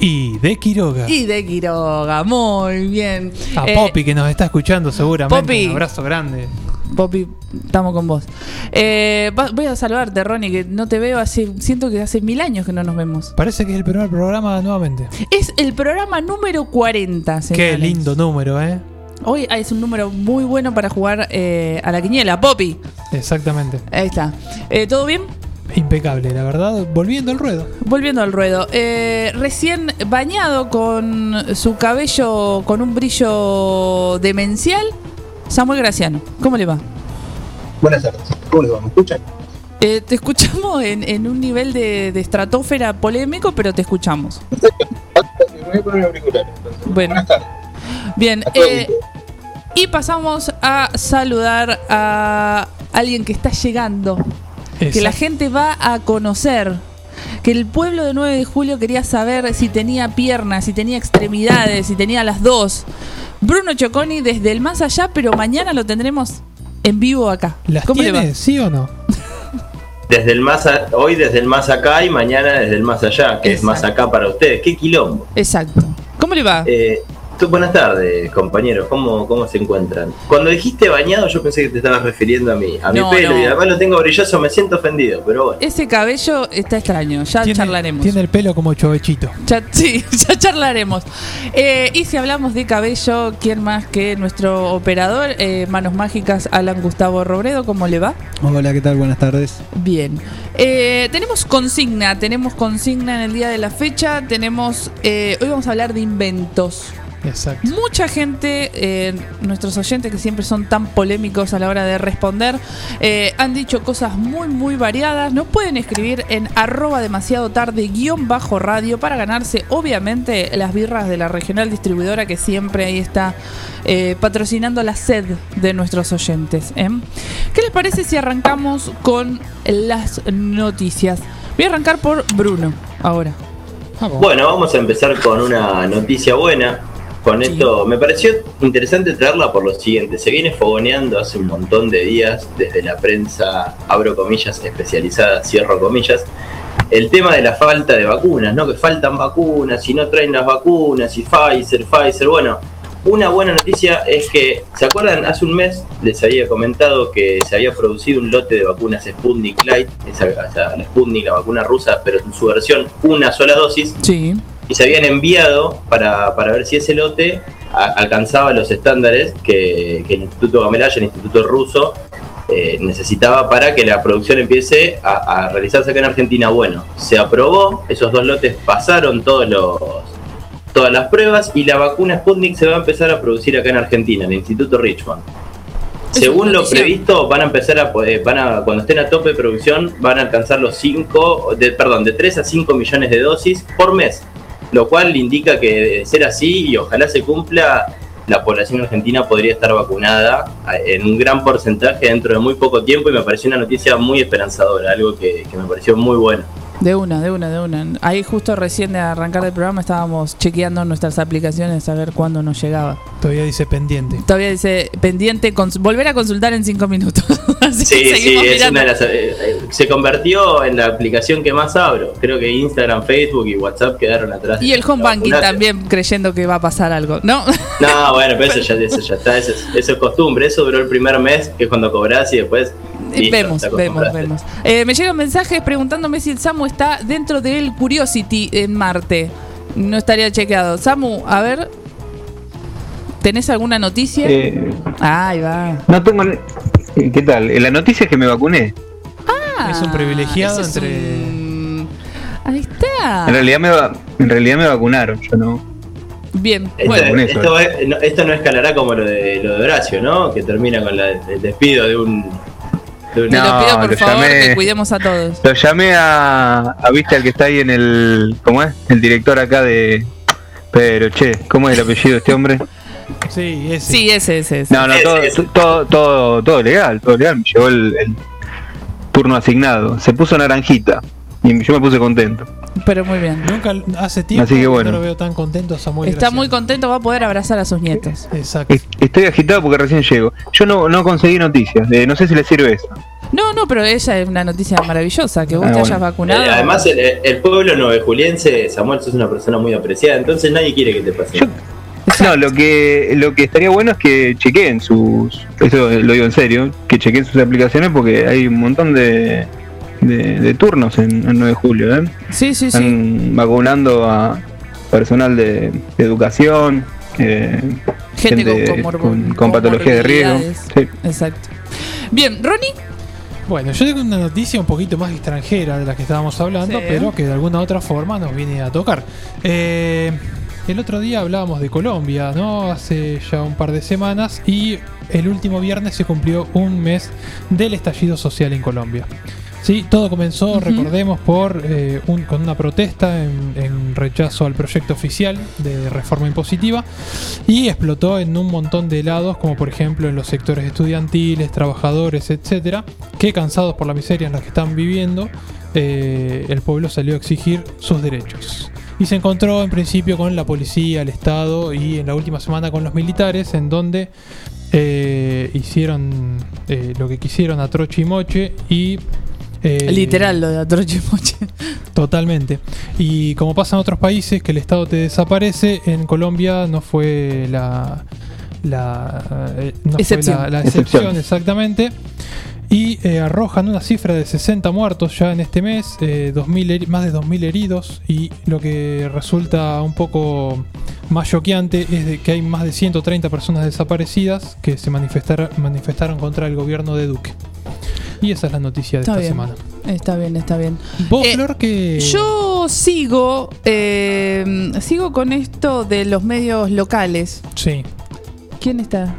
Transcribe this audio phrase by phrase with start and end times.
[0.00, 1.08] Y de Quiroga.
[1.08, 2.24] y de Quiroga.
[2.24, 3.32] Muy bien.
[3.56, 5.40] A Eh, Poppy que nos está escuchando seguramente.
[5.42, 5.66] Poppy.
[5.66, 6.48] Un abrazo grande.
[6.96, 7.26] Poppy,
[7.66, 8.24] estamos con vos.
[8.72, 11.48] Eh, va- voy a saludarte, Ronnie, que no te veo hace.
[11.60, 13.32] Siento que hace mil años que no nos vemos.
[13.36, 15.08] Parece que es el primer programa nuevamente.
[15.30, 17.80] Es el programa número 40, Qué señores.
[17.80, 18.80] lindo número, ¿eh?
[19.24, 22.40] Hoy es un número muy bueno para jugar eh, a la quiniela.
[22.40, 22.78] Poppy.
[23.12, 23.78] Exactamente.
[23.92, 24.32] Ahí está.
[24.70, 25.22] Eh, ¿Todo bien?
[25.76, 26.86] Impecable, la verdad.
[26.92, 27.66] Volviendo al ruedo.
[27.84, 28.66] Volviendo al ruedo.
[28.72, 34.84] Eh, recién bañado con su cabello con un brillo demencial,
[35.50, 36.20] Samuel Graciano.
[36.40, 36.78] ¿Cómo le va?
[37.82, 38.22] Buenas tardes.
[38.50, 38.80] ¿Cómo les va?
[38.80, 39.20] ¿Me escuchan?
[39.80, 44.40] Eh, te escuchamos en, en un nivel de, de estratosfera polémico, pero te escuchamos.
[44.50, 46.48] Me voy a poner auriculares.
[46.56, 46.94] entonces.
[46.94, 47.14] Bueno.
[47.14, 47.48] Buenas tardes.
[48.16, 48.88] Bien, eh,
[49.74, 54.18] y pasamos a saludar a alguien que está llegando,
[54.78, 56.76] que la gente va a conocer.
[57.42, 61.86] Que el pueblo de 9 de julio quería saber si tenía piernas, si tenía extremidades,
[61.86, 62.84] si tenía las dos.
[63.40, 66.42] Bruno Choconi desde el más allá, pero mañana lo tendremos
[66.82, 67.56] en vivo acá.
[67.66, 68.20] ¿Las ¿Cómo le va?
[68.20, 68.34] tiene?
[68.34, 68.88] ¿Sí o no?
[70.08, 73.40] Desde el más a- hoy desde el más acá y mañana desde el más allá,
[73.40, 74.60] que es más acá para ustedes.
[74.62, 75.26] ¡Qué quilombo!
[75.36, 75.82] Exacto.
[76.18, 76.64] ¿Cómo le va?
[76.66, 76.98] Eh,
[77.48, 78.86] buenas tardes, compañeros.
[78.88, 80.12] ¿Cómo, ¿Cómo se encuentran?
[80.28, 83.30] Cuando dijiste bañado, yo pensé que te estabas refiriendo a mí, a No, mi pelo,
[83.30, 83.38] no.
[83.40, 85.58] y además lo tengo brilloso, me siento ofendido, pero bueno.
[85.60, 88.02] Ese cabello está extraño, ya tiene, charlaremos.
[88.02, 89.30] Tiene el pelo como chovechito.
[89.46, 91.04] Ya, sí, ya charlaremos.
[91.52, 95.30] Eh, y si hablamos de cabello, ¿quién más que nuestro operador?
[95.38, 98.14] eh, Manos Mágicas, Alan Gustavo Robredo, ¿cómo le va?
[98.42, 98.96] Hola, ¿qué tal?
[98.96, 99.60] Buenas tardes.
[99.76, 100.18] Bien.
[100.54, 104.90] Eh, tenemos consigna, tenemos consigna en el día de la fecha, tenemos...
[105.02, 106.92] eh, hoy vamos a hablar de inventos.
[107.24, 107.68] Exacto.
[107.68, 112.58] Mucha gente, eh, nuestros oyentes que siempre son tan polémicos a la hora de responder,
[113.00, 115.32] eh, han dicho cosas muy, muy variadas.
[115.32, 121.08] Nos pueden escribir en arroba demasiado tarde guion bajo radio para ganarse, obviamente, las birras
[121.08, 123.34] de la regional distribuidora que siempre ahí está
[123.84, 125.24] eh, patrocinando la sed
[125.56, 126.72] de nuestros oyentes.
[126.76, 126.88] ¿eh?
[127.54, 131.20] ¿Qué les parece si arrancamos con las noticias?
[131.56, 132.72] Voy a arrancar por Bruno
[133.02, 133.32] ahora.
[134.18, 136.89] Bueno, vamos a empezar con una noticia buena.
[137.24, 137.52] Con Sí.
[137.52, 138.32] esto, me pareció
[138.62, 140.16] interesante traerla por lo siguiente.
[140.18, 145.78] Se viene fogoneando hace un montón de días desde la prensa, abro comillas, especializada, cierro
[145.78, 146.24] comillas,
[146.90, 148.66] el tema de la falta de vacunas, ¿no?
[148.66, 152.26] Que faltan vacunas y no traen las vacunas y Pfizer, Pfizer.
[152.26, 152.58] Bueno,
[153.04, 155.24] una buena noticia es que, ¿se acuerdan?
[155.26, 159.62] Hace un mes les había comentado que se había producido un lote de vacunas Sputnik
[159.66, 163.94] Light, esa, esa- la Sputnik, la vacuna rusa, pero en su versión una sola dosis
[164.02, 164.34] Sí.
[164.70, 170.04] Y se habían enviado para, para ver si ese lote a- alcanzaba los estándares que,
[170.08, 171.92] que el Instituto Gamaleya, el Instituto Ruso,
[172.48, 176.48] eh, necesitaba para que la producción empiece a, a realizarse acá en Argentina.
[176.48, 179.78] Bueno, se aprobó, esos dos lotes pasaron todos los,
[180.72, 183.76] todas las pruebas y la vacuna Sputnik se va a empezar a producir acá en
[183.76, 185.22] Argentina, en el Instituto Richmond.
[186.10, 189.34] Según lo previsto, van a empezar a poder- van a, cuando estén a tope de
[189.36, 193.64] producción, van a alcanzar los 5, de, perdón, de 3 a 5 millones de dosis
[193.76, 194.24] por mes,
[194.72, 197.86] lo cual indica que de ser así y ojalá se cumpla,
[198.26, 200.44] la población argentina podría estar vacunada
[200.86, 204.20] en un gran porcentaje dentro de muy poco tiempo y me pareció una noticia muy
[204.20, 206.44] esperanzadora, algo que, que me pareció muy bueno.
[206.80, 207.86] De una, de una, de una.
[208.00, 212.60] Ahí justo recién de arrancar el programa estábamos chequeando nuestras aplicaciones a ver cuándo nos
[212.62, 212.98] llegaba.
[213.20, 214.18] Todavía dice pendiente.
[214.26, 217.24] Todavía dice pendiente, volver a consultar en cinco minutos.
[217.60, 221.52] Así Sí, que sí, es una de las, eh, se convirtió en la aplicación que
[221.52, 222.14] más abro.
[222.18, 224.62] Creo que Instagram, Facebook y WhatsApp quedaron atrás.
[224.62, 227.44] Y el home banking también creyendo que va a pasar algo, ¿no?
[227.80, 230.46] No, bueno, pero eso ya, eso ya está, eso es, eso es costumbre.
[230.46, 232.72] Eso duró el primer mes, que es cuando cobras y después.
[233.18, 234.42] Listo, vemos, vemos, vemos.
[234.64, 239.30] Eh, me llegan mensajes preguntándome si el Samu está dentro del Curiosity en Marte.
[239.76, 240.78] No estaría chequeado.
[240.78, 241.68] Samu, a ver.
[243.22, 244.26] ¿Tenés alguna noticia?
[244.28, 245.76] Eh, Ahí va.
[245.86, 246.24] no tengo.
[246.94, 247.62] ¿Qué tal?
[247.62, 248.74] La noticia es que me vacuné.
[249.70, 251.86] Es un privilegiado entre- un-
[252.44, 253.26] Ahí está.
[253.28, 255.62] En realidad me va- en realidad me vacunaron, yo no.
[256.32, 257.20] Bien, Esto, bueno.
[257.22, 260.32] esto es- no, esto no escalará como lo de, lo de Horacio, ¿no?
[260.32, 262.24] Que termina con la- el despido de un.
[263.14, 263.30] Te lo No,
[263.64, 265.40] pido por lo favor llamé- que cuidemos a todos.
[265.42, 268.36] Lo llamé a, a viste al que está ahí en el.
[268.44, 268.74] ¿Cómo es?
[268.88, 270.06] El director acá de.
[270.70, 272.58] Pero che, ¿cómo es el apellido de este hombre?
[273.28, 273.92] Sí, ese.
[273.92, 274.60] Sí, ese, ese.
[274.60, 274.72] ese.
[274.74, 275.42] No, no, Ese, todo, ese.
[275.52, 277.38] todo, todo, todo legal, todo legal.
[277.38, 278.14] Me llegó el, el
[279.10, 279.98] turno asignado.
[279.98, 281.00] Se puso naranjita.
[281.42, 282.44] Y yo me puse contento.
[282.86, 283.42] Pero muy bien.
[283.50, 284.90] Nunca hace tiempo Así que bueno.
[284.90, 286.08] no lo veo tan contento a Samuel.
[286.08, 286.36] Está Graciano.
[286.36, 288.28] muy contento, va a poder abrazar a sus nietos.
[288.32, 288.72] Exacto.
[288.74, 290.32] Es- Estoy agitado porque recién llego.
[290.52, 291.90] Yo no, no conseguí noticias.
[291.90, 292.88] eh, no sé si les sirve eso.
[293.32, 295.86] No, no, pero ella es una noticia maravillosa, que vos Ah, te bueno.
[295.86, 296.42] hayas vacunado.
[296.44, 300.94] Eh, Además, el, el pueblo nuevejuliense, Samuel, sos una persona muy apreciada, entonces nadie quiere
[300.94, 301.38] que te pase.
[301.38, 301.46] Yo-.
[302.24, 306.32] No, lo que lo que estaría bueno es que chequeen sus, eso lo digo en
[306.32, 309.46] serio, que chequeen sus aplicaciones porque hay un montón de,
[310.00, 312.04] de, de turnos en el 9 de julio, ¿eh?
[312.30, 312.78] sí, sí, sí.
[312.78, 314.38] Están vacunando a
[314.90, 316.84] personal de, de educación,
[317.18, 317.60] eh,
[318.16, 320.38] Gente, gente con, comorbo- con- con patologías de riesgo.
[320.74, 320.88] Sí.
[321.04, 321.48] Exacto.
[322.10, 322.72] Bien, Ronnie.
[323.48, 326.84] Bueno, yo tengo una noticia un poquito más extranjera de la que estábamos hablando, Sí.
[326.88, 329.02] pero que de alguna otra forma nos viene a tocar.
[329.42, 330.12] Eh,
[330.68, 332.70] el otro día hablábamos de Colombia, ¿no?
[332.70, 334.78] Hace ya un par de semanas y
[335.08, 337.10] el último viernes se cumplió un mes
[337.48, 339.04] del estallido social en Colombia.
[339.62, 344.94] Sí, todo comenzó, recordemos, por eh, un- con una protesta en, en rechazo al proyecto
[344.94, 346.82] oficial de reforma impositiva
[347.46, 352.30] y explotó en un montón de lados, como por ejemplo en los sectores estudiantiles, trabajadores,
[352.30, 352.84] etcétera,
[353.18, 355.28] que cansados por la miseria en la que están viviendo,
[355.74, 358.70] eh, el pueblo salió a exigir sus derechos.
[358.98, 362.70] Y se encontró en principio con la policía, el Estado y en la última semana
[362.70, 364.08] con los militares, en donde
[364.72, 366.38] eh, hicieron
[366.68, 368.98] eh, lo que quisieron a troche y moche y...
[369.62, 371.36] eh, Literal lo de Atroche Moche.
[371.94, 372.58] Totalmente.
[372.98, 377.46] Y como pasa en otros países que el Estado te desaparece, en Colombia no fue
[377.50, 378.04] la,
[378.62, 380.36] la, eh, no fue Excepción.
[380.42, 380.84] la- la Excepción.
[380.84, 381.90] excepción, exactamente.
[382.72, 386.86] Y eh, arrojan una cifra de 60 muertos ya en este mes, eh, 2000 heri-
[386.86, 390.64] más de 2.000 heridos y lo que resulta un poco
[391.08, 396.20] más choqueante es de que hay más de 130 personas desaparecidas que se manifestar- manifestaron
[396.20, 397.32] contra el gobierno de Duque.
[398.22, 399.32] Y esa es la noticia de Está esta bien.
[399.32, 399.54] semana.
[399.86, 400.76] Está bien, está bien.
[401.08, 407.40] ¿Vos, Eh, Flor, que Yo sigo, eh, sigo con esto de los medios locales.
[407.54, 407.82] Sí.
[408.60, 409.14] ¿Quién está?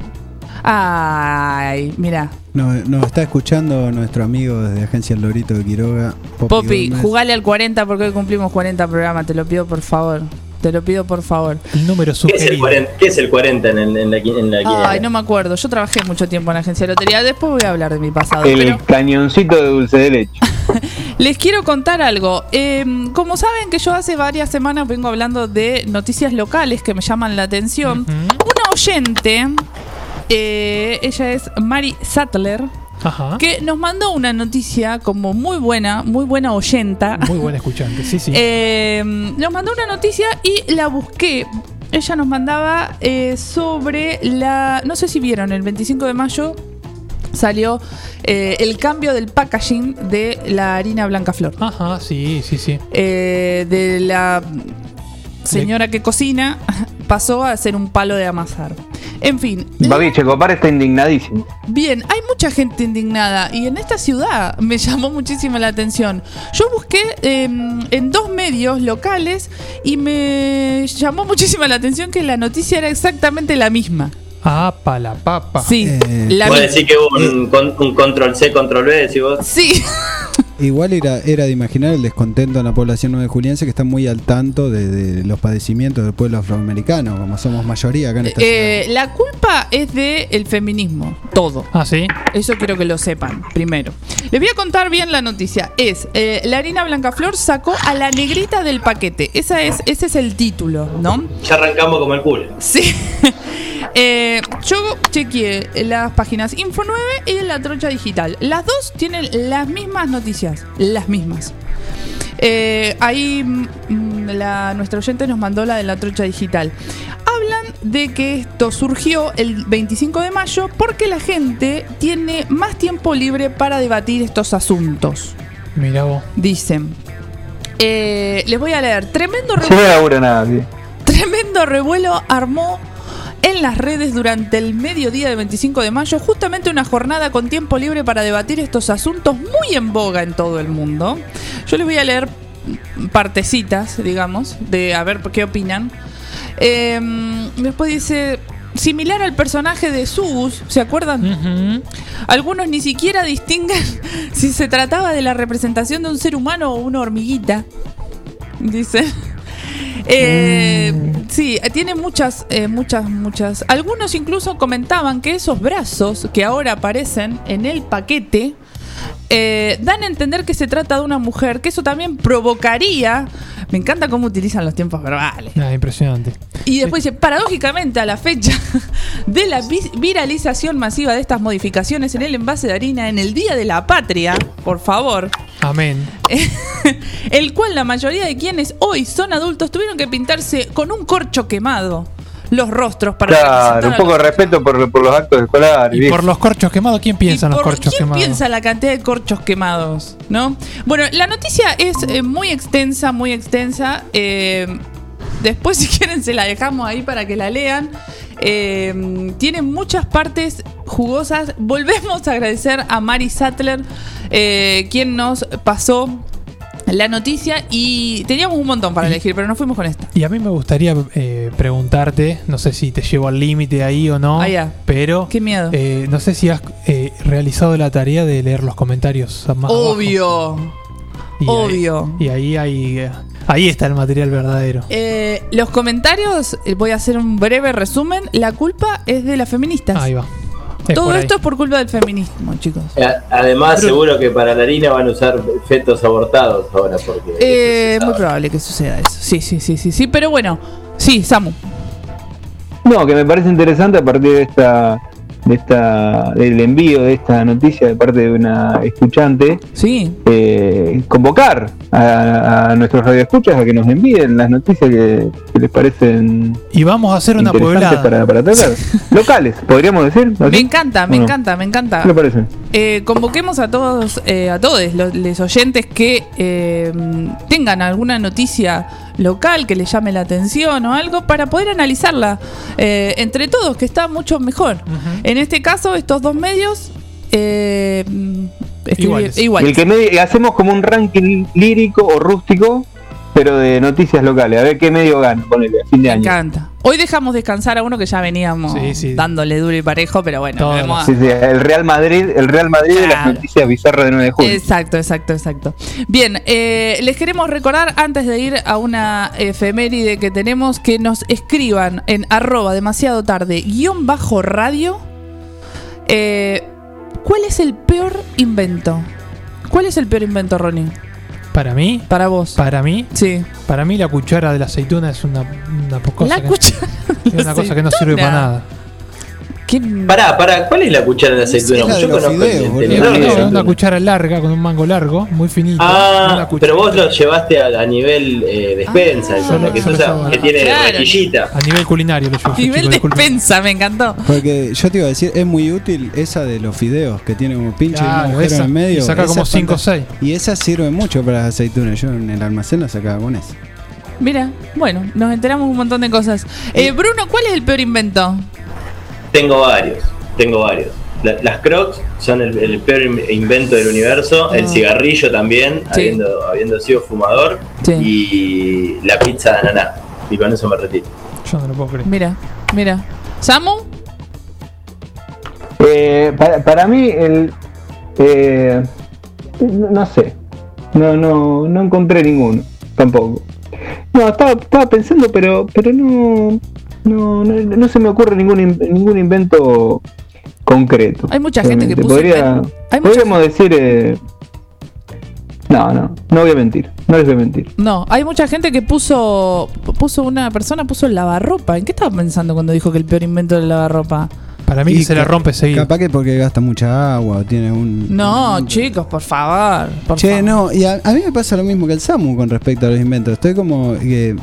[0.64, 2.30] Ay, mira.
[2.54, 7.02] Nos, nos está escuchando nuestro amigo desde Agencia El Lorito de Quiroga, Popi, Gómez.
[7.02, 9.26] jugale al 40 porque hoy cumplimos 40 programas.
[9.26, 10.22] Te lo pido por favor.
[10.62, 11.58] Te lo pido por favor.
[11.74, 12.60] El número ¿Qué es, el sugerido.
[12.60, 14.90] 40, qué es el 40 en, el- en la, en la?
[14.92, 15.56] Ay, no me acuerdo.
[15.56, 17.24] Yo trabajé mucho tiempo en agencia de lotería.
[17.24, 18.44] Después voy a hablar de mi pasado.
[18.46, 20.40] El Pero cañoncito de dulce de leche.
[21.18, 22.44] les quiero contar algo.
[22.52, 27.02] Eh, como saben que yo hace varias semanas vengo hablando de noticias locales que me
[27.02, 28.06] llaman la atención.
[28.08, 29.48] Una oyente,
[30.30, 32.64] eh, ella es Mari Sattler,
[33.04, 33.38] Ajá.
[33.40, 37.18] que nos mandó una noticia como muy buena, muy buena oyenta.
[37.28, 38.32] Muy buen escuchante, sí, sí.
[38.44, 41.46] Eh, nos mandó una noticia y la busqué.
[41.92, 44.82] Ella nos mandaba eh, sobre la.
[44.86, 46.56] No sé si vieron, el 25 de mayo
[47.34, 47.80] salió
[48.24, 51.54] eh, el cambio del packaging de la harina Blanca Flor.
[51.60, 52.80] Ajá, sí, sí, sí.
[52.92, 54.42] Eh, de la
[55.44, 56.58] señora que cocina
[57.08, 58.76] pasó a ser un palo de amasar.
[59.22, 59.68] En fin.
[59.80, 61.46] Babi Checopar está indignadísimo.
[61.68, 66.24] Bien, hay mucha gente indignada y en esta ciudad me llamó muchísimo la atención.
[66.54, 69.50] Yo busqué eh, en dos medios locales
[69.84, 74.10] y me llamó muchísimo la atención que la noticia era exactamente la misma.
[74.44, 75.62] Ah, pa la papa.
[75.62, 79.40] Sí, Eh, la decís que hubo un, un control C, control V, decís vos.
[79.46, 79.84] Sí,
[80.62, 84.08] Igual era, era de imaginar el descontento en la población nueve juliense que está muy
[84.08, 88.42] al tanto de, de los padecimientos del pueblo afroamericano, como somos mayoría acá en esta
[88.44, 88.94] Eh, ciudad.
[88.94, 91.66] la culpa es del el feminismo, todo.
[91.74, 92.08] Ah, sí.
[92.34, 93.92] Eso quiero que lo sepan, primero.
[94.32, 95.72] Les voy a contar bien la noticia.
[95.78, 99.32] Es, eh, la harina Blancaflor sacó a la negrita del paquete.
[99.34, 101.24] Esa es, ese es el título, ¿no?
[101.44, 102.46] Ya arrancamos como el culo.
[102.60, 102.94] Sí.
[103.94, 104.78] Eh, yo
[105.10, 108.38] chequeé las páginas Info 9 y La Trocha Digital.
[108.40, 110.51] Las dos tienen las mismas noticias.
[110.78, 111.54] Las mismas.
[112.38, 116.72] Eh, ahí mm, la, nuestra oyente nos mandó la de La Trocha Digital.
[117.26, 123.14] Hablan de que esto surgió el 25 de mayo porque la gente tiene más tiempo
[123.14, 125.36] libre para debatir estos asuntos.
[125.76, 126.24] Mira vos.
[126.36, 126.94] Dicen.
[127.78, 129.06] Eh, les voy a leer.
[129.12, 130.62] Tremendo no nada, sí.
[131.04, 132.80] Tremendo revuelo armó
[133.42, 137.78] en las redes durante el mediodía del 25 de mayo, justamente una jornada con tiempo
[137.78, 141.18] libre para debatir estos asuntos muy en boga en todo el mundo.
[141.68, 142.30] Yo les voy a leer
[143.12, 145.92] partecitas, digamos, de a ver qué opinan.
[146.58, 147.00] Eh,
[147.58, 148.40] después dice,
[148.76, 151.84] similar al personaje de Sus, ¿se acuerdan?
[152.28, 153.84] Algunos ni siquiera distinguen
[154.34, 157.66] si se trataba de la representación de un ser humano o una hormiguita.
[158.60, 159.06] Dice.
[160.08, 163.64] Eh, Sí, tiene muchas, eh, muchas, muchas.
[163.70, 168.54] Algunos incluso comentaban que esos brazos que ahora aparecen en el paquete
[169.30, 173.28] eh, dan a entender que se trata de una mujer, que eso también provocaría.
[173.72, 175.54] Me encanta cómo utilizan los tiempos verbales.
[175.58, 176.34] Ah, impresionante.
[176.66, 178.52] Y después dice, paradójicamente a la fecha
[179.28, 183.34] de la vi- viralización masiva de estas modificaciones en el envase de harina en el
[183.34, 185.30] Día de la Patria, por favor,
[185.62, 186.06] Amén.
[187.32, 191.48] el cual la mayoría de quienes hoy son adultos tuvieron que pintarse con un corcho
[191.48, 192.08] quemado
[192.52, 196.00] los rostros para Claro, un poco de respeto por, por los actos escolares.
[196.00, 198.24] Y por los corchos quemados, ¿quién piensa en ¿Y los corchos quién quemados?
[198.24, 200.18] piensa la cantidad de corchos quemados?
[200.30, 200.56] ¿No?
[200.86, 204.04] Bueno, la noticia es eh, muy extensa, muy extensa.
[204.12, 204.68] Eh,
[205.42, 207.90] después, si quieren, se la dejamos ahí para que la lean.
[208.42, 211.54] Eh, tiene muchas partes jugosas.
[211.58, 213.82] Volvemos a agradecer a Mari Sattler,
[214.30, 216.10] eh, quien nos pasó
[216.92, 217.66] la noticia.
[217.70, 220.08] Y teníamos un montón para elegir, pero nos fuimos con esta.
[220.14, 224.10] Y a mí me gustaría eh, preguntarte, no sé si te llevo al límite ahí
[224.10, 225.70] o no, Ah, pero Qué miedo.
[225.74, 229.72] eh, no sé si has eh, realizado la tarea de leer los comentarios más.
[229.72, 230.56] Obvio.
[231.40, 232.16] Y ahí- Obvio.
[232.20, 233.12] y ahí, hay, eh,
[233.48, 234.82] ahí está el material verdadero.
[234.90, 238.24] Eh, los comentarios, eh, voy a hacer un breve resumen.
[238.32, 239.98] La culpa es de las feministas.
[239.98, 240.26] Ahí va.
[240.88, 242.84] Es Todo esto es por culpa del feminismo, chicos.
[242.98, 247.34] A- Además, seguro que para la harina van a usar fetos abortados ahora, porque.
[247.40, 249.10] Eh, se muy probable que suceda eso.
[249.20, 250.08] Sí, sí, sí, sí, sí.
[250.08, 250.58] Pero bueno,
[250.98, 251.52] sí, Samu.
[252.84, 255.00] No, que me parece interesante a partir de esta,
[255.46, 260.12] de esta, del envío de esta noticia de parte de una escuchante, Sí.
[260.26, 265.70] eh, convocar a, a nuestros radioescuchas a que nos envíen las noticias que, que les
[265.70, 268.02] parecen Y vamos a hacer una pueblada.
[268.04, 268.70] para, para tratar.
[269.12, 270.34] Locales, podríamos decir.
[270.40, 270.52] ¿así?
[270.52, 272.02] Me encanta, me encanta, me encanta.
[272.02, 272.44] ¿Qué le parece?
[272.74, 276.92] Eh, convoquemos a todos, eh, a todos los, los oyentes que eh,
[277.50, 278.88] tengan alguna noticia
[279.18, 282.40] local que les llame la atención o algo para poder analizarla
[282.78, 284.78] eh, entre todos, que está mucho mejor.
[285.24, 286.92] En este caso, estos dos medios
[287.32, 288.46] eh, mm,
[288.98, 289.38] Iguales.
[289.38, 289.70] iguales.
[289.70, 292.86] El que me- hacemos como un ranking lírico o rústico,
[293.34, 294.60] pero de noticias locales.
[294.60, 296.22] A ver qué medio gana, ponele, a fin de Me año.
[296.22, 296.68] encanta.
[296.84, 299.14] Hoy dejamos descansar a uno que ya veníamos Sí, sí.
[299.14, 302.48] dándole duro y parejo, pero bueno, Todas vemos a- Sí, sí, el Real Madrid, el
[302.48, 303.34] Real Madrid de las Claro.
[303.34, 304.52] noticias bizarras de 9 de julio.
[304.52, 305.76] Exacto, exacto, exacto.
[306.08, 311.24] Bien, eh, les queremos recordar antes de ir a una efeméride que tenemos que nos
[311.28, 315.00] escriban en arroba demasiado tarde guion bajo radio.
[316.08, 316.64] eh,
[317.24, 319.00] ¿Cuál es el peor invento?
[319.70, 320.88] ¿Cuál es el peor invento, Ronnie?
[321.54, 322.54] Para mí, Para vos.
[322.56, 323.44] para mí, sí.
[323.68, 326.88] para mí la cuchara de la aceituna es una, una cosa, La que, cuchara.
[327.26, 328.64] es una cosa que no sirve para nada.
[329.72, 331.80] ¿Qué- Pará, pará, ¿cuál es la cuchara de aceituna?
[331.80, 335.78] Es la de Yo conozco fideos, una, cuchara larga con un mango largo, muy finito.
[335.80, 339.38] Ah, pero vos lo llevaste a, a nivel eh, despensa, Ah.
[339.38, 340.98] eso, la que, usa, llevo que a- tiene Claro.
[340.98, 341.50] rejillita.
[341.54, 342.54] A nivel culinario lo llevo.
[342.58, 343.18] Nivel chicos, disculpen.
[343.18, 344.16] despensa, me encantó.
[344.28, 347.56] Porque yo te iba a decir, es muy útil esa de los fideos, que tiene
[347.56, 349.00] como pinche y un Claro, agujero esa, en el medio.
[349.00, 350.16] y saca como es 5 o fantástica.
[350.20, 350.30] 6.
[350.30, 352.02] Y esa sirve mucho para las aceitunas.
[352.02, 353.54] Yo en el almacén la sacaba con esa.
[354.20, 356.46] Mira, bueno, nos enteramos un montón de cosas.
[356.76, 358.36] Eh, Bruno, ¿cuál es el peor invento?
[359.32, 360.00] Tengo varios,
[360.38, 360.90] tengo varios.
[361.24, 364.68] La- las crocs son el, el peor in- invento del universo, el Ah.
[364.68, 366.02] cigarrillo también, Sí.
[366.02, 367.94] habiendo, habiendo sido fumador, Sí.
[367.94, 369.96] y la pizza de ananá.
[370.30, 371.06] Y con eso me retiro.
[371.52, 372.08] Yo no lo puedo creer.
[372.08, 372.36] Mira,
[372.74, 373.06] mira.
[373.40, 373.72] ¿Samu?
[375.80, 377.52] Eh, para, para mí, el.
[378.18, 378.84] eh,
[379.60, 380.34] no, no sé.
[380.94, 382.64] No, no, no encontré ninguno.
[382.96, 383.42] Tampoco.
[384.14, 386.60] No, estaba, estaba pensando, pero, pero no,
[387.04, 390.02] no, no, no se me ocurre ningún, in- ningún invento
[390.64, 391.28] concreto.
[391.30, 393.72] Hay mucha gente que puso Podría- mucha podríamos decir.
[393.78, 394.18] eh,
[395.70, 396.90] no, no, no voy a mentir.
[397.08, 397.72] No les voy a mentir.
[397.78, 401.78] No, hay mucha gente que puso puso una persona puso el lavarropa.
[401.78, 404.28] ¿En qué estaba pensando cuando dijo que el peor invento era el lavarropa?
[404.66, 405.82] Para mí Y que se ca- rompe seguido.
[405.84, 408.14] Capaz que porque gasta mucha agua o tiene un.
[408.16, 409.90] No, un- chicos, por favor.
[410.08, 410.44] por Che, favor.
[410.44, 412.90] no, y a, a mí me pasa lo mismo que el Samu con respecto a
[412.90, 413.34] los inventos.
[413.34, 414.36] Estoy como que.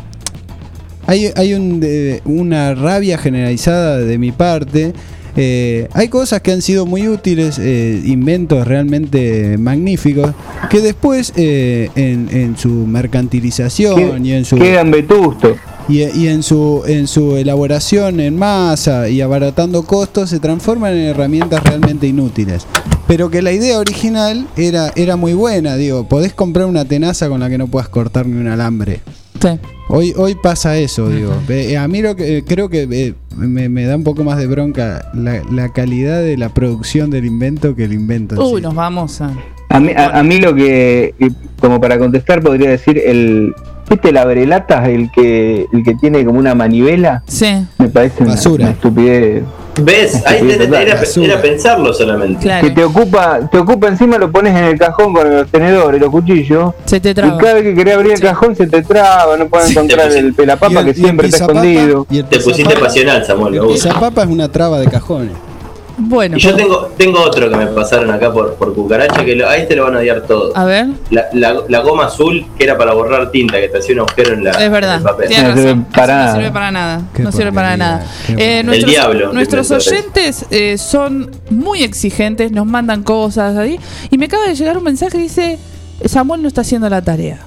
[1.09, 4.93] Hay, hay un, de- una rabia generalizada de mi parte.
[5.37, 10.33] Eh, hay cosas que han sido muy útiles, eh, inventos realmente magníficos,
[10.69, 15.57] que después eh, en, en su mercantilización y en su Quedan vetustos.
[15.89, 21.05] y, y en su en su elaboración en masa y abaratando costos se transforman en
[21.07, 22.67] herramientas realmente inútiles.
[23.07, 27.41] Pero que la idea original era, era muy buena, digo, podés comprar una tenaza con
[27.41, 29.01] la que no puedas cortar ni un alambre.
[29.41, 29.49] Sí.
[29.91, 31.33] Hoy, hoy pasa eso, digo.
[31.49, 34.37] Eh, a mí lo que eh, creo que eh, me, me da un poco más
[34.37, 38.35] de bronca la, la calidad de la producción del invento que el invento.
[38.35, 38.63] en Uy, sí.
[38.63, 39.33] nos vamos a.
[39.71, 41.15] A mí, a, a mí lo que,
[41.61, 43.55] como para contestar, podría decir el.
[43.89, 44.87] ¿Viste el abrelatas?
[44.89, 47.23] El que, el que tiene como una manivela.
[47.27, 47.47] Sí.
[47.79, 48.65] Me parece una, Basura.
[48.65, 49.43] una estupidez
[49.81, 50.23] ¿Ves?
[50.27, 50.83] Ahí Sí, te- total.
[50.83, 52.41] era, era pensarlo solamente.
[52.43, 52.67] Claro.
[52.67, 56.11] Que te ocupa, te ocupa encima, lo pones en el cajón con los tenedores, los
[56.11, 56.75] cuchillos.
[56.85, 57.39] Se te Y traba.
[57.39, 60.35] cada vez que querés abrir el cajón se te traba, no puedes Sí, encontrar el
[60.35, 62.07] pelapapa que siempre está escondido.
[62.11, 63.55] y Te pusiste pasional, Samuel.
[63.57, 65.33] El pisapapa es una traba de cajones.
[66.01, 69.49] Bueno, Y yo tengo, tengo otro que me pasaron acá por, por cucaracha, que lo-
[69.49, 70.57] ahí te lo van a odiar todo.
[70.57, 70.87] a ver.
[71.11, 74.35] La, la- la goma azul que era para borrar tinta, que te hacía un agujero
[74.35, 75.29] en la Es en verdad, el papel.
[75.31, 77.03] No sirve para no sirve para nada.
[77.15, 78.07] Qué no sirve para nada.
[78.29, 83.81] Eh, nuestros El diablo, nuestros oyentes eh, son muy exigentes, nos mandan cosas ahí.
[84.11, 85.59] Y me acaba de llegar un mensaje que dice:
[86.05, 87.41] Samuel no está haciendo la tarea.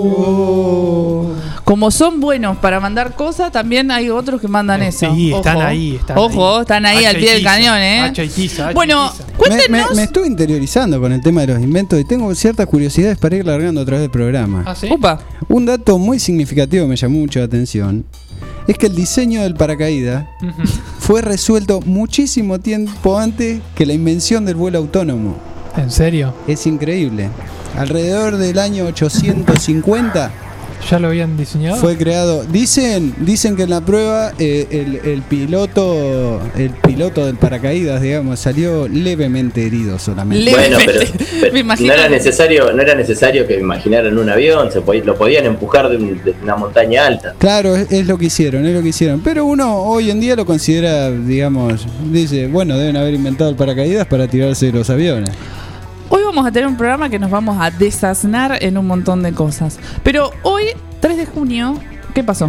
[0.00, 1.26] Oh.
[1.70, 5.14] Como son buenos para mandar cosas, también hay otros que mandan eso.
[5.14, 5.64] Sí, están Ojo.
[5.66, 5.94] ahí.
[5.94, 6.60] Están Ojo, ahí.
[6.62, 8.00] están ahí al pie del cañón, ¿eh?
[8.00, 9.12] hacha y tiza, Bueno.
[9.14, 9.90] Me, cuéntenos.
[9.90, 13.36] me- me estuve interiorizando con el tema de los inventos y tengo ciertas curiosidades para
[13.36, 14.64] ir largando a través del programa.
[14.66, 14.88] ¿Ah, sí?
[14.90, 15.20] Upa.
[15.48, 18.04] Un dato muy significativo que me llamó mucho la atención
[18.66, 20.26] es que el diseño del paracaídas
[20.98, 25.36] fue resuelto muchísimo tiempo antes que la invención del vuelo autónomo.
[25.76, 26.34] ¿En serio?
[26.48, 27.28] Es increíble.
[27.78, 30.32] Alrededor del año 850
[30.88, 31.76] ¿Ya lo habían diseñado?
[31.76, 32.44] fue creado.
[32.44, 38.40] Dicen, dicen que en la prueba eh, el, el piloto, el piloto del paracaídas, digamos,
[38.40, 40.44] salió levemente herido solamente.
[40.44, 41.00] Le- Bueno, pero,
[41.40, 45.16] pero Me no era necesario, no era necesario que imaginaran un avión, se podía- lo
[45.16, 47.34] podían empujar de, un- de una montaña alta.
[47.38, 49.20] Claro, es, es lo que hicieron, es lo que hicieron.
[49.20, 54.06] Pero uno hoy en día lo considera, digamos, dice, bueno, deben haber inventado el paracaídas
[54.06, 55.30] para tirarse de los aviones.
[56.12, 59.32] Hoy vamos a tener un programa que nos vamos a desasnar en un montón de
[59.32, 59.78] cosas.
[60.02, 60.64] Pero hoy,
[60.98, 61.78] 3 de junio,
[62.12, 62.48] ¿qué pasó?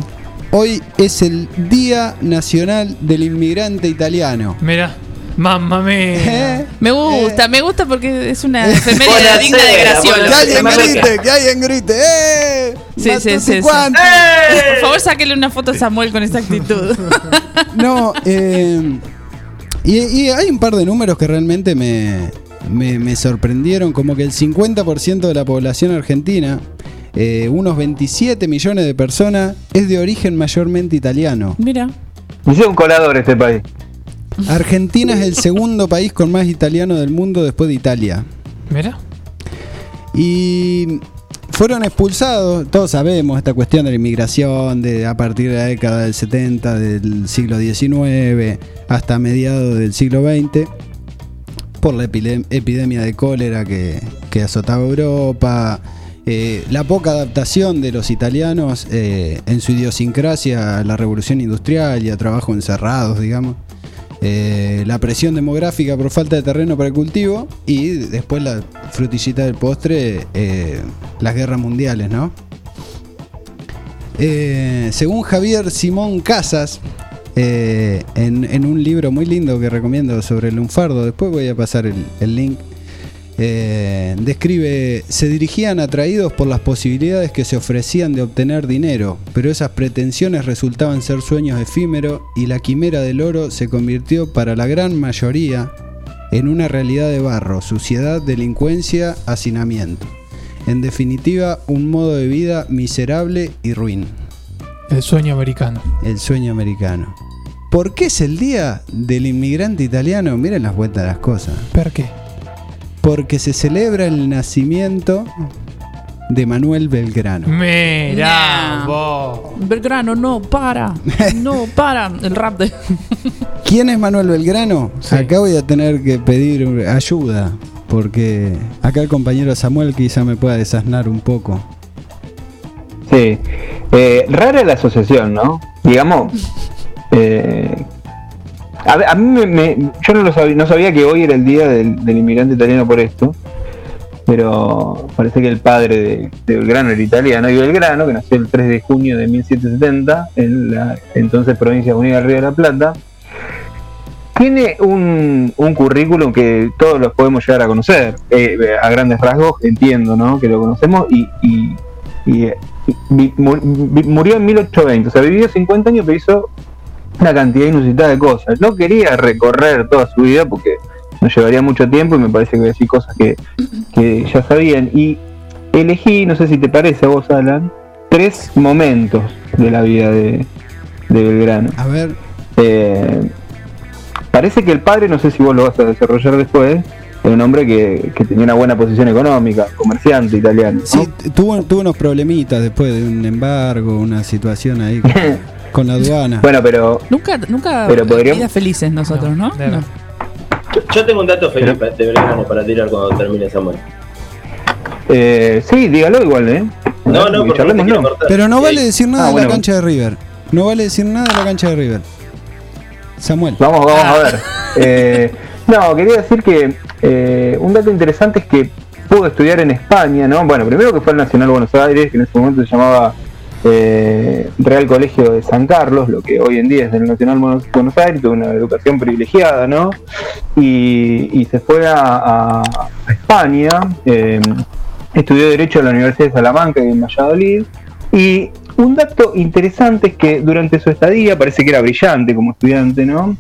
[0.50, 4.58] Hoy es el Día Nacional del Inmigrante Italiano.
[4.62, 4.96] Mira,
[5.38, 5.94] mamma mía.
[6.60, 6.66] ¿Eh?
[6.80, 10.26] Me gusta, me gusta porque es una efeméride digna de Graciolo.
[10.26, 11.94] Que alguien grite, que alguien grite.
[12.00, 12.74] ¡Eh!
[12.98, 13.62] Sí, sí, sí, sí.
[13.62, 14.00] Quanti.
[14.72, 16.98] Por favor, sáquele una foto a Samuel con esa actitud.
[17.76, 19.00] No, eh,
[19.84, 22.32] y, y hay un par de números que realmente me,
[22.70, 26.60] me, me sorprendieron, como que el 50% de la población argentina,
[27.16, 31.56] eh, unos 27 millones de personas, es de origen mayormente italiano.
[31.58, 31.90] Mira,
[32.46, 33.62] Hice un colador este país.
[34.48, 38.26] Argentina es el segundo país con más italiano del mundo después de Italia.
[38.70, 38.98] Mira.
[40.14, 41.00] Y
[41.52, 46.02] fueron expulsados, todos sabemos esta cuestión de la inmigración de a partir de la década
[46.04, 50.68] del 70 del siglo XIX hasta mediados del siglo XX
[51.82, 55.82] por la epidemia de cólera que, que azotaba Europa,
[56.28, 62.04] eh, la poca adaptación de los italianos eh, en su idiosincrasia a la revolución industrial
[62.04, 63.56] y a trabajos encerrados, digamos.
[64.22, 69.46] Eh, la presión demográfica por falta de terreno para el cultivo y después la frutillita
[69.46, 70.28] del postre,
[71.20, 72.32] las guerras mundiales, ¿no?
[74.92, 76.80] Según Javier Simón Casas,
[77.36, 81.86] eh, en, un libro muy lindo que recomiendo sobre el lunfardo, después voy a pasar
[81.86, 82.58] el, el link,
[83.44, 89.50] eh, describe, se dirigían atraídos por las posibilidades que se ofrecían de obtener dinero, pero
[89.50, 94.68] esas pretensiones resultaban ser sueños efímeros y la quimera del oro se convirtió para la
[94.68, 95.72] gran mayoría
[96.32, 100.06] en una realidad de barro, suciedad, delincuencia, hacinamiento.
[100.68, 104.06] En definitiva, un modo de vida miserable y ruin.
[104.92, 105.82] El sueño americano.
[106.04, 107.16] El sueño americano.
[107.72, 110.38] ¿Por qué es el día del inmigrante italiano?
[110.38, 111.56] Miren las vueltas de las cosas.
[111.72, 112.08] ¿Per qué?
[113.00, 115.24] Porque se celebra el nacimiento
[116.30, 117.48] de Manuel Belgrano.
[117.48, 119.40] Mira, vos.
[119.62, 120.94] Belgrano, no, para.
[121.36, 122.08] No, para.
[122.22, 122.74] El rap de.
[123.64, 124.92] ¿Quién es Manuel Belgrano?
[125.00, 125.16] Sí.
[125.16, 127.54] Acá voy a tener que pedir ayuda.
[127.88, 131.62] Porque acá el compañero Samuel quizá me pueda desasnar un poco.
[133.12, 133.38] Sí.
[133.92, 135.60] Eh, rara la asociación, ¿no?
[135.84, 136.34] Digamos.
[137.12, 137.86] eh,
[138.86, 142.04] a, mí me, yo no lo sabía, no sabía que hoy era el día del,
[142.04, 143.36] del inmigrante italiano por esto.
[144.26, 147.50] Pero parece que el padre de, Belgrano era italiano.
[147.50, 152.18] Y Belgrano, que nació el 3 de junio de 1770 en la entonces provincia unida
[152.18, 152.94] del Río de la Plata,
[154.38, 158.16] tiene un, currículum que todos los podemos llegar a conocer.
[158.30, 160.40] Eh, a grandes rasgos entiendo, ¿no?
[160.40, 161.76] Que lo conocemos y-
[162.26, 162.58] y, eh,
[163.38, 165.10] mu- vi- murió en 1820.
[165.10, 166.50] O sea, vivió 50 años, pero hizo
[167.20, 168.60] una cantidad inusitada de cosas.
[168.62, 170.76] No quería recorrer toda su vida porque
[171.22, 173.36] nos llevaría mucho tiempo y me parece que voy a decir cosas que,
[173.94, 174.90] que ya sabían.
[174.94, 175.18] Y
[175.74, 177.72] elegí, no sé si te parece a vos, Alan,
[178.10, 179.22] tres momentos
[179.58, 180.46] de la vida de,
[181.10, 181.70] de Belgrano.
[181.78, 182.16] A ver,
[182.58, 183.22] Eh,
[184.32, 186.84] parece que el padre, no sé si vos lo vas a desarrollar después,
[187.24, 190.80] era un hombre que, que tenía una buena posición económica, comerciante italiano.
[190.80, 190.86] ¿no?
[190.86, 195.02] sí, tuvo, tuvo unos problemitas después de un embargo, una situación ahí.
[195.02, 195.38] que-
[195.72, 196.40] con la aduana.
[196.42, 199.50] Bueno, pero Nunca, nunca Pero podríamos- vidas felices nosotros, ¿no?
[199.58, 199.82] No.
[200.76, 203.78] Yo, yo tengo un dato feliz pa- de Belgrano para tirar cuando termine Samuel.
[205.10, 206.64] eh, sí, dígalo igual, ¿eh?
[207.06, 208.12] No, no, porque no te charlemos.
[208.28, 209.48] Pero no vale decir nada Ah, de bueno.
[209.48, 210.18] la cancha de River.
[210.52, 212.02] No vale decir nada de la cancha de River.
[213.18, 213.56] Samuel.
[213.60, 214.14] Vamos, vamos Ah.
[214.14, 214.40] a ver.
[214.78, 215.32] Eh,
[215.68, 218.70] no, quería decir que eh, un dato interesante es que
[219.08, 220.46] pudo estudiar en España, ¿no?
[220.46, 223.14] Bueno, primero que fue al Nacional Buenos Aires, que en ese momento se llamaba
[223.64, 227.98] eh, Real Colegio de San Carlos, lo que hoy en día es del Nacional Buenos
[227.98, 229.90] Aires, tuvo una educación privilegiada, ¿no?
[230.56, 232.64] Y, se fue a,
[233.10, 233.70] España,
[234.06, 234.40] eh,
[235.14, 237.64] estudió Derecho en la Universidad de Salamanca y en Valladolid,
[238.14, 243.06] y un dato interesante es que durante su estadía, parece que era brillante como estudiante,
[243.06, 243.36] ¿no?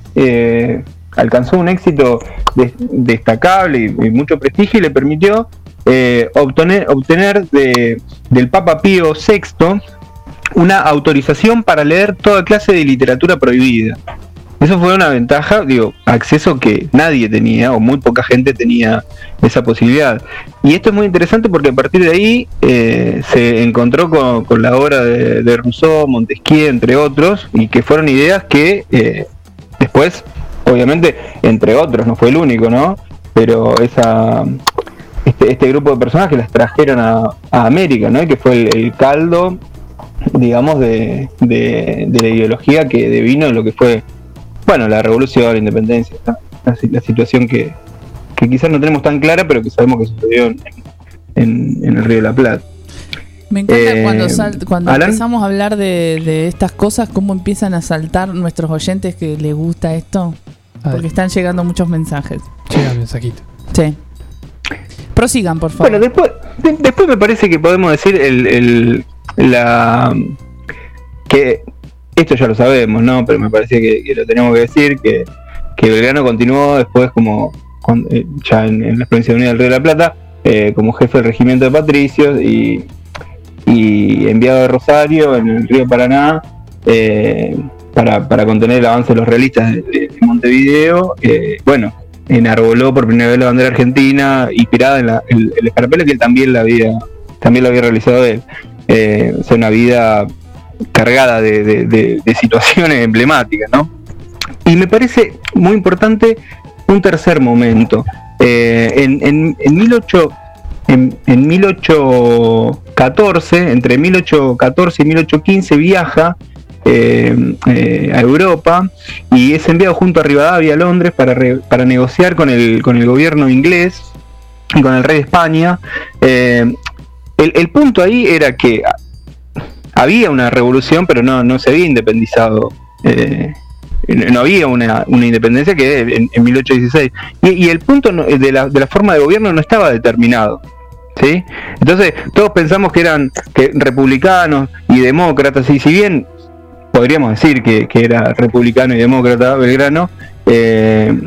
[1.15, 2.19] Alcanzó un éxito
[2.55, 5.49] des- destacable y, mucho prestigio y le permitió
[5.85, 9.81] eh, obtener, obtener de- del Papa Pío VI
[10.55, 13.97] una autorización para leer toda clase de literatura prohibida.
[14.59, 19.03] Eso fue una ventaja, digo, acceso que nadie tenía o muy poca gente tenía
[19.41, 20.21] esa posibilidad.
[20.61, 24.61] Y esto es muy interesante porque a partir de ahí eh, se encontró con, con
[24.61, 29.25] la obra de, de Rousseau, Montesquieu, entre otros, y que fueron ideas que eh,
[29.79, 30.23] después,
[30.65, 32.95] obviamente, entre otros, no fue el único, ¿no?
[33.33, 34.43] Pero esa,
[35.25, 38.21] este, este grupo de personas que las trajeron a, a América, ¿no?
[38.23, 39.57] Y que fue el, el caldo,
[40.33, 44.03] digamos, de, de- de la ideología que devino en lo que fue,
[44.67, 46.35] bueno, la revolución, la independencia, ¿no?
[46.65, 47.73] la, si- la situación que,
[48.35, 50.59] que quizás no tenemos tan clara, pero que sabemos que sucedió en,
[51.35, 52.63] en- en el Río de la Plata.
[53.49, 55.09] Me encanta Eh, cuando, sal- cuando Alan.
[55.09, 59.53] empezamos a hablar de, de estas cosas, cómo empiezan a saltar nuestros oyentes que les
[59.53, 60.33] gusta esto.
[60.83, 62.41] Porque están llegando muchos mensajes.
[62.69, 63.41] llega el mensajito.
[63.73, 63.95] Sí.
[65.13, 65.89] Prosigan, por favor.
[65.91, 69.05] Bueno, después, de- después me parece que podemos decir el, el-
[69.37, 70.13] la
[71.27, 71.63] que
[72.15, 73.25] esto ya lo sabemos, ¿no?
[73.25, 75.23] Pero me parece que, que lo tenemos que decir, que,
[75.77, 79.65] que Belgrano continuó después como con- eh, ya en, en la provincia unida del Río
[79.69, 82.85] de la Plata, eh, como jefe del regimiento de patricios y,
[83.65, 86.41] y enviado de Rosario en el río Paraná
[86.85, 87.55] eh,
[87.93, 91.15] para, para contener el avance de los realistas de, de Montevideo.
[91.21, 91.93] eh, bueno,
[92.29, 95.71] enarboló por primera vez la bandera argentina inspirada en la, el, el
[96.05, 96.91] que él también la había,
[97.39, 98.41] también lo había realizado él.
[98.87, 100.25] Eh, o una vida
[100.91, 101.41] cargada
[101.85, 103.89] de- de situaciones emblemáticas, ¿no?
[104.65, 106.37] Y me parece muy importante
[106.87, 108.03] un tercer momento.
[108.39, 110.31] Eh, en, en, en 18
[110.87, 116.35] en, en 1814, entre 1814 y 1815 viaja
[116.85, 118.89] eh, eh, a Europa
[119.31, 122.97] y es enviado junto a Rivadavia a Londres para, re- para negociar con el, con
[122.97, 124.01] el gobierno inglés
[124.75, 125.79] y con el rey de España.
[126.21, 126.73] Eh,
[127.37, 128.81] el, el punto ahí era que
[129.93, 132.69] había una revolución, pero no, no se había independizado.
[133.03, 133.53] eh,
[134.07, 137.11] no había una, una independencia que en, en 1816.
[137.43, 140.59] Y, y el punto de, la, de la forma de gobierno no estaba determinado.
[141.21, 141.43] ¿sí?
[141.79, 146.25] Entonces, todos pensamos que eran que republicanos y demócratas, y si bien
[146.91, 150.09] podríamos decir que, que era republicano y demócrata Belgrano,
[150.45, 151.19] eh,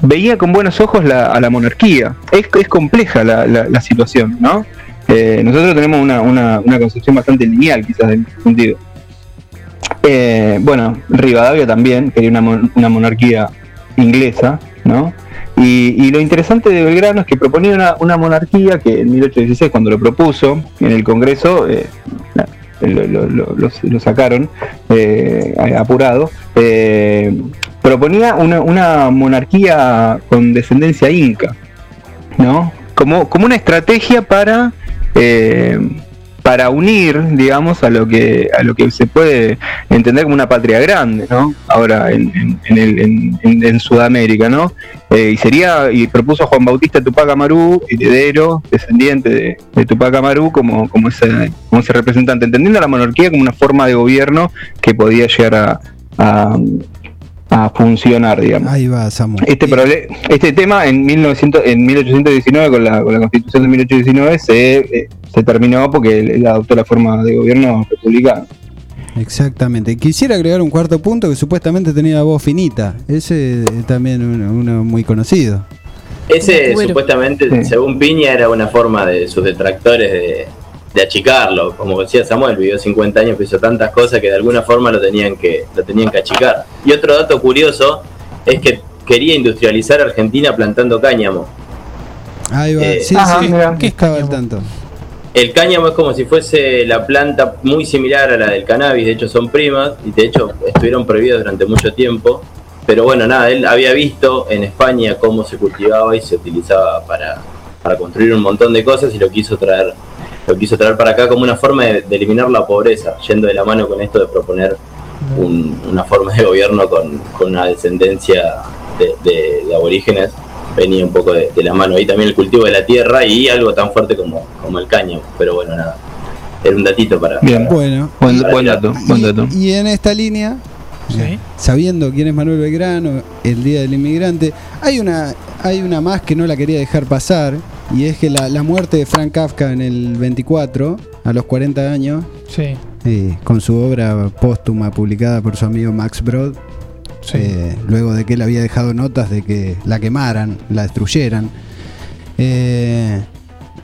[0.00, 2.14] veía con buenos ojos la- a la monarquía.
[2.30, 4.64] Es, es compleja la, la- situación, ¿no?
[5.08, 8.78] Eh, nosotros tenemos una, una- una concepción bastante lineal, quizás, en ese sentido.
[10.02, 12.40] Eh, bueno, Rivadavia también quería una,
[12.74, 13.48] una monarquía
[13.96, 15.12] inglesa, ¿no?
[15.56, 19.70] Y, y lo interesante de Belgrano es que proponía una, una monarquía que en 1816,
[19.70, 21.86] cuando lo propuso en el Congreso, eh,
[22.80, 24.48] lo, sacaron
[24.88, 27.40] eh, apurado, eh,
[27.82, 31.54] proponía una, una monarquía con descendencia inca,
[32.38, 32.72] ¿no?
[32.94, 34.72] Como, como una estrategia para,
[35.14, 35.78] eh,
[36.44, 39.56] para unir, digamos, a lo que a lo que se puede
[39.88, 41.54] entender como una patria grande, ¿no?
[41.68, 44.74] Ahora en, en- el- en- en- Sudamérica, ¿no?
[45.08, 50.52] Eh, y sería, y propuso Juan Bautista Tupac Amaru, heredero, descendiente de, de Tupac Amaru,
[50.52, 54.52] como, como, ese, como ese representante, entendiendo la monarquía como una forma de gobierno
[54.82, 55.80] que podía llegar a,
[57.50, 58.72] a funcionar, digamos.
[58.72, 59.38] Ahí va, Samu.
[59.46, 64.76] Este, este tema en, 1900, en 1819, con la, con la constitución de 1819, se,
[64.78, 68.46] eh, se terminó porque él adoptó la forma de gobierno republicano.
[69.16, 69.96] Exactamente.
[69.96, 72.96] Quisiera agregar un cuarto punto que supuestamente tenía voz finita.
[73.06, 75.64] Ese eh, también uno, uno muy conocido.
[76.28, 76.88] Ese Bueno.
[76.88, 77.68] supuestamente, Sí.
[77.68, 80.46] según Piña, era una forma de sus detractores de,
[80.94, 81.76] de achicarlo.
[81.76, 85.36] Como decía Samuel, vivió 50 años, hizo tantas cosas que de alguna forma lo tenían
[85.36, 86.64] que, lo tenían que achicar.
[86.84, 88.02] Y otro dato curioso
[88.46, 91.46] es que quería industrializar Argentina plantando cáñamo.
[92.50, 92.82] Ahí va.
[92.82, 93.48] Eh, sí, ajá, sí.
[93.48, 93.76] mira.
[93.78, 94.60] ¿Qué estaba al tanto?
[95.34, 99.12] el cáñamo es como si fuese la planta muy similar a la del cannabis, de
[99.12, 102.40] hecho son primas y de hecho estuvieron prohibidas durante mucho tiempo.
[102.86, 107.42] Pero bueno, nada, él había visto en España cómo se cultivaba y se utilizaba para,
[107.82, 109.94] para construir un montón de cosas y lo quiso traer,
[110.46, 113.54] lo quiso traer para acá como una forma de, de eliminar la pobreza, yendo de
[113.54, 114.76] la mano con esto de proponer
[115.38, 118.56] un- una forma de gobierno con, con una descendencia
[118.98, 120.30] de, de- de aborígenes
[120.76, 121.96] venía un poco de, de la mano.
[121.96, 125.20] Ahí también el cultivo de la tierra y algo tan fuerte como, como el caño.
[125.38, 125.96] Pero bueno, nada.
[126.64, 127.38] Era un datito para.
[127.40, 127.66] Bien.
[127.70, 129.46] Bueno, Buen, buen dato, buen dato.
[129.52, 130.56] y en esta línea,
[131.08, 131.38] Sí.
[131.58, 136.34] sabiendo quién es Manuel Belgrano, el Día del Inmigrante, hay una, hay una más que
[136.34, 137.54] no la quería dejar pasar,
[137.92, 141.92] y es que la, la muerte de Frank Kafka en el 24, a los 40
[141.92, 146.54] años, Sí, eh, con su obra póstuma publicada por su amigo Max Brod,
[147.20, 147.38] sí.
[147.38, 151.50] eh, luego de que él había dejado notas de que la quemaran, la destruyeran.
[152.38, 153.20] Eh,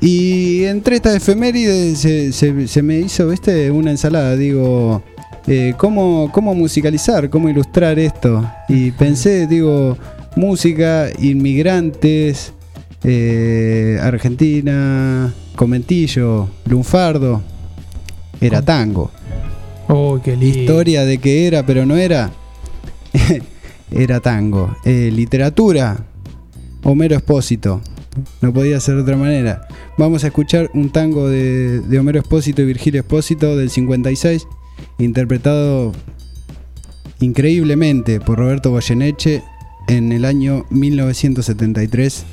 [0.00, 3.70] y entre estas efemérides se, se- se me hizo, ¿viste?
[3.70, 5.02] Una ensalada, digo,
[5.76, 8.48] ¿cómo, ¿cómo musicalizar, cómo ilustrar esto?
[8.68, 9.98] Y pensé, digo,
[10.36, 12.52] música, inmigrantes,
[13.04, 17.42] eh, Argentina, Comentillo, Lunfardo,
[18.40, 19.10] era tango.
[19.88, 20.58] Oh, qué lindo.
[20.58, 22.30] Historia de que era, pero no era.
[23.90, 24.76] era tango.
[24.84, 26.06] Eh, literatura.
[26.82, 27.80] Homero Espósito.
[28.40, 29.68] No podía ser de otra manera.
[29.98, 34.46] Vamos a escuchar un tango de, de Homero Espósito y Virgilio Espósito del 56,
[34.98, 35.92] interpretado
[37.20, 39.42] increíblemente por Roberto Goyeneche
[39.88, 42.24] en el año 1973.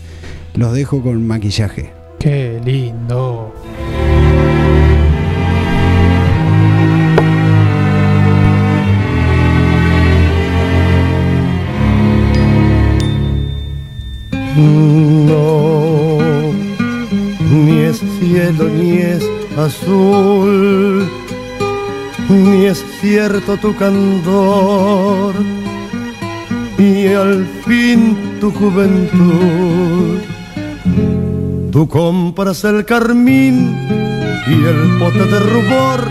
[0.58, 1.94] Los dejo con maquillaje.
[2.20, 3.54] Qué lindo.
[14.56, 16.18] No,
[17.52, 19.24] ni es cielo ni es
[19.56, 21.08] azul,
[22.30, 25.36] ni es cierto tu candor,
[26.80, 30.22] y al fin tu juventud.
[31.72, 33.76] Tú compras el carmín
[34.48, 36.08] y el pote de rubor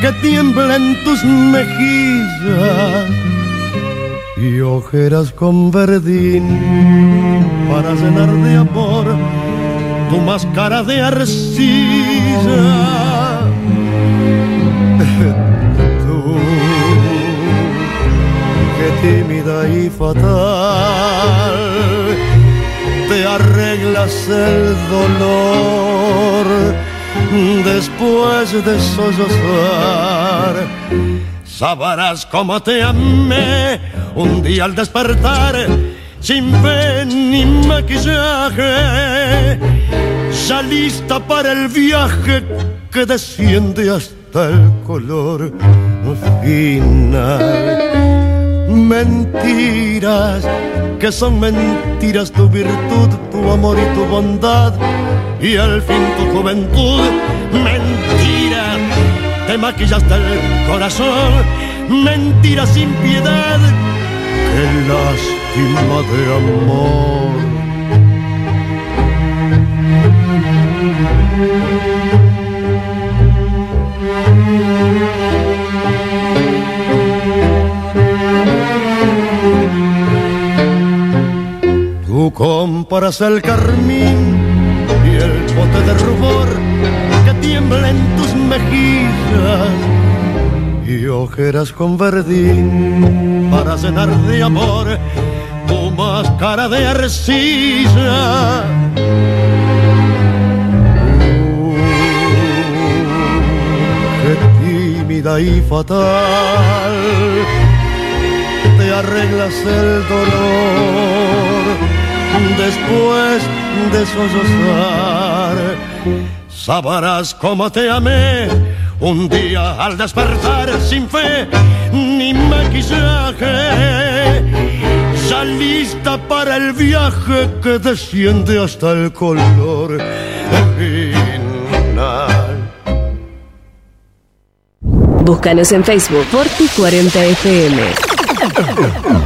[0.00, 3.06] que tiembla en tus mejillas
[4.36, 6.44] y ojeras con verdín
[7.70, 9.06] para llenar de amor
[10.10, 12.62] tu máscara de arcilla.
[16.06, 16.36] Tú,
[18.76, 21.55] que tímida y fatal,
[23.76, 26.46] arreglas el dolor
[27.64, 30.54] después de sollozar.
[31.44, 33.80] Sabrás cómo te amé
[34.14, 35.54] un día al despertar,
[36.20, 39.58] sin fe ni maquillaje,
[40.48, 42.42] ya lista para el viaje
[42.90, 45.52] que desciende hasta el color
[46.42, 47.76] final.
[48.68, 50.44] Mentiras,
[50.98, 54.74] que son mentiras tu virtud, tu amor y tu bondad,
[55.40, 57.00] y al fin tu juventud.
[57.52, 58.76] Mentira,
[59.46, 61.32] te maquillaste el corazón,
[61.88, 63.60] mentira sin piedad,
[64.50, 67.36] qué lástima de amor.
[82.26, 84.36] Tú compras el carmín
[85.06, 86.48] y el bote de rubor
[87.24, 89.70] que tiembla en tus mejillas
[90.84, 94.98] y ojeras con verdín para llenar de amor
[95.68, 98.64] tu máscara de arcilla.
[101.60, 101.76] Uh,
[104.24, 104.36] qué
[104.66, 106.92] tímida y fatal
[108.78, 111.55] te arreglas el dolor
[112.56, 113.42] después
[113.92, 115.76] de sollozar.
[116.48, 118.48] Sabrás cómo te amé
[119.00, 121.48] un día al despertar sin fe
[121.92, 123.46] ni maquillaje.
[125.28, 129.98] Ya lista para el viaje que desciende hasta el color
[130.76, 131.26] final.
[134.80, 139.25] Búscanos en Facebook Forti40FM.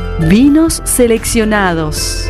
[0.27, 2.29] vinos seleccionados.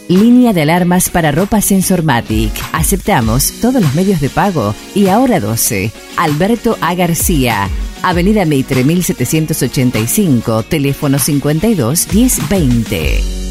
[0.07, 2.51] Línea de alarmas para ropa Sensormatic.
[2.73, 5.91] Aceptamos todos los medios de pago y ahora 12.
[6.17, 6.93] Alberto A.
[6.95, 7.69] García.
[8.03, 13.50] Avenida Meitre 1785, teléfono 52 1020.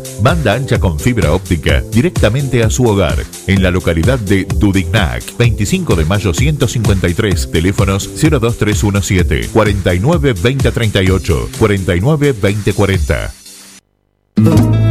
[0.21, 3.17] Banda ancha con fibra óptica directamente a su hogar,
[3.47, 14.90] en la localidad de Dudignac, 25 de mayo 153, teléfonos 02317 49 2038, 49 2040.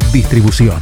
[0.11, 0.81] Distribución.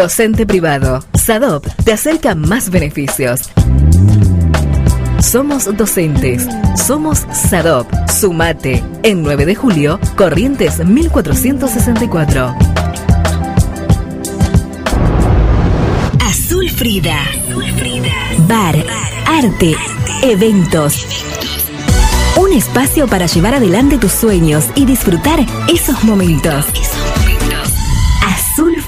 [0.00, 1.04] Docente privado.
[1.12, 3.50] SADOP te acerca más beneficios.
[5.20, 6.46] Somos docentes.
[6.74, 7.86] Somos SADOP.
[8.08, 8.82] Sumate.
[9.02, 12.54] En 9 de julio, Corrientes 1464.
[16.26, 17.18] Azul Frida.
[18.48, 18.76] Bar,
[19.26, 19.76] arte,
[20.22, 21.06] eventos.
[22.38, 26.64] Un espacio para llevar adelante tus sueños y disfrutar esos momentos.
[26.64, 26.99] Azul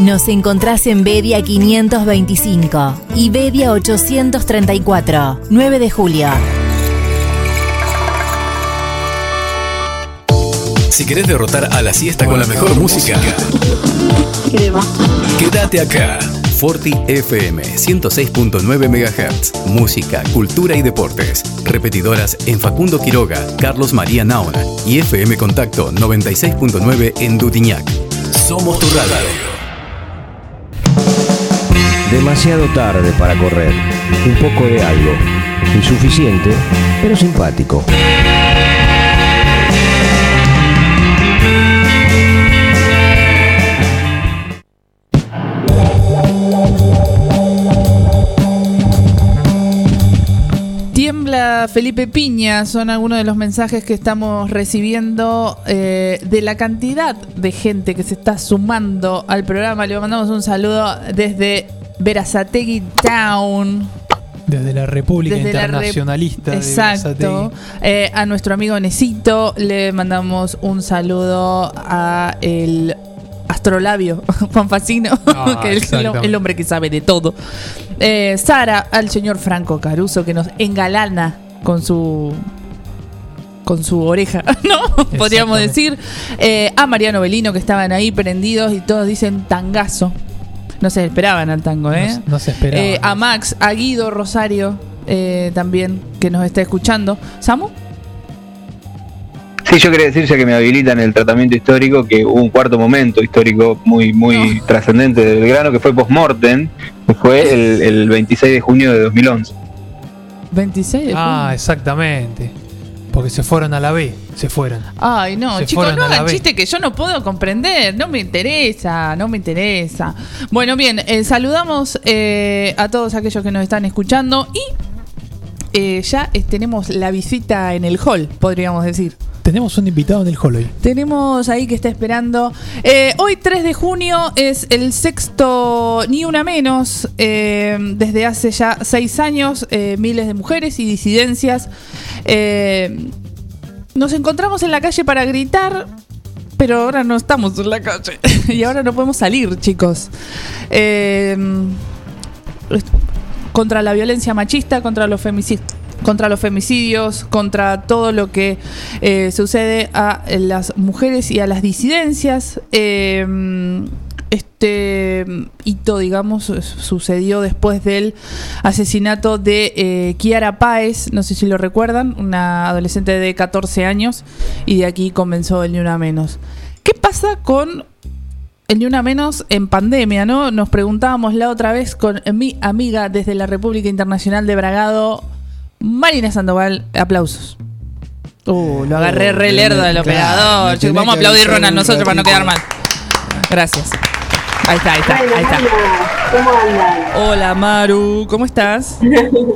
[0.00, 6.28] Nos encontrás en Bedia 525 y Bedia 834, 9 de julio.
[10.90, 13.18] Si querés derrotar a la siesta con la mejor música,
[15.38, 16.18] quédate acá.
[16.58, 19.66] Forti FM 106.9 MHz.
[19.66, 21.42] Música, cultura y deportes.
[21.64, 27.84] Repetidoras en Facundo Quiroga, Carlos María Naona y FM Contacto 96.9 en Dutiñac.
[28.32, 29.65] Somos tu radio.
[32.10, 33.72] Demasiado tarde para correr.
[34.24, 35.10] Un poco de algo.
[35.74, 36.50] Insuficiente,
[37.02, 37.82] pero simpático.
[50.92, 57.16] Tiembla Felipe Piña, son algunos de los mensajes que estamos recibiendo eh, de la cantidad
[57.16, 59.88] de gente que se está sumando al programa.
[59.88, 61.66] Le mandamos un saludo desde
[61.98, 63.88] Verazategui Town.
[64.46, 66.54] Desde la República Desde la Internacionalista.
[66.54, 67.52] Exacto.
[67.82, 72.96] Eh, a nuestro amigo Necito le mandamos un saludo a el
[73.48, 74.22] astrolabio
[74.52, 77.34] Juan Facino, Ah, que es el hombre que sabe de todo.
[77.98, 82.32] Eh, Sara, al señor Franco Caruso que nos engalana con su
[83.64, 85.04] con su oreja, ¿no?
[85.18, 85.98] Podríamos decir.
[86.38, 90.12] Eh, a Mariano Belino que estaban ahí prendidos y todos dicen tangazo.
[90.80, 92.08] No se esperaban al tango, ¿eh?
[92.26, 92.82] No, no se esperaba.
[92.82, 97.16] Eh, a Max, a Guido Rosario eh, también, que nos está escuchando.
[97.40, 97.68] ¿Samu?
[99.68, 102.78] Sí, yo quería decir, ya que me habilitan el tratamiento histórico, que hubo un cuarto
[102.78, 106.68] momento histórico muy muy trascendente de Belgrano, que fue post-mortem,
[107.06, 109.52] que fue el, el 26 de junio de 2011.
[110.52, 111.54] 26 de Ah, junio.
[111.54, 112.50] exactamente.
[113.10, 114.14] Porque se fueron a la B.
[114.36, 114.82] Se fueron.
[114.98, 117.96] Ay, no, Se chicos, no hagan chiste que yo no puedo comprender.
[117.96, 120.14] No me interesa, no me interesa.
[120.50, 124.60] Bueno, bien, eh, saludamos eh, a todos aquellos que nos están escuchando y
[125.72, 129.16] eh, ya tenemos la visita en el hall, podríamos decir.
[129.46, 130.66] Tenemos un invitado en el hall hoy.
[130.80, 132.52] Tenemos ahí que está esperando.
[132.82, 137.08] Eh, hoy 3 de junio es el sexto Ni Una Menos.
[137.16, 141.68] eh, desde hace ya seis años, eh, miles de mujeres y disidencias.
[143.96, 145.86] Nos encontramos en la calle para gritar,
[146.56, 148.18] pero ahora no estamos en la calle.
[148.48, 150.10] y ahora no podemos salir, chicos.
[150.70, 151.36] Eh,
[153.52, 158.58] contra la violencia machista, contra los femicidios contra los femicidios, contra todo lo que
[159.00, 162.60] eh, sucede a las mujeres y a las disidencias.
[162.70, 163.26] Eh,
[164.30, 165.24] este
[165.64, 168.14] hito, digamos, sucedió después del
[168.62, 174.24] asesinato de eh, Kiara Páez, no sé si lo recuerdan, una adolescente de 14 años,
[174.66, 176.38] y de aquí comenzó el Ni Una Menos.
[176.82, 177.84] ¿Qué pasa con
[178.68, 180.50] el Ni Una Menos en pandemia, ¿no?
[180.50, 185.22] Nos preguntábamos la otra vez con mi amiga desde la República Internacional de Bragado,
[185.78, 186.84] Marina Sandoval.
[186.94, 187.58] Aplausos.
[188.46, 190.94] Uh, lo agarré re lerdo del Claro, operador.
[190.94, 192.58] vamos a aplaudir Ronald nosotros para no quedar mal.
[193.50, 193.90] Gracias.
[194.68, 195.58] Ahí está, ahí está, ahí está.
[196.36, 197.28] ¿Cómo andan?
[197.28, 198.98] Hola Maru, ¿cómo estás?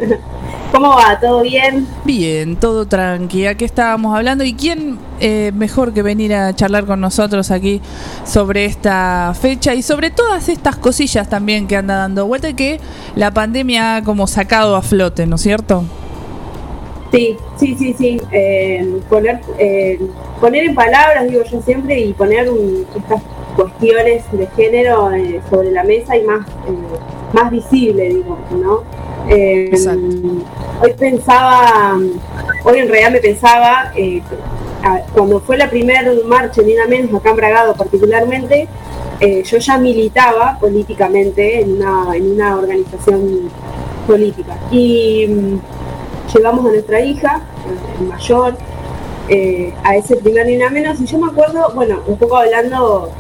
[0.73, 1.19] ¿Cómo va?
[1.19, 1.85] ¿Todo bien?
[2.05, 3.45] Bien, todo tranqui.
[3.47, 4.45] Aquí estábamos hablando.
[4.45, 7.81] ¿Y quién eh, mejor que venir a charlar con nosotros aquí
[8.25, 12.79] sobre esta fecha y sobre todas estas cosillas también que anda dando vuelta y que
[13.17, 15.83] la pandemia ha como sacado a flote, ¿no es cierto?
[17.11, 18.21] Sí, sí, sí, sí.
[18.31, 20.01] Eh, poner, eh,
[20.41, 23.21] poner en palabras, digo yo siempre, y poner un- estas
[23.61, 28.83] cuestiones de género eh, sobre la mesa y más, eh, más visible, digo, ¿no?
[29.29, 29.71] Eh,
[30.83, 31.99] hoy pensaba,
[32.65, 34.23] hoy en realidad me pensaba, eh,
[34.83, 38.67] a- cuando fue la primera marcha, ni una menos, acá en Bragado particularmente,
[39.21, 43.51] eh, yo ya militaba políticamente en una, en una organización
[44.07, 44.57] política.
[44.71, 45.61] Y mm,
[46.35, 47.43] llevamos a nuestra hija,
[48.01, 48.57] eh, mayor,
[49.29, 50.99] eh, a ese primer ni menos.
[51.01, 53.11] Y yo me acuerdo, bueno, un poco hablando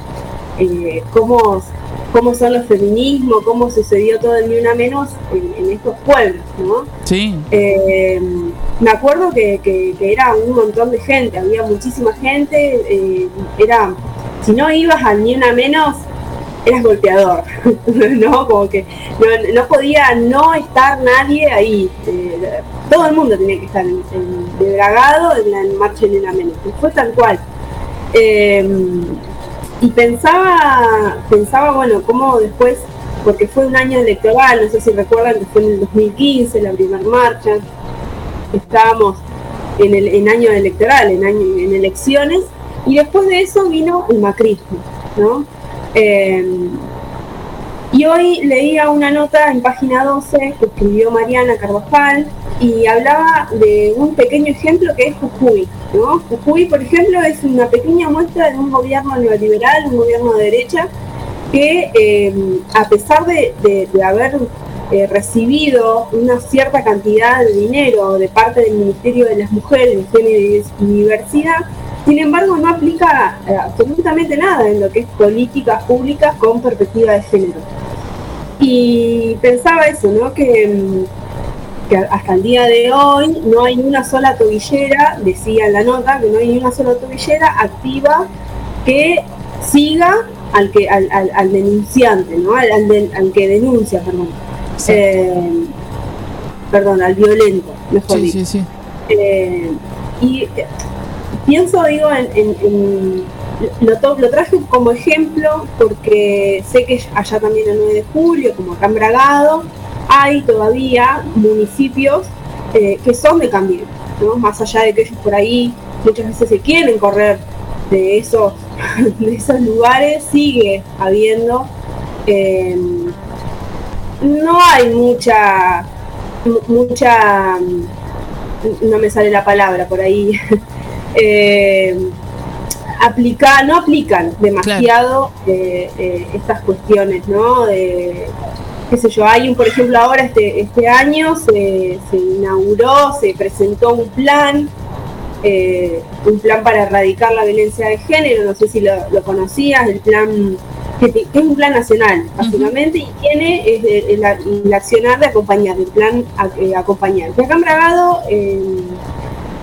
[0.60, 1.62] eh, cómo,
[2.12, 6.44] cómo son los feminismos, cómo sucedió todo el ni una menos en, en estos pueblos,
[6.58, 6.84] ¿no?
[7.04, 7.34] Sí.
[7.50, 8.20] Eh,
[8.80, 12.56] me acuerdo que, que- que era un montón de gente, había muchísima gente,
[12.88, 13.94] eh, era,
[14.44, 15.96] si no ibas al ni una menos,
[16.66, 17.42] eras golpeador,
[17.86, 18.46] ¿no?
[18.46, 18.84] Como que
[19.18, 24.02] no, no podía no estar nadie ahí, eh, todo el mundo tenía que estar en,
[24.12, 27.38] en- de Bragado en la marcha ni una menos, fue tal cual.
[28.12, 28.68] Eh,
[29.80, 32.78] y pensaba, pensaba, bueno, cómo después,
[33.24, 36.72] porque fue un año electoral, no sé si recuerdan que fue en el 2015 la
[36.72, 37.56] primera marcha,
[38.52, 39.16] estábamos
[39.78, 42.42] en el en año electoral, en año en elecciones,
[42.86, 44.78] y después de eso vino el macrismo,
[45.16, 45.44] ¿no?
[45.94, 46.70] Eh,
[47.92, 52.28] Y hoy leía una nota en página 12 que escribió Mariana Carvajal
[52.60, 55.66] y hablaba de un pequeño ejemplo que es Jujuy.
[55.94, 56.20] ¿no?
[56.28, 60.88] Jujuy, por ejemplo, es una pequeña muestra de un gobierno neoliberal, un gobierno de derecha,
[61.50, 64.38] que eh, a pesar de, haber
[64.92, 70.64] eh, recibido una cierta cantidad de dinero de parte del Ministerio de las Mujeres, Género
[70.80, 71.64] y Diversidad,
[72.06, 77.14] sin embargo no aplica eh, absolutamente nada en lo que es políticas públicas con perspectiva
[77.14, 77.60] de género.
[78.60, 80.34] Y pensaba eso, ¿no?
[80.34, 81.04] Que, mm,
[81.90, 86.20] que hasta el día de hoy no hay una sola tobillera, decía en la nota,
[86.20, 88.26] que no hay ni una sola tobillera activa
[88.86, 89.16] que
[89.60, 90.14] siga
[90.52, 92.54] al que al, al- al denunciante, ¿no?
[92.54, 92.68] Al,
[93.34, 94.28] que denuncia, perdón.
[94.88, 95.64] Eh,
[96.70, 98.38] perdón, al violento, mejor Sí, dicho.
[98.38, 98.64] sí, sí.
[99.08, 99.72] Eh,
[100.22, 100.66] y eh,
[101.46, 103.24] pienso, digo, en, en- en-
[103.80, 108.72] lo, lo traje como ejemplo porque sé que allá también el 9 de julio, como
[108.72, 109.64] acá en Bragado,
[110.12, 112.26] hay todavía municipios
[112.74, 113.84] eh, que son de cambio,
[114.20, 114.36] ¿no?
[114.36, 115.72] más allá de que ellos por ahí
[116.04, 117.38] muchas veces se quieren correr
[117.90, 118.52] de esos,
[119.20, 121.66] de esos lugares, sigue habiendo,
[122.26, 122.76] eh,
[124.22, 125.84] no hay mucha,
[126.44, 127.58] mu- mucha,
[128.82, 130.32] no me sale la palabra por ahí,
[131.14, 131.98] eh,
[133.00, 137.66] aplicar, no aplican demasiado eh, eh, estas cuestiones, ¿no?
[137.66, 138.26] De,
[138.90, 143.32] qué sé yo, hay un, por ejemplo, ahora este, este año se, se inauguró, se
[143.34, 144.68] presentó un plan,
[145.44, 149.88] eh, un plan para erradicar la violencia de género, no sé si lo, lo conocías,
[149.88, 150.56] el plan,
[150.98, 155.78] que, es un plan nacional, básicamente, y tiene es, el, el- el accionar de acompañar,
[155.78, 156.24] el plan
[156.58, 157.30] eh, acompañar.
[157.32, 158.60] Que acá en Bragado, eh,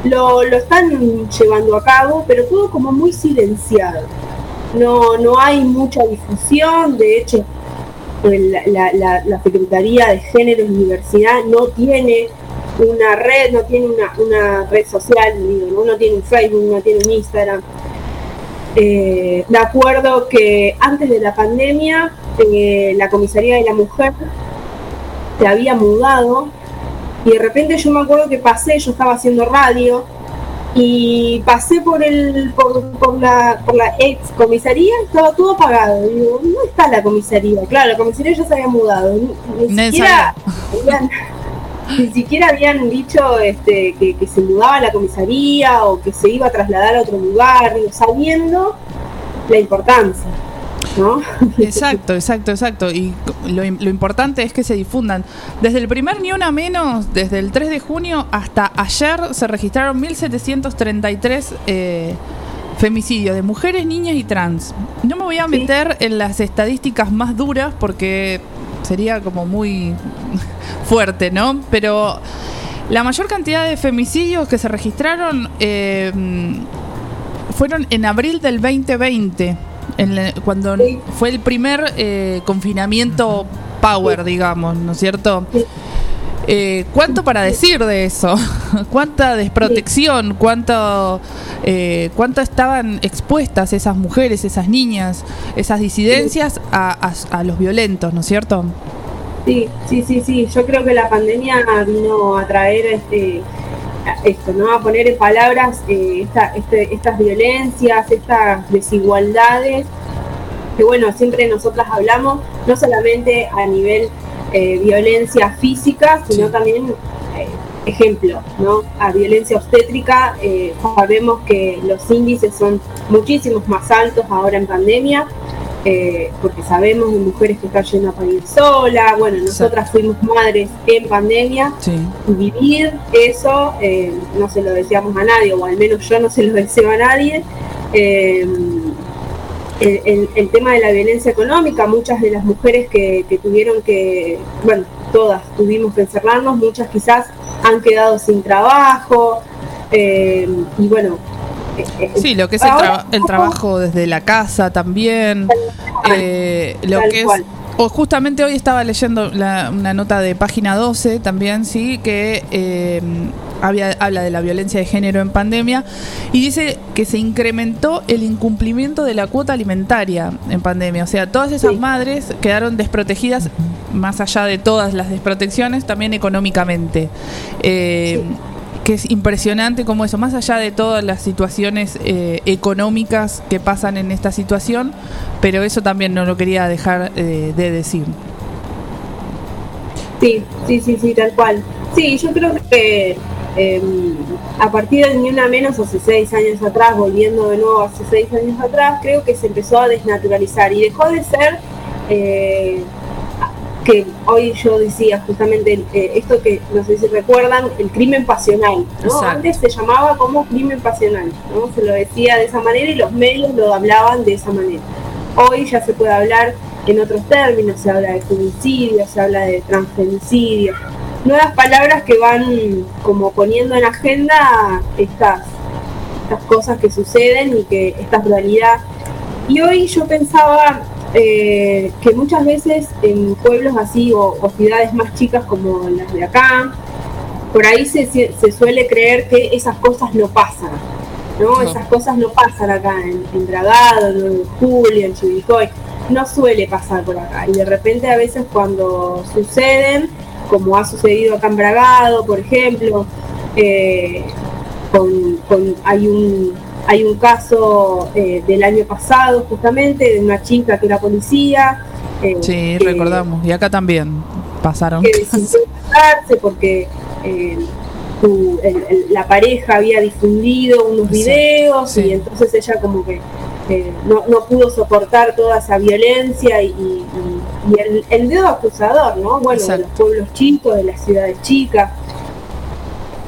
[0.06, 4.08] lo, lo están llevando a cabo, pero todo como muy silenciado.
[4.74, 7.44] No, no hay mucha difusión, de hecho,
[8.24, 12.28] la, la- la- Secretaría de Género y Diversidad no tiene
[12.80, 15.96] una red, no tiene una, una red social, digo, ¿no?
[15.98, 17.62] tiene un Facebook, no tiene un Instagram.
[18.76, 24.14] Eh, me acuerdo que antes de la pandemia, eh, la Comisaría de la Mujer
[25.40, 26.50] se había mudado
[27.26, 30.06] y de repente yo me acuerdo que pasé, yo estaba haciendo radio
[30.78, 36.08] y pasé por el por, por la por la ex comisaría, estaba todo apagado.
[36.08, 37.66] Digo, no está la comisaría.
[37.66, 39.16] Claro, la comisaría ya se había mudado.
[39.58, 40.36] Ni, siquiera
[40.80, 41.10] habían,
[41.98, 46.48] ni siquiera habían dicho este, que, que se mudaba la comisaría o que se iba
[46.48, 48.76] a trasladar a otro lugar, digo, sabiendo
[49.50, 50.30] la importancia.
[50.98, 51.22] ¿No?
[51.58, 52.92] Exacto, exacto, exacto.
[52.92, 53.14] Y
[53.46, 55.24] lo, lo importante es que se difundan.
[55.62, 60.02] Desde el primer Ni Una Menos, desde el 3 de junio hasta ayer, se registraron
[60.02, 62.16] 1.733 eh,
[62.78, 64.74] femicidios de mujeres, niñas y trans.
[65.04, 68.40] No me voy a meter en las estadísticas más duras porque
[68.84, 69.94] sería como muy
[70.86, 71.62] fuerte, ¿no?
[71.72, 72.20] Pero
[72.90, 76.12] la mayor cantidad de femicidios que se registraron eh,
[77.58, 79.58] fueron en abril del 2020,
[79.98, 80.76] en cuando
[81.18, 83.46] fue el primer eh, confinamiento
[83.82, 85.46] power, digamos, ¿no es cierto?
[86.50, 88.36] Eh, ¿Cuánto para decir de eso?
[88.92, 90.36] ¿Cuánta desprotección?
[90.36, 91.20] ¿Cuánto,
[91.64, 95.26] eh, ¿Cuánto estaban expuestas esas mujeres, esas niñas,
[95.58, 98.64] esas disidencias a, a- a los violentos, ¿no es cierto?
[99.46, 100.48] Sí, sí, sí, sí.
[100.54, 103.42] Yo creo que la pandemia vino a traer este
[104.26, 104.72] esto, ¿no?
[104.74, 109.86] A poner en palabras eh, esta- este- estas violencias, estas desigualdades,
[110.76, 114.10] que bueno, siempre nosotras hablamos, no solamente a nivel
[114.54, 116.88] eh, violencia física, sino también,
[117.38, 117.48] eh,
[117.86, 118.84] ejemplo, ¿no?
[119.00, 122.80] A violencia obstétrica, eh, sabemos que los índices son
[123.10, 125.28] muchísimos más altos ahora en pandemia,
[125.90, 130.68] eh, porque sabemos de mujeres que están yendo a parir sola, bueno, nosotras fuimos madres
[130.86, 131.72] en pandemia,
[132.28, 136.30] y vivir eso eh, no se lo deseamos a nadie, o al menos yo no
[136.30, 137.42] se lo deseo a nadie.
[137.94, 138.46] Eh,
[139.80, 143.82] el, el- el tema de la violencia económica, muchas de las mujeres que, que tuvieron
[143.84, 144.84] que, bueno,
[145.14, 147.28] todas tuvimos que encerrarnos, muchas quizás
[147.64, 149.40] han quedado sin trabajo,
[149.92, 151.18] eh, y bueno.
[152.22, 152.62] Sí, lo que es
[153.12, 155.48] el, trabajo desde la casa también.
[156.16, 157.28] eh, lo que es.
[157.80, 163.02] O justamente hoy estaba leyendo la- una nota de página 12 también, sí, que eh,
[163.62, 165.86] había, habla de la violencia de género en pandemia
[166.34, 171.04] y dice que se incrementó el incumplimiento de la cuota alimentaria en pandemia.
[171.04, 173.50] O sea, todas esas madres quedaron desprotegidas,
[173.94, 177.10] más allá de todas las desprotecciones, también económicamente.
[177.62, 178.24] Eh,
[178.88, 183.98] que es impresionante como eso, más allá de todas las situaciones eh, económicas que pasan
[183.98, 184.94] en esta situación,
[185.42, 188.06] pero eso también no lo quería dejar eh, de decir.
[190.22, 191.62] Sí, sí, sí, sí, tal cual.
[191.96, 193.18] Sí, yo creo que
[193.58, 193.82] eh,
[194.58, 198.28] a partir de ni una menos hace seis años atrás, volviendo de nuevo hace seis
[198.32, 201.60] años atrás, creo que se empezó a desnaturalizar y dejó de ser
[202.10, 202.84] eh,
[203.88, 208.86] que hoy yo decía justamente eh, esto que no sé si recuerdan, el crimen pasional.
[209.24, 211.74] Antes se llamaba como crimen pasional, ¿no?
[211.74, 214.82] Se lo decía de esa manera y los medios lo hablaban de esa manera.
[215.38, 216.54] Hoy ya se puede hablar
[216.86, 220.74] en otros términos, se habla de femicidio, se habla de transfemicidio,
[221.24, 225.44] nuevas palabras que van como poniendo en agenda estas,
[226.24, 228.80] estas cosas que suceden y que esta realidad.
[229.48, 230.82] Y hoy yo pensaba
[231.14, 236.24] eh, que muchas veces en pueblos así o, o ciudades más chicas como las de
[236.24, 236.74] acá,
[237.54, 240.72] por ahí se, se- se suele creer que esas cosas no pasan,
[241.40, 241.62] ¿no?
[241.62, 245.70] Esas cosas no pasan acá en, en Dragado, en 9 de Julio, en Chivilcoy,
[246.10, 247.48] no suele pasar por acá.
[247.48, 250.10] Y de repente a veces cuando suceden,
[250.50, 253.06] como ha sucedido acá en Bragado, por ejemplo,
[253.56, 254.24] eh,
[254.92, 256.54] con, con- hay un
[256.88, 261.86] hay un caso eh, del año pasado justamente de una chica que era policía
[262.24, 263.46] eh, Sí, que- recordamos.
[263.46, 264.24] Y acá también
[264.64, 265.04] pasaron.
[265.04, 265.60] que decidió
[265.92, 266.88] casarse porque
[267.24, 267.58] eh,
[268.22, 273.22] su- el- el- la pareja había difundido unos videos y entonces ella como que
[273.70, 277.06] eh, no, no pudo soportar toda esa violencia y, y-
[277.70, 279.40] y- y el, el dedo acusador, ¿no?
[279.42, 281.92] Bueno, de los pueblos chicos, de las ciudades chicas.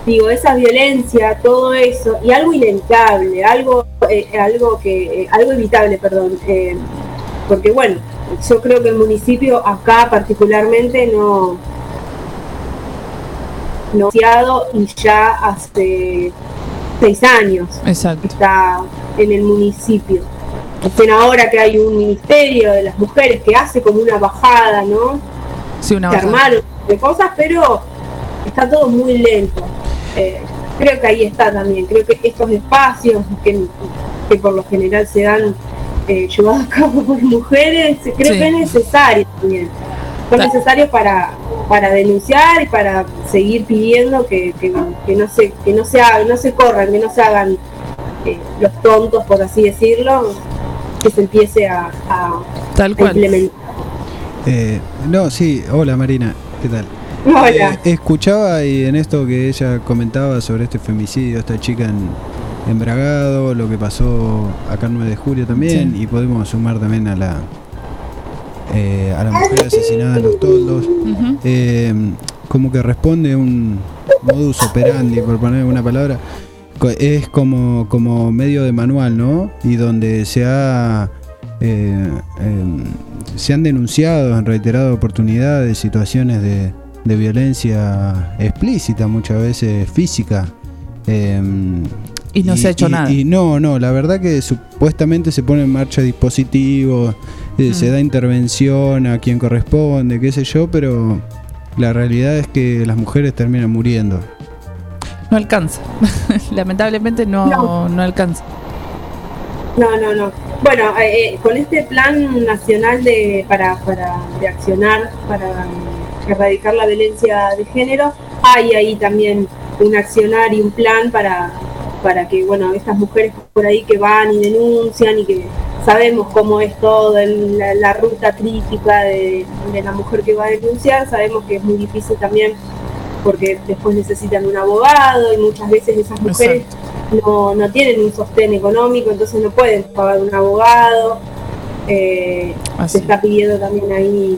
[0.09, 5.99] Digo, esa violencia, todo eso, y algo inevitable, algo, eh, algo que, eh, algo evitable,
[5.99, 6.75] perdón, eh,
[7.47, 7.97] porque bueno,
[8.49, 11.57] yo creo que el municipio acá particularmente no
[13.93, 14.09] no
[14.73, 16.31] y ya hace
[16.99, 18.25] seis años Exacto.
[18.25, 18.81] está
[19.15, 20.23] en el municipio.
[20.83, 25.19] Dicen ahora que hay un ministerio de las mujeres que hace como una bajada, ¿no?
[25.81, 26.45] Sí, una Se bajada.
[26.45, 27.81] armaron de cosas, pero
[28.47, 29.63] está todo muy lento.
[30.15, 30.39] Eh,
[30.77, 31.85] creo que ahí está también.
[31.85, 33.65] Creo que estos espacios que,
[34.29, 35.55] que por lo general se dan
[36.07, 38.39] eh, llevados a cabo por mujeres, creo Sí.
[38.39, 39.69] que es necesario también.
[40.29, 41.31] Son necesarios para,
[41.67, 44.71] para denunciar y para seguir pidiendo que, que,
[45.05, 47.57] que no se que no se hagan, no se corran, que no se hagan
[48.25, 50.33] eh, los tontos, por así decirlo,
[51.01, 52.41] que se empiece a, a-
[52.75, 53.17] Tal a cual.
[53.17, 53.59] implementar.
[54.45, 54.79] Eh,
[55.09, 56.85] no, sí, hola Marina, ¿qué tal?
[57.29, 62.09] Eh, escuchaba y en esto que ella comentaba sobre este femicidio, esta chica en,
[62.69, 67.07] en Bragado, lo que pasó acá el 9 de julio también, y podemos sumar también
[67.07, 67.37] a la
[68.73, 70.85] eh, a la mujer asesinada en los toldos,
[71.43, 71.93] eh,
[72.47, 73.79] como que responde un
[74.21, 76.19] modus operandi, por poner una palabra,
[76.99, 79.51] es como, como medio de manual, ¿no?
[79.63, 81.09] Y donde se ha
[81.61, 82.09] eh,
[82.39, 82.83] em,
[83.35, 86.73] se han denunciado en reiteradas oportunidades situaciones de,
[87.05, 90.45] de violencia explícita, muchas veces física.
[91.07, 91.83] em,
[92.33, 93.11] Y no se ha hecho y- nada.
[93.11, 97.15] Y no, no, la verdad que supuestamente se pone en marcha dispositivos,
[97.57, 97.91] eh, se Mm.
[97.91, 101.19] da intervención a quien corresponde, qué sé yo, pero
[101.77, 104.19] la realidad es que las mujeres terminan muriendo.
[105.31, 105.81] No alcanza.
[106.51, 108.01] Lamentablemente no, no.
[108.01, 108.43] alcanza.
[109.77, 110.31] No, no, no.
[110.63, 115.65] Bueno, eh, eh, con este plan nacional de para, para de accionar para
[116.31, 118.13] erradicar la violencia de género,
[118.43, 119.47] hay ahí también
[119.79, 121.51] un accionar y un plan para,
[122.03, 125.45] para que, bueno, estas mujeres por ahí que van y denuncian y que
[125.85, 130.45] sabemos cómo es todo el- la, la ruta crítica de, de la mujer que va
[130.45, 132.53] a denunciar, sabemos que es muy difícil también
[133.23, 136.63] porque después necesitan un abogado y muchas veces esas mujeres
[137.25, 141.19] no, no tienen un sostén económico, entonces no pueden pagar un abogado.
[141.87, 142.53] Eh,
[142.87, 144.37] se está pidiendo también ahí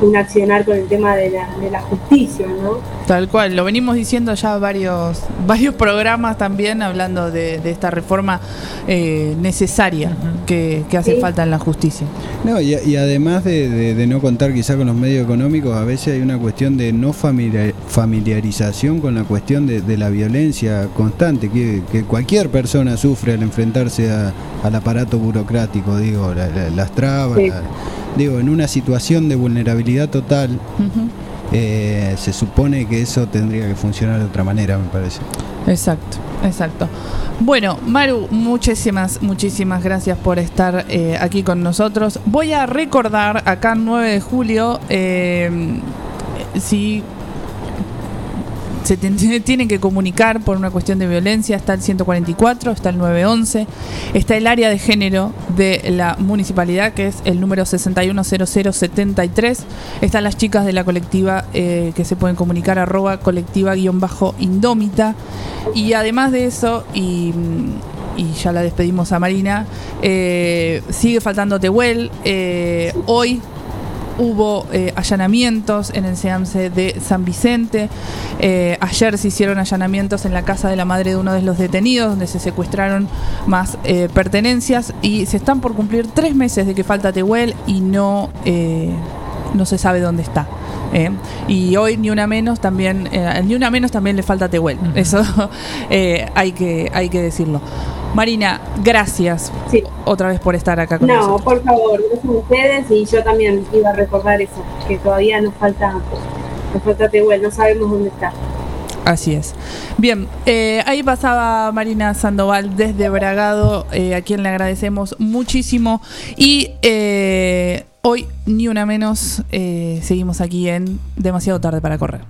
[0.00, 2.78] un accionar con el tema de la, de la justicia, ¿no?
[3.06, 8.40] Tal cual, lo venimos diciendo ya varios, varios programas también hablando de, de esta reforma
[8.88, 10.12] eh, necesaria
[10.46, 11.20] que, que hace Sí.
[11.20, 12.06] falta en la justicia.
[12.44, 15.84] No, y, y además de, de- de no contar quizá con los medios económicos, a
[15.84, 20.86] veces hay una cuestión de no familiar- familiarización con la cuestión de, de la violencia
[20.96, 24.32] constante que, que cualquier persona sufre al enfrentarse a-
[24.62, 27.48] al aparato burocrático, digo, la- la- las trabas, Sí.
[27.48, 27.62] la-
[28.16, 30.58] digo, en una situación de vulnerabilidad total,
[31.52, 35.20] eh, se supone que eso tendría que funcionar de otra manera, me parece.
[35.66, 36.88] Exacto, exacto.
[37.40, 42.20] Bueno, Maru, muchísimas, muchísimas gracias por estar eh, aquí con nosotros.
[42.26, 45.80] Voy a recordar acá el 9 de julio, eh,
[46.58, 47.02] si,
[48.90, 48.96] se
[49.40, 53.68] tienen que comunicar por una cuestión de violencia, está el 144, está el 911,
[54.14, 59.64] está el área de género de la municipalidad, que es el número 610073,
[60.00, 65.14] están las chicas de la colectiva eh, que se pueden comunicar arroba colectiva-indómita,
[65.72, 67.32] y además de eso, y,
[68.16, 69.66] y ya la despedimos a Marina,
[70.02, 73.40] eh, sigue faltando Tehuel, eh, hoy
[74.18, 77.88] hubo eh, allanamientos en el SEAMSE de San Vicente.
[78.38, 81.58] Eh, ayer se hicieron allanamientos en la casa de la madre de uno de los
[81.58, 83.08] detenidos, donde se secuestraron
[83.46, 84.92] más eh, pertenencias.
[85.02, 88.30] Y se están por cumplir tres meses de que falta Tehuel y no,
[89.54, 90.46] no se sabe dónde está.
[90.92, 91.10] Eh.
[91.48, 94.78] Y hoy ni una menos también, eh, ni una menos también le falta Tehuel.
[94.94, 95.22] Eso
[95.90, 97.60] eh, hay que hay que decirlo.
[98.14, 99.52] Marina, gracias
[100.04, 101.42] otra vez por estar acá con No, nosotros.
[101.42, 105.54] por favor, gracias a ustedes y yo también iba a recordar eso, que todavía nos
[105.54, 105.92] falta,
[106.74, 108.32] nos falta Tehuel, no sabemos dónde está.
[109.04, 109.54] Así es.
[109.96, 116.02] Bien, eh, ahí pasaba Marina Sandoval desde Bragado, eh, a quien le agradecemos muchísimo.
[116.36, 122.22] Y eh, hoy, ni una menos, eh, seguimos aquí en Demasiado tarde para correr.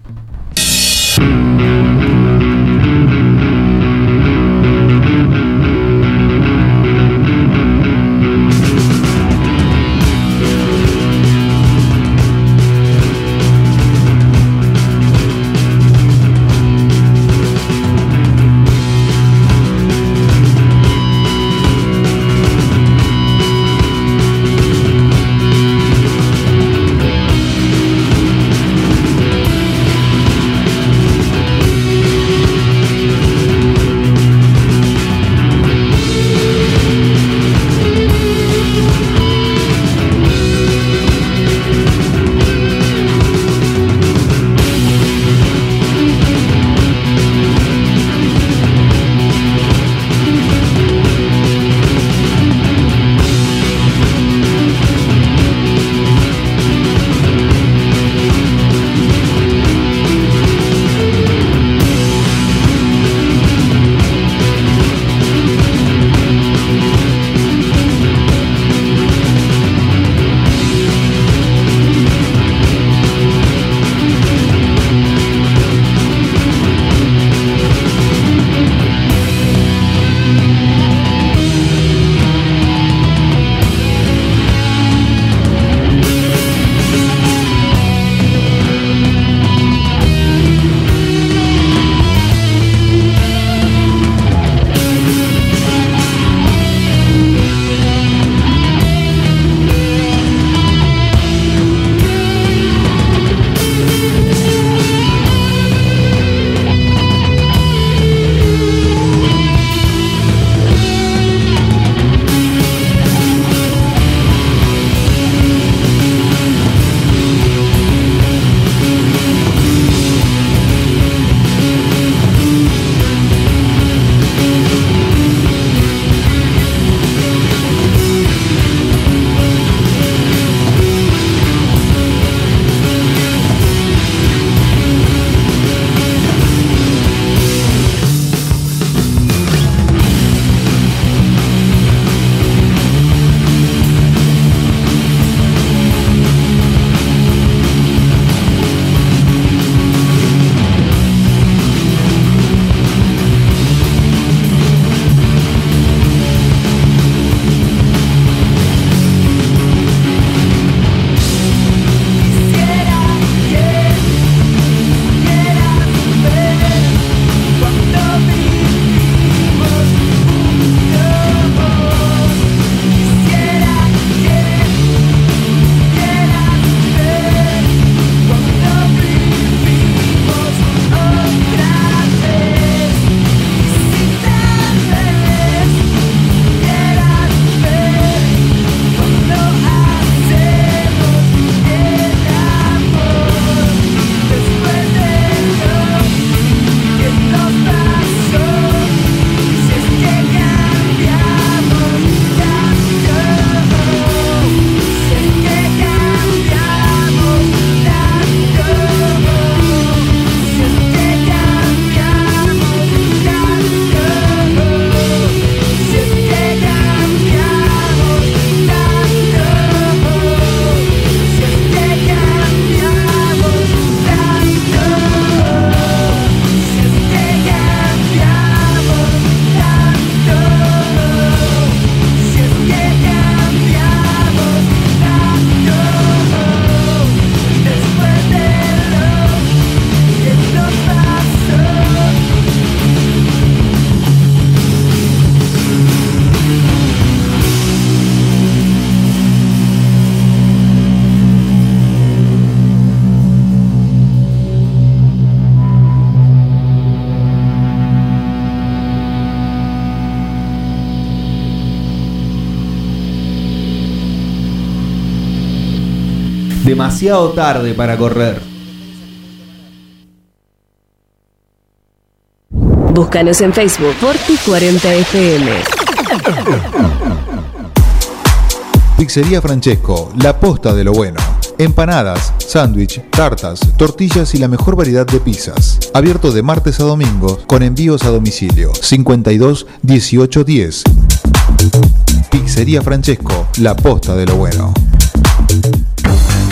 [267.10, 268.40] Demasiado tarde para correr.
[272.94, 275.50] Búscanos en Facebook Forti40FM.
[278.96, 281.18] Pizzería Francesco, la posta de lo bueno.
[281.58, 285.80] Empanadas, sándwich, tartas, tortillas y la mejor variedad de pizzas.
[285.92, 288.70] Abierto de martes a domingo con envíos a domicilio.
[288.72, 290.84] 52 18 10.
[292.30, 294.72] Pizzería Francesco, la posta de lo bueno.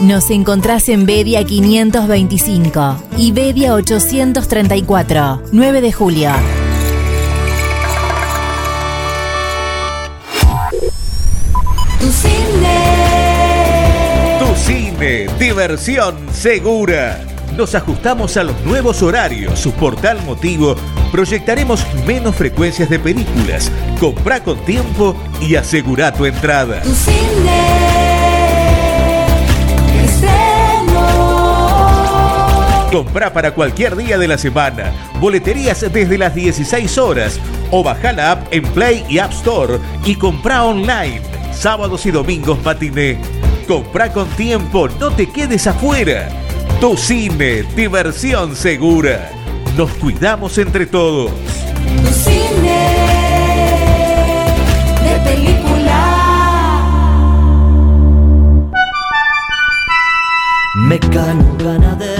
[0.00, 6.30] Nos encontrás en Bedia 525 y Bedia 834, 9 de julio.
[12.00, 12.78] Tu cine.
[14.38, 17.20] Tu cine, diversión segura.
[17.54, 19.58] Nos ajustamos a los nuevos horarios.
[19.58, 20.76] Su portal motivo.
[21.12, 23.70] Proyectaremos menos frecuencias de películas.
[23.98, 26.80] Comprá con tiempo y asegura tu entrada.
[26.80, 28.09] Tu cine.
[32.90, 34.92] Comprá para cualquier día de la semana.
[35.20, 37.38] Boleterías desde las 16 horas.
[37.70, 39.78] O baja la app en Play y App Store.
[40.04, 41.22] Y comprá online.
[41.52, 43.20] Sábados y domingos matiné.
[43.68, 44.88] Comprá con tiempo.
[44.98, 46.28] No te quedes afuera.
[46.80, 47.62] Tu cine.
[47.76, 49.30] Diversión segura.
[49.76, 51.30] Nos cuidamos entre todos.
[52.02, 52.96] Tu cine.
[55.04, 56.80] De película.
[60.88, 62.19] Mecano ganadero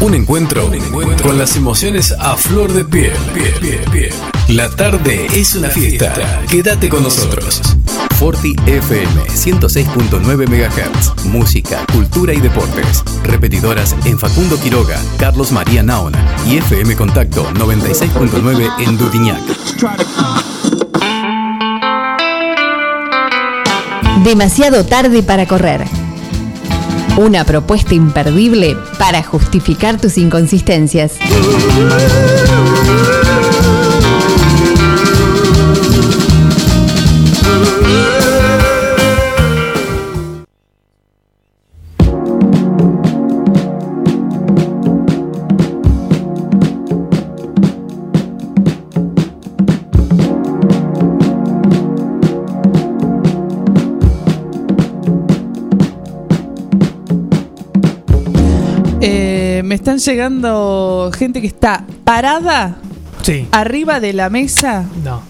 [0.00, 0.70] Un encuentro
[1.24, 3.12] con las emociones a flor de piel.
[4.46, 6.40] La tarde es una fiesta.
[6.48, 7.60] Quédate con nosotros.
[8.16, 11.24] Forti FM 106.9 MHz.
[11.24, 13.02] Música, cultura y deportes.
[13.24, 19.42] Repetidoras en Facundo Quiroga, Carlos María Naona y FM Contacto 96.9 en Dudiñac.
[24.22, 25.97] Demasiado tarde para correr.
[27.18, 31.18] Una propuesta imperdible para justificar tus inconsistencias.
[59.98, 62.76] Están llegando gente que está parada
[63.22, 63.46] Sí.
[63.52, 65.22] arriba de la mesa No.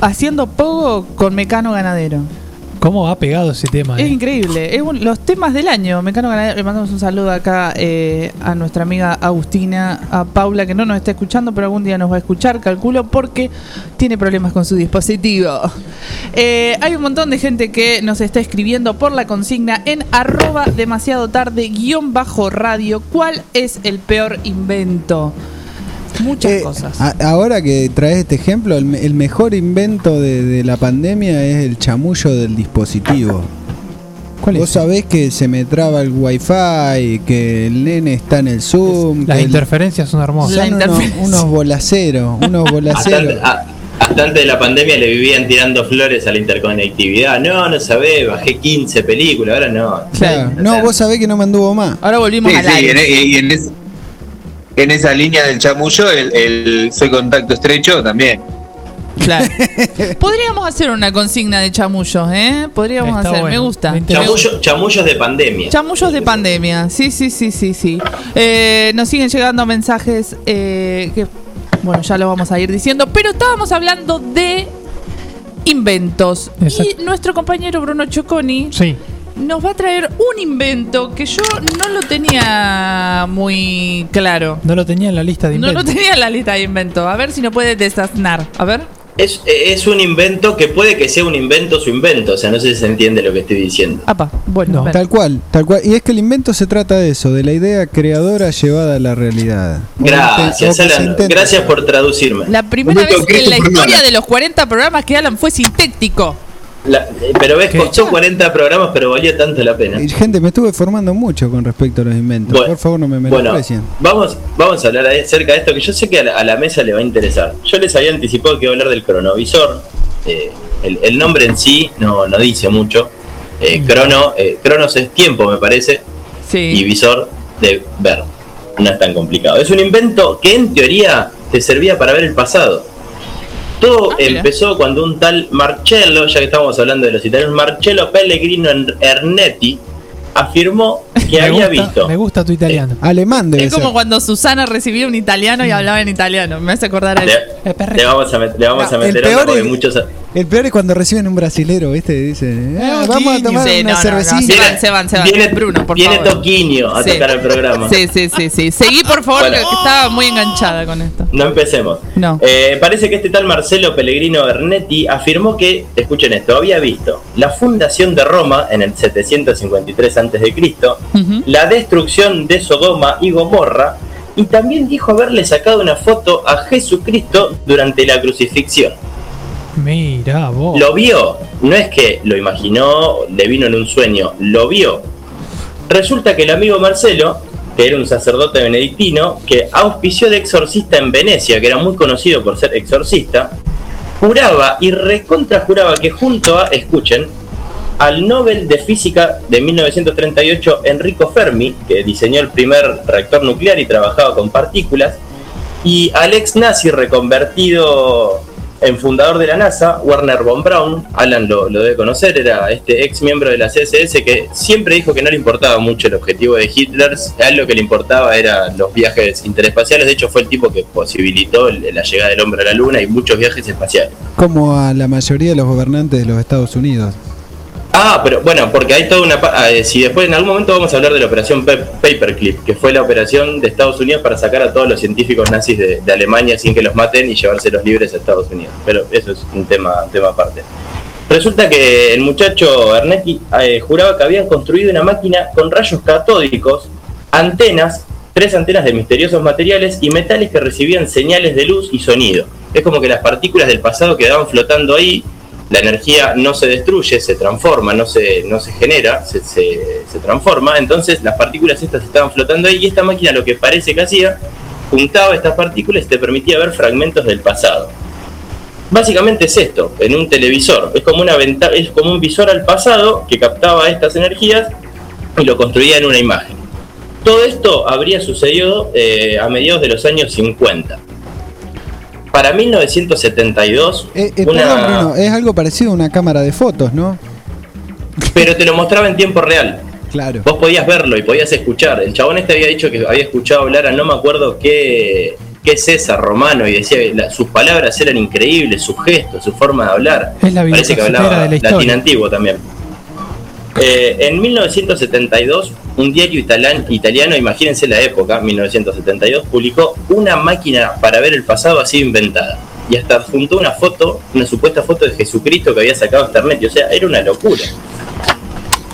[0.00, 2.20] haciendo pogo con Mecano Ganadero.
[2.84, 3.96] ¿Cómo ha pegado ese tema?
[3.98, 4.08] Es eh?
[4.08, 4.76] increíble.
[4.76, 6.02] Es un- los temas del año.
[6.02, 6.54] Mecano Ganadero.
[6.54, 10.98] Le mandamos un saludo acá eh, a nuestra amiga Agustina, a Paula, que no nos
[10.98, 13.50] está escuchando, pero algún día nos va a escuchar, calculo, porque
[13.96, 15.62] tiene problemas con su dispositivo.
[16.34, 20.66] Eh, hay un montón de gente que nos está escribiendo por la consigna en arroba
[20.66, 23.00] demasiado tarde guion bajo radio.
[23.00, 25.32] ¿Cuál es el peor invento?
[26.20, 27.00] Muchas Eh, cosas.
[27.00, 31.44] a- ahora que traes este ejemplo, el, me- el mejor invento de, de la pandemia
[31.44, 33.42] es el chamullo del dispositivo.
[34.52, 39.24] Vos sabés que se me traba el wifi, que el nene está en el Zoom.
[39.26, 40.68] Las que el- interferencias son hermosas.
[40.68, 43.42] son unos, unos bolaceros, unos Hasta, bolaceros.
[43.42, 43.64] a-
[44.00, 47.40] hasta antes de la pandemia le vivían tirando flores a la interconectividad.
[47.40, 50.00] No, no sabés, bajé 15 películas, ahora no.
[50.18, 50.50] Claro.
[50.60, 51.96] No, vos sabés que no me anduvo más.
[52.02, 53.70] Ahora volvimos Sí, sí, en, e- y en, es-
[54.76, 58.40] en esa línea del chamullo, el, el soy contacto estrecho también.
[59.18, 59.46] Claro.
[60.18, 62.68] Podríamos hacer una consigna de chamullos, ¿eh?
[62.74, 63.62] Podríamos Está hacer, me bueno.
[63.62, 63.92] gusta.
[63.92, 64.60] Me Chamullo- gusta.
[64.60, 65.68] chamullos de pandemia.
[65.70, 67.98] Chamullos de pandemia, sí, sí, sí, sí, sí.
[68.34, 71.28] Eh, nos siguen llegando mensajes eh, que,
[71.84, 74.66] bueno, ya lo vamos a ir diciendo, pero estábamos hablando de
[75.64, 76.50] inventos.
[76.60, 78.96] Y nuestro compañero Bruno Choconi Sí.
[79.36, 81.42] Nos va a traer un invento que yo
[81.78, 84.58] no lo tenía muy claro.
[84.62, 85.84] No lo tenía en la lista de No inventos.
[85.84, 87.06] lo tenía en la lista de inventos.
[87.06, 88.46] A ver si nos puede desasnar.
[88.58, 88.82] A ver.
[89.16, 92.58] Es, es un invento que puede que sea un invento su invento, o sea, no
[92.58, 94.02] sé si se entiende lo que estoy diciendo.
[94.06, 94.84] Apa, bueno.
[94.90, 95.82] Tal cual, tal cual.
[95.84, 98.98] Y es que el invento se trata de eso, de la idea creadora llevada a
[98.98, 99.78] la realidad.
[100.00, 101.14] Gracias, Alan.
[101.28, 102.46] Gracias por traducirme.
[102.48, 106.34] La primera vez en la historia de los 40 programas que Alan fue sintético.
[106.86, 107.08] La-
[107.40, 109.98] pero ves, costó 40 programas, pero valió tanto la pena.
[110.06, 112.52] Gente, me estuve formando mucho con respecto a los inventos.
[112.52, 113.82] Bueno, Por favor, no me Bueno, menosprecien.
[114.00, 116.56] vamos, vamos a hablar acerca de esto que yo sé que a la, a la
[116.56, 117.54] mesa le va a interesar.
[117.64, 119.82] Yo les había anticipado que iba a hablar del cronovisor.
[120.26, 120.50] Eh,
[120.82, 123.08] el, el nombre en sí no, no dice mucho.
[123.60, 126.02] Eh, crono, eh, cronos es tiempo, me parece.
[126.52, 127.30] Y visor
[127.60, 128.22] de ver.
[128.78, 129.56] No es tan complicado.
[129.56, 132.84] Es un invento que en teoría te servía para ver el pasado.
[133.80, 134.36] Todo Ah, mira.
[134.40, 138.70] empezó cuando un tal Marcello, ya que estamos hablando de los italianos, Marcello Pellegrino
[139.00, 139.78] Ernetti
[140.34, 142.96] afirmó que Me había gusta- visto Me gusta tu italiano.
[143.00, 146.60] Alemán debe Es como cuando Susana recibía un italiano y hablaba en italiano.
[146.60, 147.38] Me hace acordar a eso.
[147.64, 149.98] Le vamos a, met- le vamos a No, meter porque es- muchos.
[150.34, 152.12] El peor es cuando reciben un brasilero, ¿viste?
[152.12, 154.52] Dice, "Ah, vamos a tomar Sí, una no, no, no, cervecita.
[154.54, 155.24] se van, se van, se van.
[155.30, 156.32] Viene- Bruno, por viene favor.
[156.34, 157.10] Toquinho a Sí.
[157.12, 157.88] tocar el programa.
[157.88, 158.70] Sí, sí, sí, sí.
[158.72, 159.56] Seguí, por favor, Bueno.
[159.56, 161.28] que estaba muy enganchada con esto.
[161.30, 162.00] No empecemos.
[162.16, 162.40] No.
[162.42, 167.50] Eh, parece que este tal Marcelo Pellegrino Bernetti afirmó que, escuchen esto, había visto la
[167.50, 170.54] fundación de Roma en el 753 a.C.,
[171.46, 173.98] la destrucción de Sodoma y Gomorra,
[174.34, 178.92] y también dijo haberle sacado una foto a Jesucristo durante la crucifixión.
[179.76, 180.78] Mira vos.
[180.78, 185.02] Lo vio, no es que lo imaginó, le vino en un sueño, lo vio.
[185.88, 187.40] Resulta que el amigo Marcelo
[187.76, 192.42] que era un sacerdote benedictino, que auspició de exorcista en Venecia, que era muy conocido
[192.42, 193.50] por ser exorcista,
[194.20, 197.26] juraba y recontrajuraba que junto a, escuchen,
[197.98, 203.86] al Nobel de Física de 1938 Enrico Fermi, que diseñó el primer reactor nuclear y
[203.86, 205.16] trabajaba con partículas,
[205.84, 208.40] y al ex nazi reconvertido
[208.80, 213.22] en fundador de la NASA, Werner von Braun, Alan lo, debe conocer, era este ex
[213.22, 216.70] miembro de la CSS que siempre dijo que no le importaba mucho el objetivo de
[216.74, 220.48] Hitler, a él lo que le importaba eran los viajes interespaciales, de hecho fue el
[220.48, 224.12] tipo que posibilitó la llegada del hombre a la Luna y muchos viajes espaciales.
[224.36, 227.14] Como a la mayoría de los gobernantes de los Estados Unidos.
[227.96, 229.38] Ah, pero bueno, porque hay toda una...
[229.40, 232.64] ah, eh, si después en algún momento vamos a hablar de la operación Pe- Paperclip,
[232.64, 236.12] que fue la operación de Estados Unidos para sacar a todos los científicos nazis de,
[236.12, 238.72] Alemania sin que los maten y llevárselos libres a Estados Unidos.
[238.84, 240.62] Pero eso es un tema, tema aparte.
[241.28, 246.88] Resulta que el muchacho Ernetti eh, juraba que habían construido una máquina con rayos catódicos,
[247.30, 252.46] antenas, tres antenas de misteriosos materiales y metales que recibían señales de luz y sonido.
[252.74, 255.22] Es como que las partículas del pasado quedaban flotando ahí,
[255.74, 260.78] la energía no se destruye, se transforma, no se, no se genera, se, se- transforma,
[260.78, 264.38] entonces las partículas estas estaban flotando ahí y esta máquina lo que parece que hacía,
[264.88, 267.90] juntaba estas partículas y te permitía ver fragmentos del pasado.
[268.92, 270.92] Básicamente es esto, en un televisor.
[270.94, 274.68] Es como una venta es como un visor al pasado que captaba estas energías
[275.36, 276.56] y lo construía en una imagen.
[277.24, 281.00] Todo esto habría sucedido eh, a mediados de los años 50.
[282.34, 286.92] Para 1972, Eh, eh, una- Perdón, Bruno, es algo parecido a una cámara de fotos,
[286.92, 287.16] ¿no?
[288.34, 289.80] pero te lo mostraba en tiempo real.
[290.10, 290.42] Claro.
[290.44, 292.02] Vos podías verlo y podías escuchar.
[292.02, 295.76] El chabón este había dicho que había escuchado hablar a no me acuerdo qué, qué
[295.76, 299.90] César romano y decía que la- sus palabras eran increíbles, sus gestos, su forma de
[299.92, 300.34] hablar.
[300.42, 302.56] Es la Parece que hablaba de la latín antiguo también.
[303.80, 311.20] Eh, en 1972, un diario italan- italiano, imagínense la época, 1972, publicó una máquina para
[311.20, 312.58] ver el pasado así inventada.
[312.88, 316.62] Y hasta adjuntó una foto, una supuesta foto de Jesucristo que había sacado internet.
[316.66, 317.62] O sea, era una locura.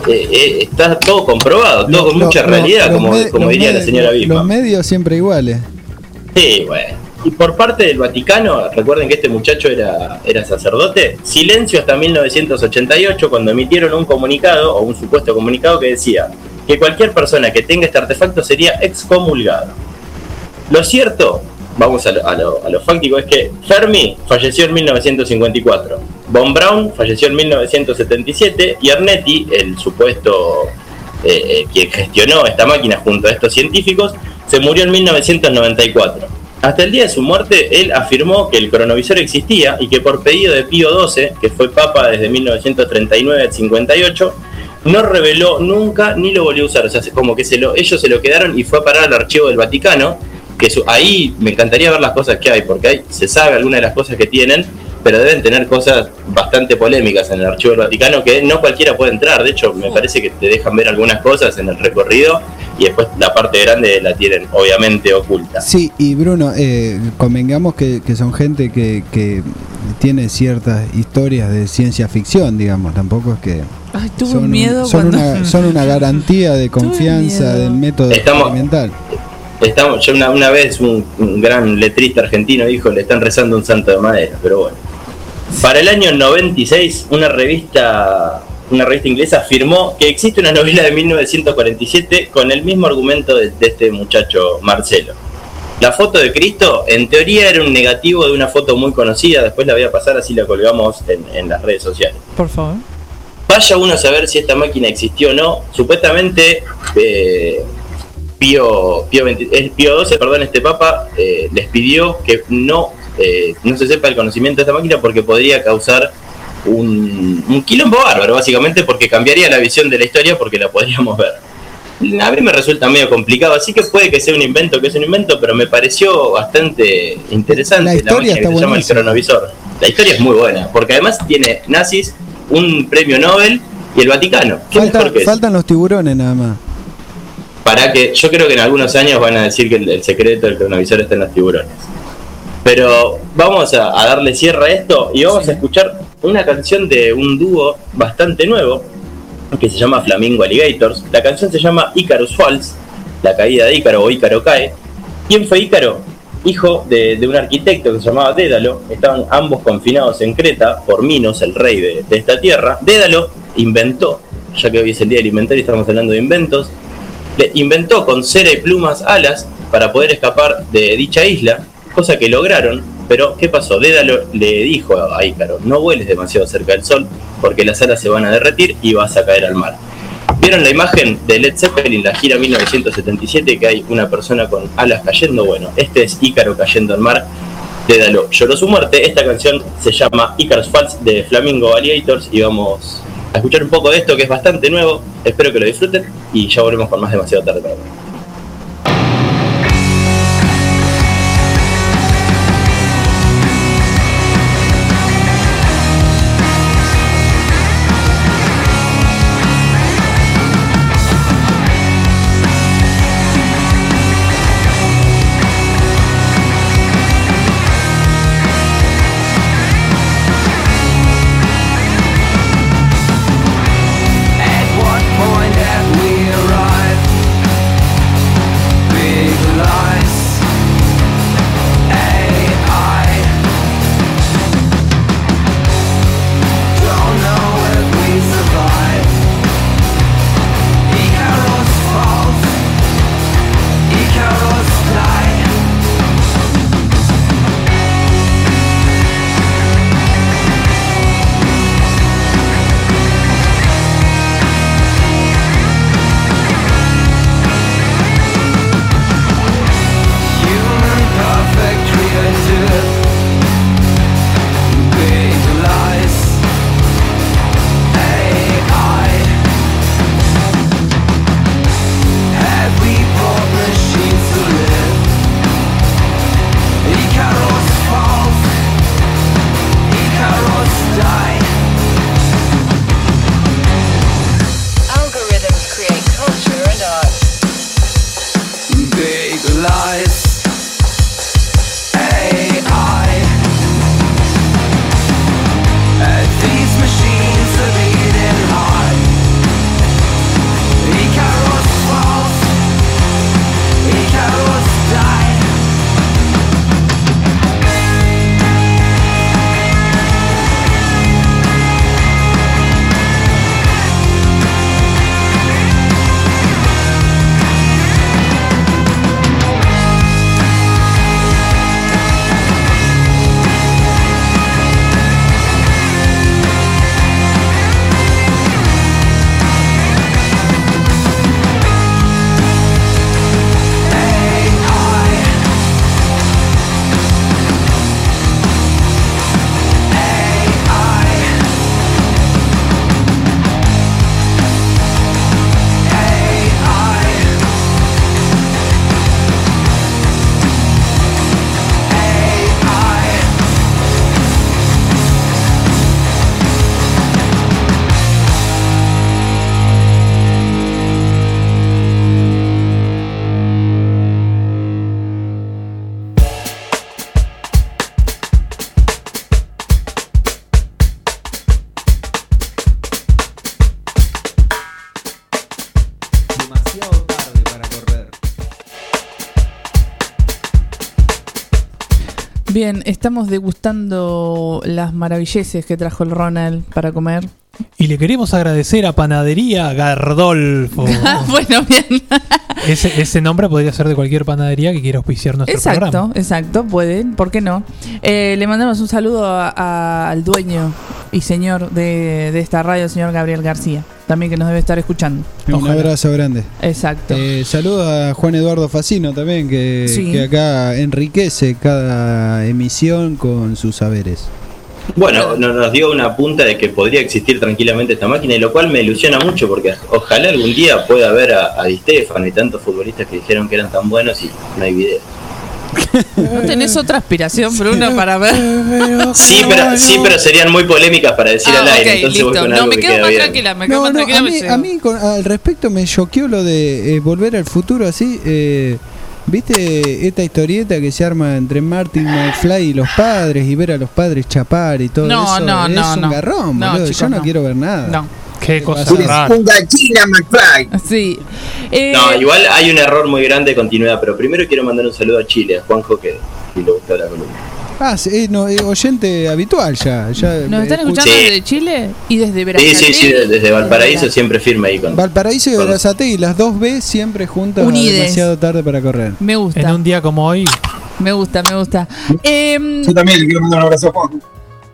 [0.09, 3.53] Eh, eh, está todo comprobado, todo con Lo- mucha lo- realidad, los como, como los
[3.53, 4.45] diría la señora Los Bismarck.
[4.47, 5.59] medios siempre iguales.
[6.35, 6.95] Sí, bueno.
[7.25, 13.29] Y por parte del Vaticano, recuerden que este muchacho era, era sacerdote, silencio hasta 1988
[13.29, 16.29] cuando emitieron un comunicado, o un supuesto comunicado que decía
[16.67, 19.67] que cualquier persona que tenga este artefacto sería excomulgado.
[20.71, 21.43] Lo cierto,
[21.77, 26.55] vamos a lo, a lo- a lo fáctico, es que Fermi falleció en 1954, Von
[26.55, 30.69] Braun falleció en 1977 y Ernetti, el supuesto
[31.23, 34.15] eh, eh, quien gestionó esta máquina junto a estos científicos,
[34.47, 36.40] se murió en 1994.
[36.63, 40.23] Hasta el día de su muerte, él afirmó que el cronovisor existía y que por
[40.23, 44.35] pedido de Pío XII, que fue papa desde 1939 al 58,
[44.85, 46.85] no reveló nunca ni lo volvió a usar.
[46.85, 49.15] O sea, como que se lo, ellos se lo quedaron y fue a parar al
[49.15, 50.19] archivo del Vaticano,
[50.59, 53.79] que su- ahí me encantaría ver las cosas que hay, porque ahí se sabe algunas
[53.81, 54.67] de las cosas que tienen,
[55.03, 59.13] pero deben tener cosas bastante polémicas en el archivo del Vaticano que no cualquiera puede
[59.13, 59.43] entrar.
[59.43, 62.43] De hecho, me parece que te dejan ver algunas cosas en el recorrido
[62.81, 65.61] y después la parte grande la tienen obviamente oculta.
[65.61, 69.43] Sí, y Bruno, eh, convengamos que, que son gente que, que
[69.99, 72.95] tiene ciertas historias de ciencia ficción, digamos.
[72.95, 73.61] Tampoco es que.
[73.93, 75.19] Ay, tuve son, miedo son, cuando...
[75.19, 78.91] una, son una garantía de confianza del método Estamos- experimental.
[79.61, 83.65] Estamos, yo una, una vez un, un gran letrista argentino dijo le están rezando un
[83.65, 84.77] santo de madera, pero bueno.
[85.61, 88.41] Para el año 96, una revista,
[88.71, 93.51] una revista inglesa afirmó que existe una novela de 1947 con el mismo argumento de,
[93.51, 95.15] de este muchacho Marcelo.
[95.81, 99.43] La foto de Cristo, en teoría, era un negativo de una foto muy conocida.
[99.43, 102.19] Después la voy a pasar, así la colgamos en, en las redes sociales.
[102.37, 102.75] Por favor.
[103.49, 105.65] Vaya uno a saber si esta máquina existió o no.
[105.73, 106.63] Supuestamente,
[106.97, 107.65] eh,
[108.39, 113.55] Pío, Pío, 20 eh, Pío 12, perdón, este papa, eh, les pidió que no, eh,
[113.65, 116.13] no se sepa el conocimiento de esta máquina porque podría causar
[116.67, 121.17] un, un quilombo bárbaro, básicamente, porque cambiaría la visión de la historia porque la podríamos
[121.17, 121.35] ver.
[122.23, 124.95] A mí me resulta medio complicado, así que puede que sea un invento, que es
[124.95, 128.77] un invento, pero me pareció bastante interesante La la, historia máquina que está se llama
[128.79, 129.53] el cronovisor.
[129.83, 132.15] La historia es muy buena, porque además tiene nazis,
[132.49, 133.61] un premio Nobel
[133.97, 134.59] y el Vaticano.
[134.71, 136.57] ¿Qué Falta- mejor que faltan los tiburones nada más.
[137.65, 140.47] Para que yo creo que en algunos años van a decir que el, el secreto
[140.47, 141.69] del cronovisor está en los tiburones.
[142.65, 147.13] Pero vamos a, a darle cierre a esto y vamos a escuchar una canción de
[147.13, 148.83] un dúo bastante nuevo
[149.59, 151.05] que se llama Flamingo Alligators.
[151.13, 152.75] La canción se llama Icarus Falls,
[153.23, 154.73] la caída de Ícaro o Ícaro cae.
[155.29, 156.01] ¿Quién fue Ícaro?
[156.45, 158.83] Hijo de, un arquitecto que se llamaba Dédalo.
[158.89, 162.79] Estaban ambos confinados en Creta por Minos, el rey de, de esta tierra.
[162.81, 164.21] Dédalo inventó,
[164.57, 166.71] ya que hoy es el día del inventario y estamos hablando de inventos,
[167.37, 171.65] le inventó con cera y plumas alas para poder escapar de dicha isla,
[171.95, 173.81] cosa que lograron, pero ¿qué pasó?
[173.81, 177.09] Dédalo le dijo a Ícaro, no vueles demasiado cerca del sol
[177.41, 179.77] porque las alas se van a derretir y vas a caer al mar.
[180.39, 185.03] ¿Vieron la imagen de Led Zeppelin, la gira 1977, que hay una persona con alas
[185.05, 185.45] cayendo?
[185.45, 187.27] Bueno, este es Ícaro cayendo al mar.
[187.89, 189.05] Dédalo lloró su muerte.
[189.05, 193.03] Esta canción se llama Icarus Falls de Flamingo Alligators y vamos
[193.35, 195.03] a escuchar un poco de esto que es bastante nuevo.
[195.25, 197.61] Espero que lo disfruten y ya volvemos con más demasiado tarde
[382.73, 387.29] Bien, estamos degustando las maravilleces que trajo el Ronald para comer.
[387.77, 390.85] Y le queremos agradecer a Panadería Gardolfo.
[391.29, 392.03] bueno, bien.
[392.69, 396.13] ese, ese nombre podría ser de cualquier panadería que quiera auspiciar nuestro Exacto, programa.
[396.15, 397.65] exacto, pueden, ¿por qué no?
[398.03, 400.73] Eh, le mandamos un saludo a- a- al dueño
[401.13, 404.79] y señor de, de esta radio, el señor Gabriel García, también que nos debe estar
[404.79, 405.25] escuchando.
[405.53, 406.45] Un abrazo grande.
[406.63, 407.15] Exacto.
[407.17, 410.13] Eh, saludo a Juan Eduardo Facino también, que, Sí.
[410.13, 414.29] que acá enriquece cada emisión con sus saberes.
[414.97, 418.53] Bueno, no- nos dio una punta de que podría existir tranquilamente esta máquina, y lo
[418.53, 422.33] cual me ilusiona mucho porque ojalá algún día pueda ver a, a Di Stefano y
[422.33, 424.99] tantos futbolistas que dijeron que eran tan buenos y no hay video.
[426.17, 428.35] ¿No tenés otra aspiración, Bruno, para ver?
[429.15, 432.49] Sí, pero, sí, pero serían muy polémicas para decir Ah, al aire, entonces listo.
[432.49, 433.21] No, me que quedo queda más bien.
[433.23, 434.19] tranquila, me quedo No, más no, tranquila.
[434.19, 437.87] a mí, a mí con- al respecto me choqueó lo de eh, volver al futuro
[437.87, 438.21] así.
[438.25, 438.77] eh,
[439.27, 443.77] ¿Viste esta historieta que se arma entre Martin McFly y los padres y ver a
[443.79, 445.41] los padres chapar y todo No, eso?
[445.45, 446.11] no, es no, un no.
[446.11, 446.87] garrón, No, boludo.
[446.87, 447.23] chicos, Yo no, no.
[447.23, 447.87] quiero ver nada.
[447.89, 448.07] No.
[448.41, 449.35] Qué cosa rara.
[449.39, 450.69] Gallina McFly.
[450.89, 451.19] Sí.
[451.71, 454.93] Eh, No, igual hay un error muy grande de continuidad, pero primero quiero mandar un
[454.95, 456.19] saludo a Chile, a Juanjo, que
[456.57, 457.33] y le gustó la columna.
[457.83, 460.11] Ah, sí, eh, no, eh, oyente habitual ya.
[460.11, 462.75] ya ¿Nos están escucha- escuchando desde Chile y desde Sí, Brasil?
[462.77, 464.95] sí, sí, desde Valparaíso siempre firme ahí con.
[464.97, 467.95] Valparaíso y Berazategui, las dos B siempre juntas Unides.
[467.97, 469.13] demasiado tarde para correr.
[469.21, 469.61] Me gusta.
[469.61, 470.45] En un día como hoy.
[470.99, 471.89] Me gusta, me gusta.
[472.23, 474.23] Em, Yo también le quiero mandar un abrazo a Juan.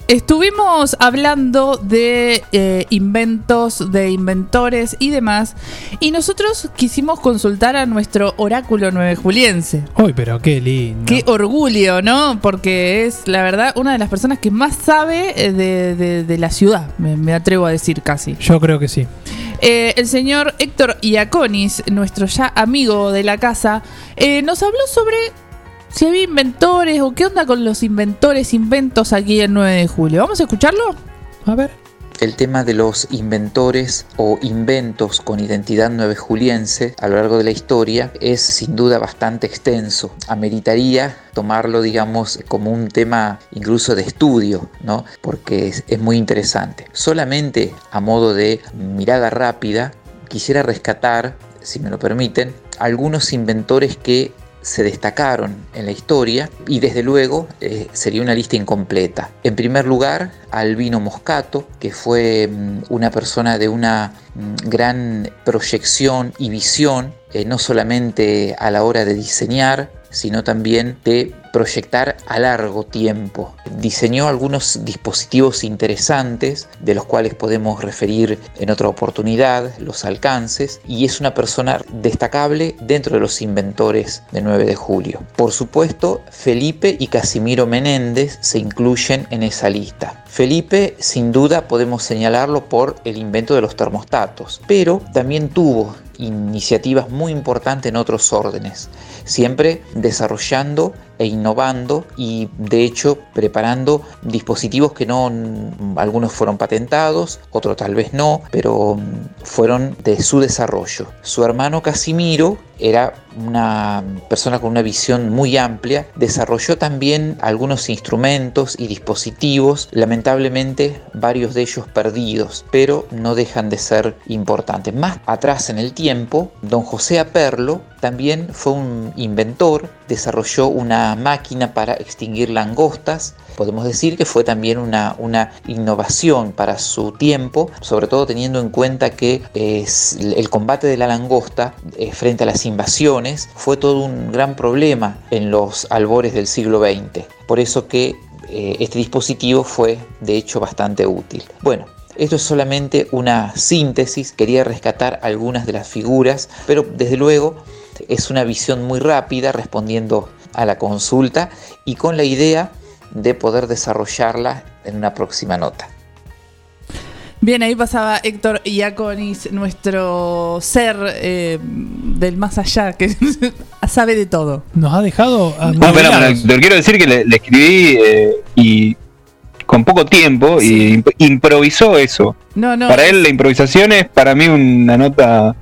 [0.09, 5.57] Estuvimos hablando de eh, inventos, de inventores y demás,
[5.99, 9.83] y nosotros quisimos consultar a nuestro oráculo nueve juliense.
[9.97, 11.05] Uy, pero qué lindo.
[11.07, 12.39] Qué orgullo, ¿no?
[12.41, 16.39] Porque es, la verdad, una de las personas que más sabe eh, de, de- de
[16.39, 18.37] la ciudad, me, me atrevo a decir casi.
[18.39, 19.09] Yo creo que sí.
[19.61, 23.83] Eh, el señor Héctor Iaconis, nuestro ya amigo de la casa,
[24.17, 25.17] eh, nos habló sobre
[25.97, 30.21] si había inventores o qué onda con los inventores, inventos aquí el 9 de julio.
[30.21, 30.95] ¿Vamos a escucharlo?
[31.47, 31.71] A ver.
[32.21, 37.45] El tema de los inventores o inventos con identidad nueve juliense a lo largo de
[37.45, 40.15] la historia es sin duda bastante extenso.
[40.29, 45.05] Ameritaría tomarlo, digamos, como un tema incluso de estudio, ¿no?
[45.23, 46.89] Porque es muy interesante.
[46.93, 49.93] Solamente a modo de mirada rápida,
[50.29, 54.33] quisiera rescatar, si me lo permiten, algunos inventores que
[54.67, 59.31] se destacaron en la historia y desde luego eh, sería una lista incompleta.
[59.45, 66.35] En primer lugar, Albino Moscato, que fue mm, una persona de una mm, gran proyección
[66.39, 72.39] y visión, eh, no solamente a la hora de diseñar, sino también de proyectar a
[72.39, 73.55] largo tiempo.
[73.79, 81.07] Diseñó algunos dispositivos interesantes, de los cuales podemos referir en otra oportunidad los alcances, y
[81.07, 85.23] es una persona destacable dentro de los inventores de 9 de julio.
[85.35, 90.25] Por supuesto, Felipe y Casimiro Menéndez se incluyen en esa lista.
[90.27, 97.11] Felipe, sin duda, podemos señalarlo por el invento de los termostatos, pero también tuvo iniciativas
[97.11, 98.89] muy importantes en otros órdenes,
[99.25, 105.31] siempre desarrollando e innovando y de hecho preparando dispositivos que no
[105.97, 108.99] algunos fueron patentados, otros tal vez no, pero
[109.43, 111.07] fueron de su desarrollo.
[111.23, 118.77] Su hermano Casimiro era una persona con una visión muy amplia, desarrolló también algunos instrumentos
[118.79, 124.95] y dispositivos, lamentablemente varios de ellos perdidos, pero no dejan de ser importantes.
[124.95, 131.75] Más atrás en el tiempo, don José Aperlo también fue un inventor, desarrolló una máquina
[131.75, 135.17] para extinguir langostas, podemos decir que fue también una,
[135.67, 141.07] innovación para su tiempo, sobre todo teniendo en cuenta que es el combate de la
[141.07, 146.47] langosta eh, frente a las invasiones fue todo un gran problema en los albores del
[146.47, 147.25] siglo XX.
[147.47, 148.17] Por eso que
[148.49, 151.43] eh, este dispositivo fue de hecho bastante útil.
[151.63, 157.57] Bueno, esto es solamente una síntesis, quería rescatar algunas de las figuras, pero desde luego
[158.09, 161.51] es una visión muy rápida respondiendo a la consulta
[161.85, 162.73] y con la idea
[163.13, 165.89] de poder desarrollarla en una próxima nota.
[167.41, 173.15] Bien, ahí pasaba Héctor Iaconis, nuestro ser eh, del más allá, que
[173.89, 174.65] sabe de todo.
[174.75, 175.55] Nos ha dejado.
[175.61, 178.97] Ah, bueno, bueno, te quiero decir que le, le escribí eh, y
[179.67, 182.37] con poco tiempo y imp- improvisó eso.
[182.55, 182.89] No, no.
[182.89, 185.55] para él la improvisación es para mí una nota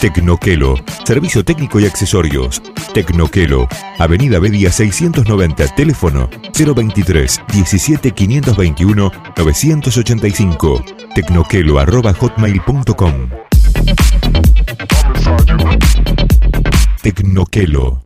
[0.00, 0.74] Tecnoquelo,
[1.04, 2.62] servicio técnico y accesorios.
[2.92, 3.66] Tecnoquelo,
[3.98, 10.84] Avenida Bedia 690, teléfono 023 17 521 985.
[11.14, 13.30] Tecnoquelo arroba hotmail.com.
[17.02, 18.05] Tecnoquelo.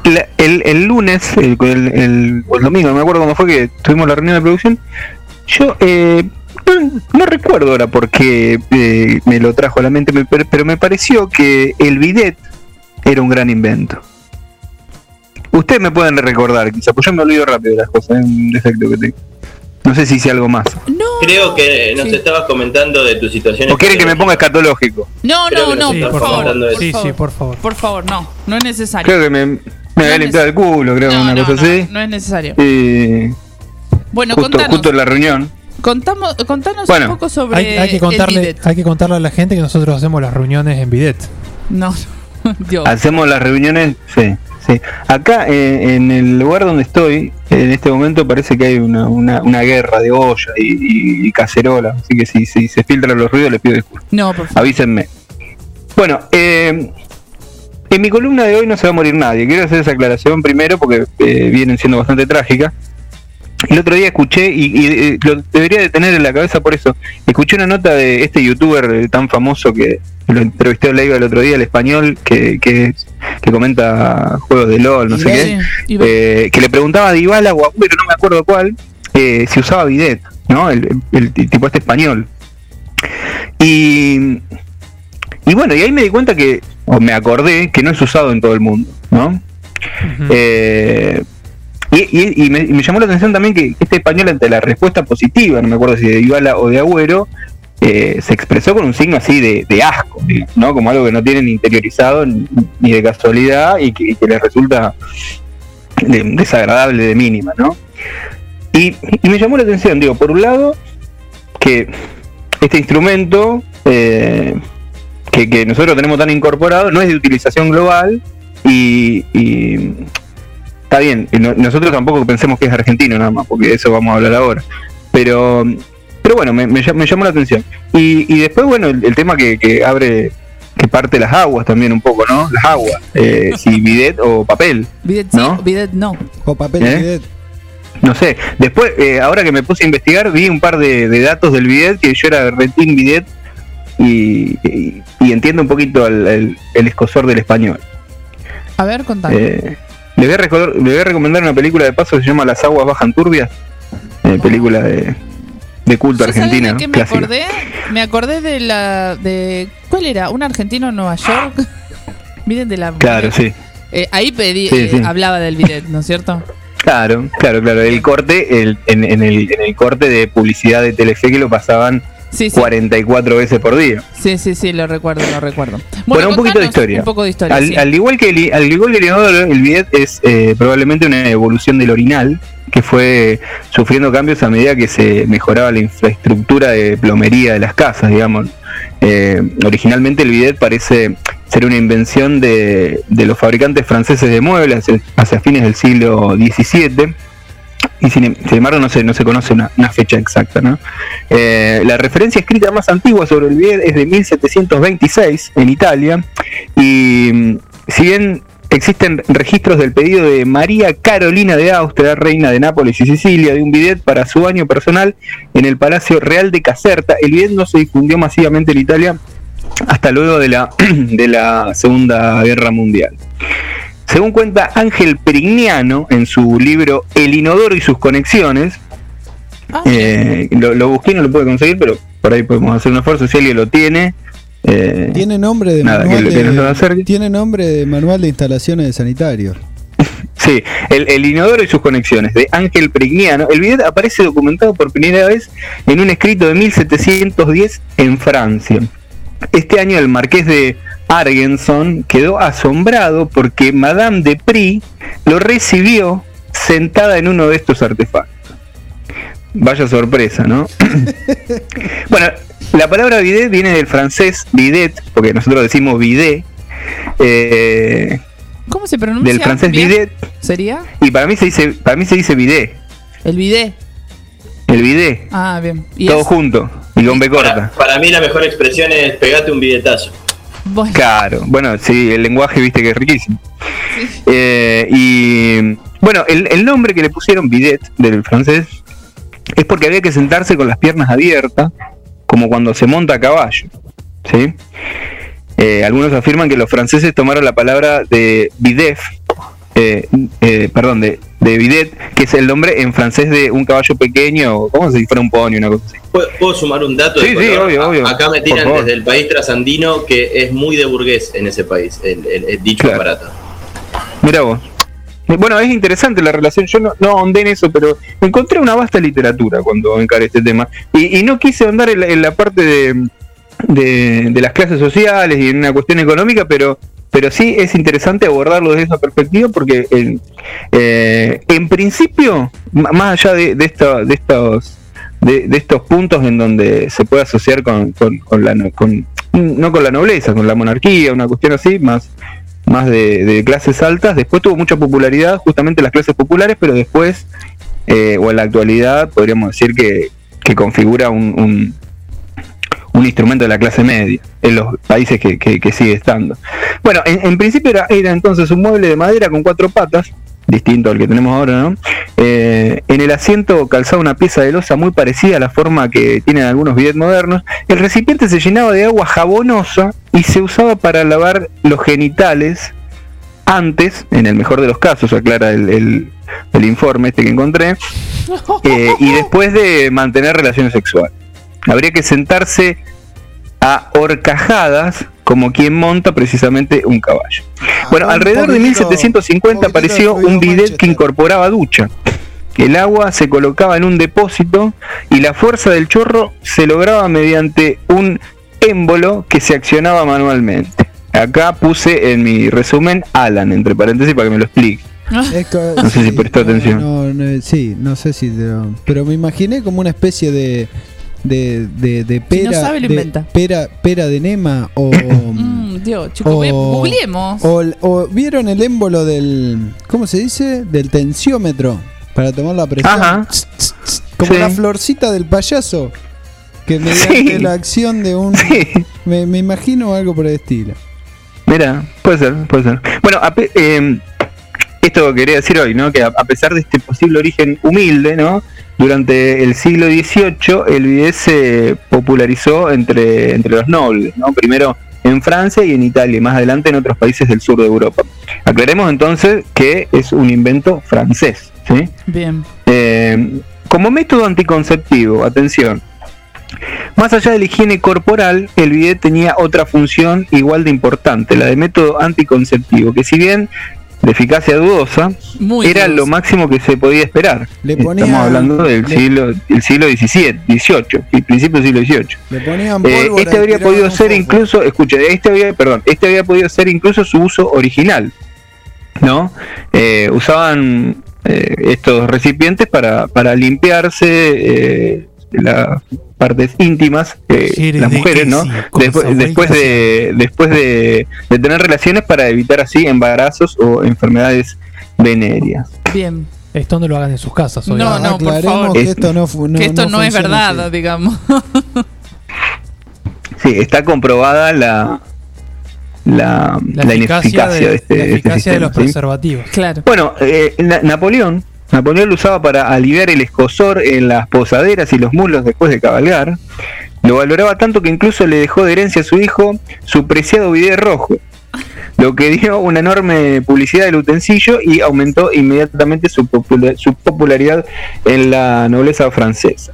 [0.05, 3.45] la- el, el lunes, el, el- el- o el domingo, no me acuerdo cómo fue
[3.47, 4.79] que tuvimos la reunión de producción,
[5.47, 6.23] yo eh,
[6.65, 10.45] no, no recuerdo ahora por qué eh, me lo trajo a la mente, me- pero,
[10.49, 12.37] pero me pareció que el bidet
[13.03, 14.01] era un gran invento.
[15.51, 18.51] Ustedes me pueden recordar, quizá, pues yo me olvido rápido de las cosas, es un
[18.51, 19.15] defecto que tengo.
[19.85, 20.65] No sé si hice algo más.
[21.21, 23.71] Creo que nos estabas comentando de tu situación.
[23.71, 25.07] ¿O quieren que me ponga escatológico?
[25.23, 26.55] No, no, no, por favor.
[26.79, 27.57] Sí, sí, por favor.
[27.57, 29.05] Por favor, no, no es necesario.
[29.05, 29.59] Creo que me, me
[30.05, 31.87] había limpiado el culo, creo, una cosa así.
[31.91, 32.55] No es necesario.
[32.57, 33.29] Y
[34.11, 34.69] Bueno, justo, contanos.
[34.75, 35.51] justo en la reunión.
[35.81, 38.65] Contamos, contanos Bueno, un poco sobre Hay, hay que el contarle, bidet.
[38.65, 41.17] hay que contarle a la gente que nosotros hacemos las reuniones en bidet.
[41.69, 41.93] No,
[42.69, 42.87] Dios.
[42.87, 44.35] Hacemos las reuniones, sí,
[44.67, 44.81] sí.
[45.07, 49.41] Acá eh, en el lugar donde estoy, en este momento parece que hay una, una,
[49.41, 51.95] una guerra de olla y, y- y cacerola.
[51.99, 54.07] Así que si, si se filtran los ruidos, les pido disculpas.
[54.11, 54.59] No, por favor.
[54.59, 55.07] Avísenme.
[55.95, 56.91] Bueno, eh,
[57.89, 59.47] en mi columna de hoy no se va a morir nadie.
[59.47, 62.73] Quiero hacer esa aclaración primero porque eh, vienen siendo bastante trágicas.
[63.69, 66.75] El otro día escuché, y, y, eh, lo debería de tener en la cabeza por
[66.75, 71.23] eso, escuché una nota de este youtuber tan famoso que lo entrevisté a Leiva el
[71.23, 72.93] otro día, el español, que, que,
[73.41, 75.39] que comenta juegos de LOL, no sé qué,
[76.45, 78.75] eh, que le preguntaba a Dybala o a Agüero, no me acuerdo cuál,
[79.13, 80.69] eh, si usaba bidet, ¿no?
[80.71, 82.27] El, el- el tipo este español.
[83.59, 84.39] Y,
[85.45, 88.31] y bueno, y ahí me di cuenta que, o me acordé, que no es usado
[88.31, 89.41] en todo el mundo, ¿no?
[90.29, 91.23] Eh,
[91.91, 94.59] y, y- y me, y me llamó la atención también que este español ante la
[94.59, 97.27] respuesta positiva, no me acuerdo si de Dybala o de Agüero,
[97.81, 100.21] eh, se expresó con un signo así de, de asco,
[100.55, 100.73] ¿no?
[100.73, 104.95] Como algo que no tienen interiorizado ni, de casualidad y que, les resulta
[106.01, 107.75] de- desagradable de mínima, ¿no?
[108.73, 110.75] Y, me llamó la atención, digo, por un lado,
[111.59, 111.87] que
[112.61, 114.55] este instrumento eh,
[115.31, 118.21] que, que nosotros tenemos tan incorporado no es de utilización global
[118.63, 119.93] y, y
[120.83, 121.27] está bien,
[121.57, 124.63] nosotros tampoco pensemos que es argentino nada más, porque eso vamos a hablar ahora.
[125.11, 125.63] Pero,
[126.25, 127.63] pero bueno, me, me me llamó la atención.
[127.93, 130.31] Y, y después, bueno, el, el tema que, que abre,
[130.75, 132.49] que parte las aguas también un poco, ¿no?
[132.51, 134.87] Las aguas, eh, si bidet o papel.
[135.03, 135.57] Bidet sí, ¿No?
[135.57, 136.17] bidet no.
[136.45, 136.95] O papel ¿Eh?
[136.97, 137.21] bidet.
[138.01, 141.19] No sé, después, eh, ahora que me puse a investigar, vi un par de, de
[141.21, 143.25] datos del bidet, que yo era retín bidet,
[143.99, 147.79] y, y- y entiendo un poquito el, el- el escosor del español.
[148.77, 149.39] A ver, contanos.
[149.39, 149.77] Eh,
[150.17, 152.85] voy a les voy a recomendar una película de paso que se llama Las aguas
[152.87, 153.49] bajan turbias,
[154.23, 155.15] eh, película de,
[155.85, 156.73] de culto ¿Yo sabés argentina.
[156.73, 157.17] de qué me clásica.
[157.17, 157.43] acordé?
[157.91, 159.15] Me acordé de la.
[159.15, 160.29] de ¿Cuál era?
[160.29, 161.53] ¿Un argentino en Nueva York?
[162.45, 162.91] Miren de la.
[162.93, 163.53] Claro, sí.
[163.91, 165.01] Eh, ahí pedí, Sí, eh, sí.
[165.05, 166.43] hablaba del bidet, ¿no es cierto?
[166.77, 167.81] Claro, claro, claro.
[167.81, 171.49] El corte, el, en, en el, en el corte de publicidad de Telefe que lo
[171.49, 172.03] pasaban
[172.35, 172.59] Sí, sí.
[172.59, 174.03] 44 veces por día.
[174.19, 175.79] Sí, sí, sí, lo recuerdo, lo recuerdo.
[176.05, 176.99] Bueno, un poquito de historia.
[176.99, 177.55] Un poco de historia.
[177.55, 181.29] Al, igual que el, al igual que el inodoro, el bidet es eh, probablemente una
[181.29, 182.39] evolución del orinal
[182.71, 183.39] que fue
[183.69, 188.47] sufriendo cambios a medida que se mejoraba la infraestructura de plomería de las casas, digamos.
[189.01, 191.15] Eh, originalmente el bidet parece
[191.47, 194.85] ser una invención de, de los fabricantes franceses de muebles
[195.15, 197.13] hacia fines del siglo XVII
[197.99, 200.61] y sin, em- embargo no se, no se conoce una, una fecha exacta.
[200.61, 200.77] ¿no?
[201.29, 206.23] Eh, la referencia escrita más antigua sobre el bidet es de 1726 en Italia
[206.75, 207.57] y mm,
[207.87, 213.05] si bien existen registros del pedido de María Carolina de Austria, reina de Nápoles y
[213.05, 215.15] Sicilia, de un bidet para su baño personal
[215.53, 219.17] en el Palacio Real de Caserta, el bidet no se difundió masivamente en Italia
[219.87, 223.15] hasta luego de la, de la Segunda Guerra Mundial.
[224.05, 228.75] Según cuenta Ángel Perignano en su libro El inodoro y sus conexiones,
[229.85, 232.99] eh, lo, lo busqué y no lo pude conseguir, pero por ahí podemos hacer un
[232.99, 234.13] esfuerzo si alguien lo tiene.
[234.63, 238.93] eh, Tiene nombre de Nada, manual que- de, tiene nombre de manual de instalaciones de
[238.93, 239.57] sanitarios.
[240.37, 240.61] Sí,
[240.91, 243.47] el, el inodoro y sus conexiones, de Ángel Prigniano.
[243.49, 245.49] El bidet aparece documentado por primera vez
[245.87, 248.79] en un escrito de 1710 en Francia.
[249.51, 250.77] Este año el marqués de
[251.07, 254.81] Argenson quedó asombrado porque Madame de Prie
[255.25, 258.33] lo recibió sentada en uno de estos artefactos.
[259.53, 260.67] Vaya sorpresa, ¿no?
[262.09, 262.27] bueno,
[262.73, 266.43] la palabra bidet viene del francés bidet, porque nosotros decimos bidet.
[267.19, 268.19] eh,
[268.69, 269.31] ¿Cómo se pronuncia?
[269.31, 269.87] del francés Bien.
[269.87, 270.11] bidet.
[270.41, 270.79] ¿Sería?
[271.01, 272.73] Y para mí se dice, para mí se dice bidet.
[273.23, 273.73] El bidet.
[274.67, 275.27] El bidet.
[275.31, 275.85] Ah, bien.
[275.95, 276.69] Y Todo es- junto.
[276.95, 277.71] Y con B corta.
[277.77, 279.59] Para mí la mejor expresión es pegate un
[280.93, 283.39] Claro, bueno, sí, el lenguaje viste que es riquísimo.
[284.25, 288.67] Eh, y bueno, el, el nombre que le pusieron bidet del francés
[289.55, 291.71] es porque había que sentarse con las piernas abiertas,
[292.25, 293.69] como cuando se monta a caballo.
[294.29, 294.53] ¿sí?
[295.57, 298.99] Eh, algunos afirman que los franceses tomaron la palabra de bidef,
[299.75, 300.07] eh,
[300.41, 304.67] eh, perdón, de, de bidet, que es el nombre en francés de un caballo pequeño,
[304.69, 305.97] como si fuera un pony, una cosa así.
[306.11, 307.19] ¿Puedo, puedo sumar un dato?
[307.21, 308.07] de Sí, sí, obvio, obvio.
[308.07, 311.99] Acá me tiran desde el país trasandino que es muy de burgués en ese país,
[312.03, 312.95] el, el- el dicho Claro.
[313.01, 313.25] aparato.
[314.21, 314.59] Mira vos.
[315.27, 316.67] Bueno, es interesante la relación.
[316.67, 320.67] Yo no, no ahondé en eso, pero encontré una vasta literatura cuando encaré este tema.
[320.93, 323.07] Y, y no quise ahondar en la, en la parte de,
[323.67, 326.77] de- de las clases sociales y en una cuestión económica, pero,
[327.15, 330.19] pero sí es interesante abordarlo desde esa perspectiva porque en,
[330.73, 334.77] eh, en principio, más allá de, de, esta- de estos
[335.21, 339.05] de, estos puntos en donde se puede asociar con, con- con la no- con-
[339.81, 342.09] la nobleza, con la monarquía, una cuestión así, más
[342.65, 344.17] más de, clases altas.
[344.17, 347.27] Después tuvo mucha popularidad, justamente las clases populares, pero después,
[347.87, 350.09] eh, o en la actualidad, podríamos decir que,
[350.43, 351.33] que configura un,
[352.95, 356.37] un instrumento de la clase media en los países que, que- que sigue estando.
[356.83, 360.11] Bueno, en, en principio era, era entonces un mueble de madera con cuatro patas,
[360.47, 361.75] distinto al que tenemos ahora, ¿no?
[362.17, 366.21] Eh, en el asiento calzaba una pieza de losa muy parecida a la forma que
[366.21, 367.41] tienen algunos bidets modernos.
[367.67, 372.73] El recipiente se llenaba de agua jabonosa y se usaba para lavar los genitales
[373.45, 376.11] antes, en el mejor de los casos, aclara el, el-
[376.53, 377.69] el informe este que encontré,
[378.63, 381.11] eh, y después de mantener relaciones sexuales.
[381.67, 382.77] Habría que sentarse
[383.61, 387.43] a horcajadas como quien monta precisamente un caballo.
[387.89, 391.89] Bueno, alrededor de 1750 apareció un bidet que incorporaba ducha.
[392.57, 394.73] El agua se colocaba en un depósito
[395.09, 398.19] y la fuerza del chorro se lograba mediante un
[398.61, 400.87] émbolo que se accionaba manualmente.
[401.11, 404.83] Acá puse en mi resumen Alan, entre paréntesis, para que me lo explique.
[405.33, 406.79] Es co- No sé si prestó atención.
[406.81, 408.29] No, no, sí, no sé si.
[408.29, 410.67] te lo- pero me imaginé como una especie de.
[411.27, 413.25] De, de, de pera, no sabe, lo de inventa.
[413.33, 414.91] pera, pera de Nema o,
[415.35, 417.43] Mm, Dios, chicos, googleemos.
[417.43, 420.63] o, o vieron el émbolo del ¿cómo se dice?
[420.65, 421.79] del tensiómetro
[422.13, 422.93] para tomar la presión.
[422.93, 423.27] Ajá.
[424.17, 424.39] Como Sí.
[424.39, 425.91] la florcita del payaso
[426.65, 427.39] que mediante Sí.
[427.39, 428.33] la acción de un
[429.05, 430.73] me, me imagino algo por el estilo.
[431.47, 432.81] Mira, puede ser, puede ser.
[433.03, 433.99] Bueno, a pe- eh,
[434.81, 435.91] esto quería decir hoy, ¿no?
[435.91, 438.41] Que a, a pesar de este posible origen humilde, ¿no?
[438.77, 444.33] Durante el siglo XVIII el bidet se popularizó entre, entre los nobles, ¿no?
[444.33, 447.67] Primero en Francia y en Italia, y más adelante en otros países del sur de
[447.67, 448.03] Europa.
[448.43, 451.87] Aclaremos entonces que es un invento francés, ¿sí?
[452.07, 452.43] Bien.
[452.65, 455.81] Eh, como método anticonceptivo, atención.
[456.95, 461.45] Más allá de la higiene corporal, el bidet tenía otra función igual de importante, la
[461.45, 463.49] de método anticonceptivo, que si bien
[464.05, 465.95] de eficacia dudosa, Muy era dudosa.
[465.97, 467.47] lo máximo que se podía esperar.
[467.63, 472.17] Le ponía- Estamos hablando del le- siglo, del siglo XVII, XVIII, principio del siglo XVIII.
[472.29, 476.47] Le ponían Eh, este habría podido ser incluso, escuche, este había, perdón, este había podido
[476.49, 478.11] ser incluso su uso original,
[479.01, 479.31] ¿no?
[479.73, 485.81] Eh, usaban eh, estos recipientes para, para limpiarse eh, las
[486.17, 488.43] partes íntimas, eh, las de mujeres, ¿no?
[489.15, 494.57] Después, de después de, de tener relaciones para evitar así embarazos o enfermedades
[494.97, 495.69] venéreas.
[495.93, 496.25] Bien.
[496.53, 497.67] Esto no lo hagan en sus casas.
[497.67, 498.07] No, obviamente.
[498.09, 498.73] no, por favor.
[498.73, 500.71] que esto no, no- que esto no no, es verdad, así.
[500.71, 501.17] digamos.
[503.43, 505.01] Sí, está comprobada la
[506.05, 508.75] la, La, la eficacia, ineficacia de, de, este, la este eficacia de los ¿sí?
[508.75, 509.45] preservativos.
[509.51, 509.81] Claro.
[509.85, 511.43] Bueno, eh, Na- Napoleón,
[511.75, 515.81] Napoleón lo usaba para aliviar el escosor en las posaderas y los mulos después de
[515.81, 516.37] cabalgar.
[517.03, 520.79] Lo valoraba tanto que incluso le dejó de herencia a su hijo su preciado bidet
[520.79, 521.17] rojo,
[521.97, 527.65] lo que dio una enorme publicidad del utensilio y aumentó inmediatamente su, popula- su popularidad
[528.05, 529.73] en la nobleza francesa.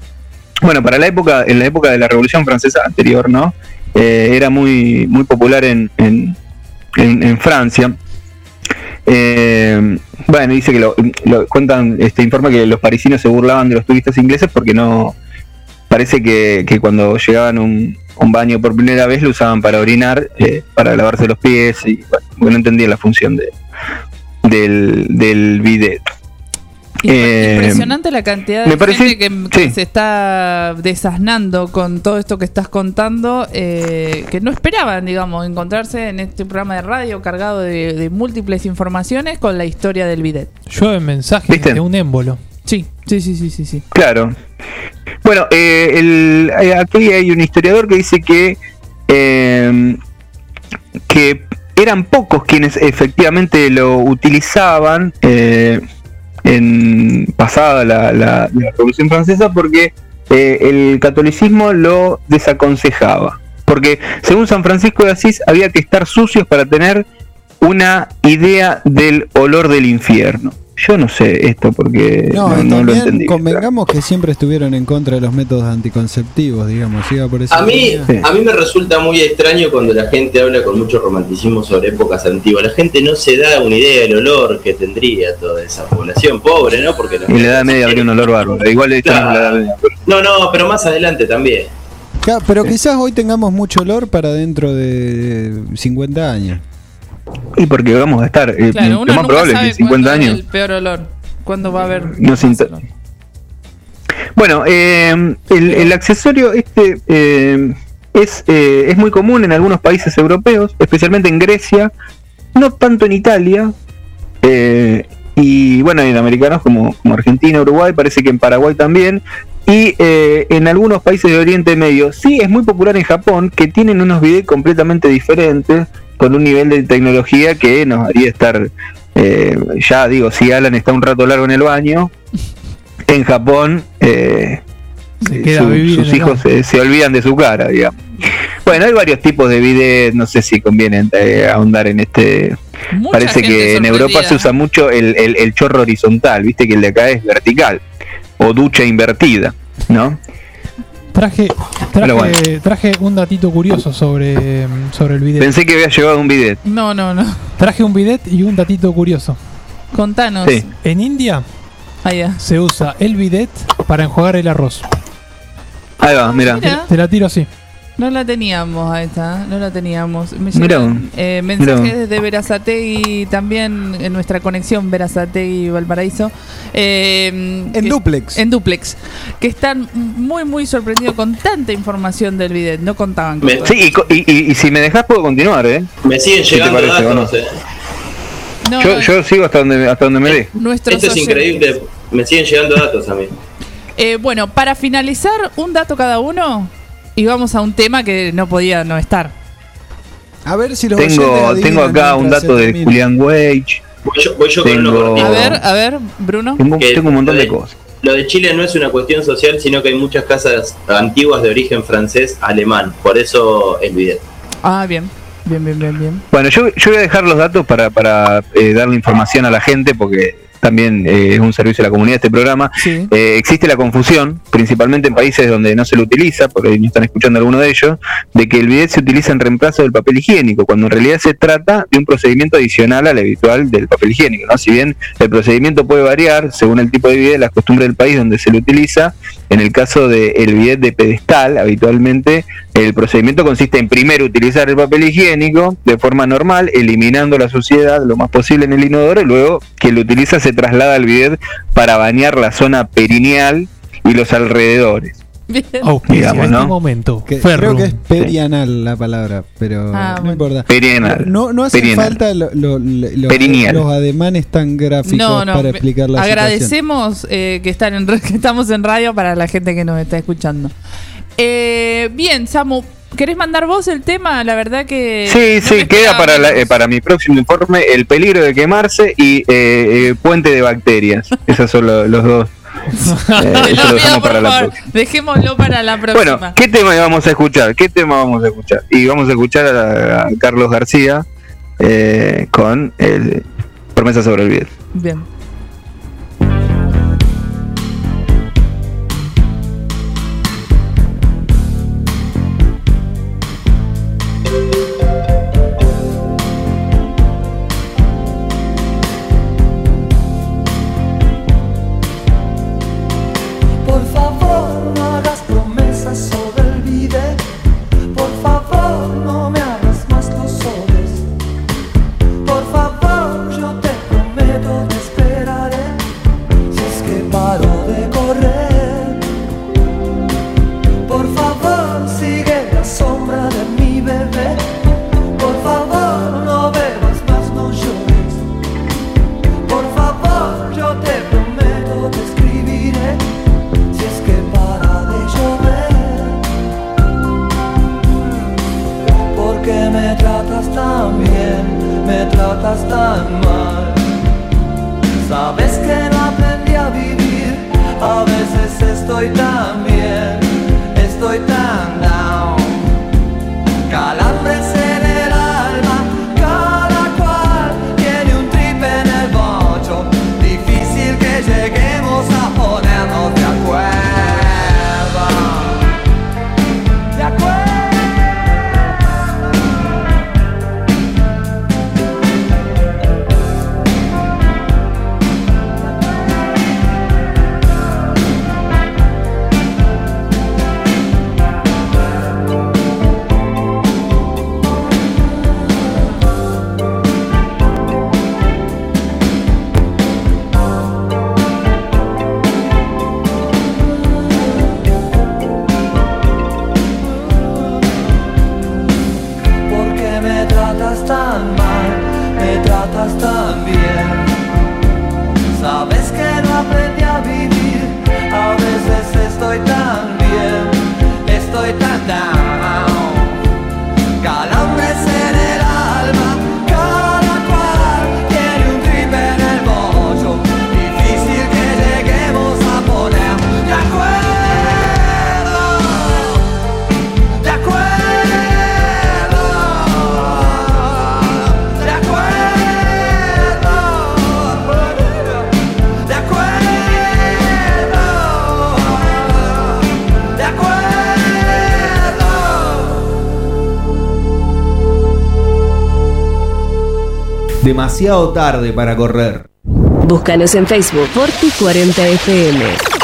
[0.64, 3.54] Bueno, para la época, en la época de la Revolución Francesa anterior, ¿no?
[3.94, 5.92] Eh, era muy, muy popular en-
[6.98, 7.94] en Francia.
[9.06, 9.98] Eh,
[10.28, 10.96] bueno, dice que lo,
[11.26, 15.16] lo- cuentan, este informa que los parisinos se burlaban de los turistas ingleses porque no
[15.88, 20.30] parece que, que cuando llegaban un, un baño por primera vez lo usaban para orinar,
[20.38, 22.02] eh, para lavarse los pies y
[22.38, 23.50] bueno, no entendían la función de,
[24.44, 26.02] del, del bidet.
[27.04, 32.20] Eh, Impresionante la cantidad de me parece- gente que, que se está desasnando con todo
[32.20, 37.22] esto que estás contando, eh, que no esperaban, digamos, encontrarse en este programa de radio
[37.22, 40.50] cargado de, de múltiples informaciones con la historia del bidet.
[40.70, 42.38] Llueven mensajes de un émbolo.
[42.66, 43.66] Sí, sí, sí, sí, sí.
[43.66, 43.82] sí.
[43.90, 44.36] Claro.
[45.24, 48.58] Bueno, eh, el- aquí hay un historiador que dice que,
[49.08, 49.98] eh,
[51.08, 51.46] que
[51.76, 55.82] eran pocos quienes efectivamente lo utilizaban eh,
[56.44, 59.94] en pasada la, la- la Revolución Francesa porque
[60.30, 63.40] eh, el catolicismo lo desaconsejaba.
[63.66, 67.06] Porque según San Francisco de Asís había que estar sucios para tener
[67.60, 70.52] una idea del olor del infierno.
[70.78, 73.26] Yo no sé esto porque No, no, lo entendí.
[73.26, 77.66] convengamos que siempre estuvieron en contra de los métodos anticonceptivos, digamos, iba por esa A
[77.66, 77.94] mí,
[78.24, 82.26] a mí me resulta muy extraño cuando la gente habla con mucho romanticismo sobre épocas
[82.26, 82.64] antiguas.
[82.64, 86.82] La gente no se da una idea del olor que tendría toda esa población pobre,
[86.82, 86.96] ¿no?
[86.96, 88.70] Porque Y la Edad Media habría un olor bárbaro.
[88.70, 89.76] Igual esto no la Edad Media.
[90.08, 91.66] No, no, pero más adelante también.
[92.22, 96.60] Claro, pero quizás hoy tengamos mucho olor para dentro de 50 años.
[97.58, 100.10] Y porque vamos a estar, eh, Claro, lo más probable es que en 50 cuándo
[100.10, 101.22] es años el peor olor.
[101.44, 102.20] ¿Cuándo va a haber?
[102.20, 102.36] no
[104.36, 107.74] Bueno, eh, el, el accesorio este eh,
[108.14, 111.92] es, eh, es muy común en algunos países europeos, especialmente en Grecia,
[112.54, 113.72] no tanto en Italia,
[115.36, 119.22] y bueno, en americanos como, como Argentina, Uruguay, parece que en Paraguay también,
[119.66, 122.12] y en algunos países de Oriente Medio.
[122.12, 125.88] Sí, es muy popular en Japón, que tienen unos videos completamente diferentes,
[126.22, 128.70] con un nivel de tecnología que nos haría estar,
[129.16, 129.58] eh,
[129.90, 132.12] ya digo, si Alan está un rato largo en el baño,
[133.08, 134.60] en Japón eh,
[135.26, 138.00] a su- sus hijos se, se olvidan de su cara, digamos.
[138.64, 142.56] Bueno, hay varios tipos de bidet, no sé si conviene eh, ahondar en este.
[142.92, 146.76] Mucha Parece que en Europa se usa mucho el, el- el chorro horizontal, viste que
[146.76, 147.82] el de acá es vertical,
[148.38, 149.56] o ducha invertida,
[149.90, 150.20] ¿no?
[151.12, 151.48] Traje,
[151.92, 152.38] traje, bueno.
[152.64, 155.42] traje un datito curioso sobre, sobre el bidet.
[155.42, 156.60] Pensé que había llevado un bidet.
[156.64, 157.26] No, no, no.
[157.58, 159.36] Traje un bidet y un datito curioso.
[159.96, 160.48] Contanos.
[160.50, 160.64] Sí.
[160.84, 161.44] En India
[162.04, 163.50] Ah, se usa el bidet
[163.86, 164.82] para enjuagar el arroz.
[166.00, 166.56] Ahí va, mira.
[166.56, 166.86] Mira.
[166.90, 167.46] Te la tiro así.
[168.02, 170.32] No la teníamos a esta, no la teníamos.
[170.34, 170.80] Me Mirá.
[170.80, 172.08] llegan eh, mensajes Mirá.
[172.08, 176.32] de Verazategui también en nuestra conexión Verazategui Valparaíso.
[176.74, 178.40] eh, En que- duplex.
[178.40, 178.98] En duplex.
[179.40, 182.80] Que están muy, muy sorprendidos con tanta información del bidet.
[182.82, 183.68] No contaban con todo.
[183.68, 185.84] Sí, y, co- y- y- y si me dejas puedo continuar, ¿eh?
[186.04, 187.10] Me siguen ¿Qué te llegando parece, no?
[187.22, 187.34] datos.
[187.36, 187.44] eh.
[188.72, 190.50] No, Yo, yo sigo hasta donde, hasta donde me dé.
[190.56, 191.84] nuestros Esto es increíble.
[192.10, 193.26] Me siguen llegando datos a mí.
[193.96, 196.68] Eh, bueno, para finalizar, un dato cada uno
[197.16, 199.32] y vamos a un tema que no podía no estar.
[200.46, 202.86] A ver si los Tengo, tengo acá un dato de termina.
[202.86, 203.84] Julian Wage.
[204.04, 205.24] Voy yo, voy yo con uno.
[205.24, 206.56] A ver, a ver, Bruno.
[206.58, 206.78] Tengo,
[207.10, 207.78] un montón lo de cosas.
[208.02, 211.52] Lo de Chile no es una cuestión social, sino que hay muchas casas antiguas de
[211.52, 212.94] origen francés, alemán.
[213.04, 214.20] Por eso el bidet.
[214.64, 215.08] Ah, bien.
[215.46, 216.22] Bien, bien, bien, bien.
[216.32, 219.62] Bueno, yo, yo voy a dejar los datos para, para eh, darle información a la
[219.62, 222.72] gente, porque también eh, es un servicio a la comunidad este programa.
[222.82, 223.08] Sí.
[223.12, 226.88] Eh, existe la confusión, principalmente en países donde no se lo utiliza, porque ahí no
[226.88, 227.98] están escuchando alguno de ellos,
[228.34, 231.34] de que el bidet se utiliza en reemplazo del papel higiénico, cuando en realidad se
[231.34, 234.48] trata de un procedimiento adicional al habitual del papel higiénico.
[234.50, 234.58] ¿no?
[234.58, 238.18] Si bien el procedimiento puede variar según el tipo de bidet, las costumbres del país
[238.18, 239.16] donde se lo utiliza,
[239.50, 244.76] en el caso del bidet de pedestal, habitualmente el procedimiento consiste en primero utilizar el
[244.76, 249.26] papel higiénico de forma normal, eliminando la suciedad lo más posible en el inodoro, y
[249.26, 251.40] luego quien lo utiliza se traslada al bidet
[251.74, 253.68] para bañar la zona perineal
[254.04, 255.18] y los alrededores.
[255.48, 255.66] Bien.
[255.84, 256.58] Auspicia Digamos, en ¿no?
[256.60, 257.26] este momento.
[257.26, 260.32] Que- creo que es perianal la palabra, pero Ah, no bueno.
[260.32, 260.64] importa.
[260.64, 261.26] Perineal.
[261.30, 263.76] No, no hace falta lo- lo- lo- los, Perineal.
[263.76, 265.54] los ademanes tan gráficos No, no.
[265.54, 266.40] para explicar la situación.
[266.40, 270.18] agradecemos eh, que, están en, que estamos en radio para la gente que nos está
[270.18, 270.72] escuchando.
[271.44, 272.84] Eh, bien, Samu,
[273.18, 274.44] ¿querés mandar vos el tema?
[274.44, 275.28] La verdad que.
[275.32, 279.16] Sí, no sí, queda para, la- eh, para mi próximo informe el peligro de quemarse
[279.18, 281.28] y eh, eh, puente de bacterias.
[281.48, 282.50] Esos son lo- los dos.
[283.44, 284.70] Eh, eso lo dejamos para la favor.
[284.70, 284.92] próxima.
[284.94, 286.38] Dejémoslo para la próxima.
[286.38, 287.76] Bueno, ¿qué tema vamos a escuchar?
[287.76, 288.84] ¿Qué tema vamos a escuchar?
[288.90, 291.26] Y vamos a escuchar a, a Carlos García
[291.80, 293.44] eh, con el
[293.94, 294.68] Promesa sobre el Bien.
[294.94, 295.24] Bien.
[359.86, 360.40] Bien,
[360.96, 361.61] estoy tan
[458.02, 459.48] Demasiado tarde para correr.
[459.64, 462.98] Búscanos en Facebook Forti40FM.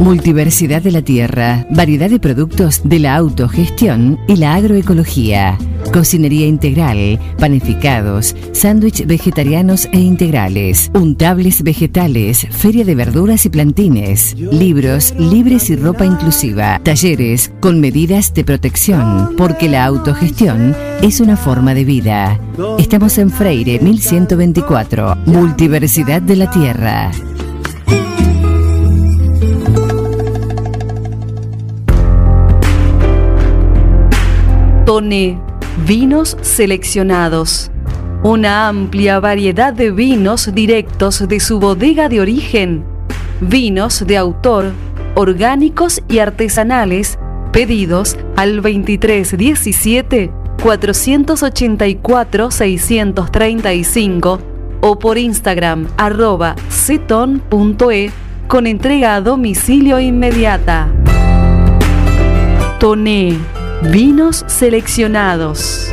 [0.00, 5.58] Multiversidad de la tierra, variedad de productos de la autogestión y la agroecología.
[5.92, 15.14] Cocinería integral, panificados, sándwich vegetarianos e integrales, untables vegetales, feria de verduras y plantines, libros,
[15.18, 21.72] libres y ropa inclusiva, talleres con medidas de protección, porque la autogestión es una forma
[21.72, 22.38] de vida.
[22.78, 27.10] Estamos en Freire 1124, Multiversidad de la Tierra.
[34.84, 35.40] Tone,
[35.86, 37.70] vinos seleccionados.
[38.22, 42.84] Una amplia variedad de vinos directos de su bodega de origen.
[43.40, 44.72] Vinos de autor,
[45.14, 47.18] orgánicos y artesanales,
[47.54, 54.40] pedidos al 2317 484 635
[54.80, 58.10] o por Instagram arroba ceton.e
[58.48, 60.88] con entrega a domicilio inmediata.
[62.80, 63.38] Toné,
[63.90, 65.92] vinos seleccionados.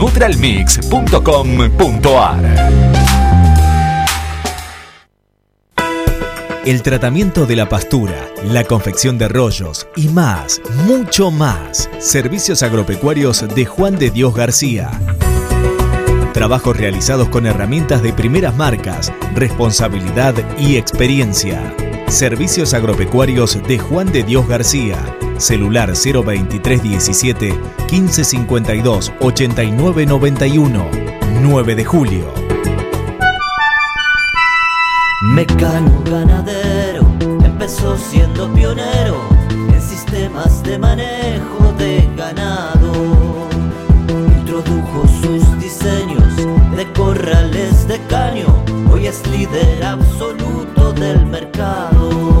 [0.01, 2.41] www.nutralmix.com.ar.
[6.65, 11.89] El tratamiento de la pastura, la confección de rollos y más, mucho más.
[11.99, 14.89] Servicios agropecuarios de Juan de Dios García.
[16.33, 21.75] Trabajos realizados con herramientas de primeras marcas, responsabilidad y experiencia.
[22.07, 24.97] Servicios agropecuarios de Juan de Dios García.
[25.41, 27.59] Celular 02317
[27.89, 31.11] 1552 8991.
[31.41, 32.33] 9 de julio.
[35.21, 37.05] Mecano ganadero
[37.43, 39.21] empezó siendo pionero
[39.73, 42.91] en sistemas de manejo de ganado.
[44.39, 46.35] Introdujo sus diseños
[46.75, 48.47] de corrales de caño,
[48.91, 52.40] hoy es líder absoluto del mercado.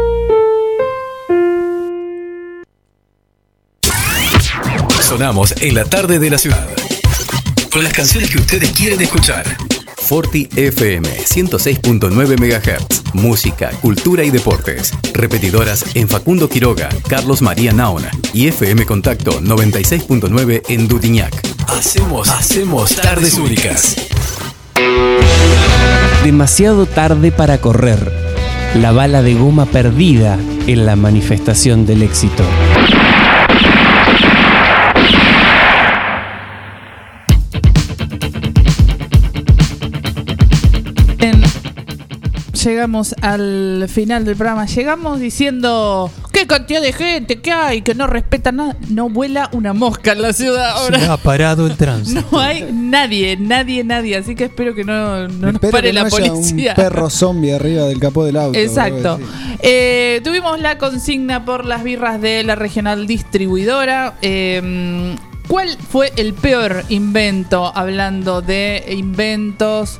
[5.11, 6.65] Sonamos en la tarde de la ciudad.
[7.69, 9.43] Con las canciones que ustedes quieren escuchar.
[9.97, 13.13] Forti FM 106.9 MHz.
[13.13, 14.93] Música, cultura y deportes.
[15.13, 21.35] Repetidoras en Facundo Quiroga, Carlos María Naona y FM Contacto 96.9 en Dudiñac.
[21.67, 23.97] Hacemos, hacemos tardes únicas.
[26.23, 28.13] Demasiado tarde para correr.
[28.75, 32.45] La bala de goma perdida en la manifestación del éxito.
[42.63, 44.65] Llegamos al final del programa.
[44.65, 48.75] Llegamos diciendo qué cantidad de gente que hay que no respeta nada.
[48.89, 50.99] No vuela una mosca en la ciudad ahora.
[50.99, 52.21] Se ha parado el tránsito.
[52.31, 54.15] No hay nadie, nadie, nadie.
[54.17, 56.71] Así que espero que no, no nos pare que la no haya policía.
[56.71, 58.57] un perro zombie arriba del capó del auto.
[58.57, 59.19] Exacto.
[59.59, 64.15] Eh, tuvimos la consigna por las birras de la regional distribuidora.
[64.21, 65.15] Eh,
[65.47, 67.71] ¿Cuál fue el peor invento?
[67.75, 69.99] Hablando de inventos.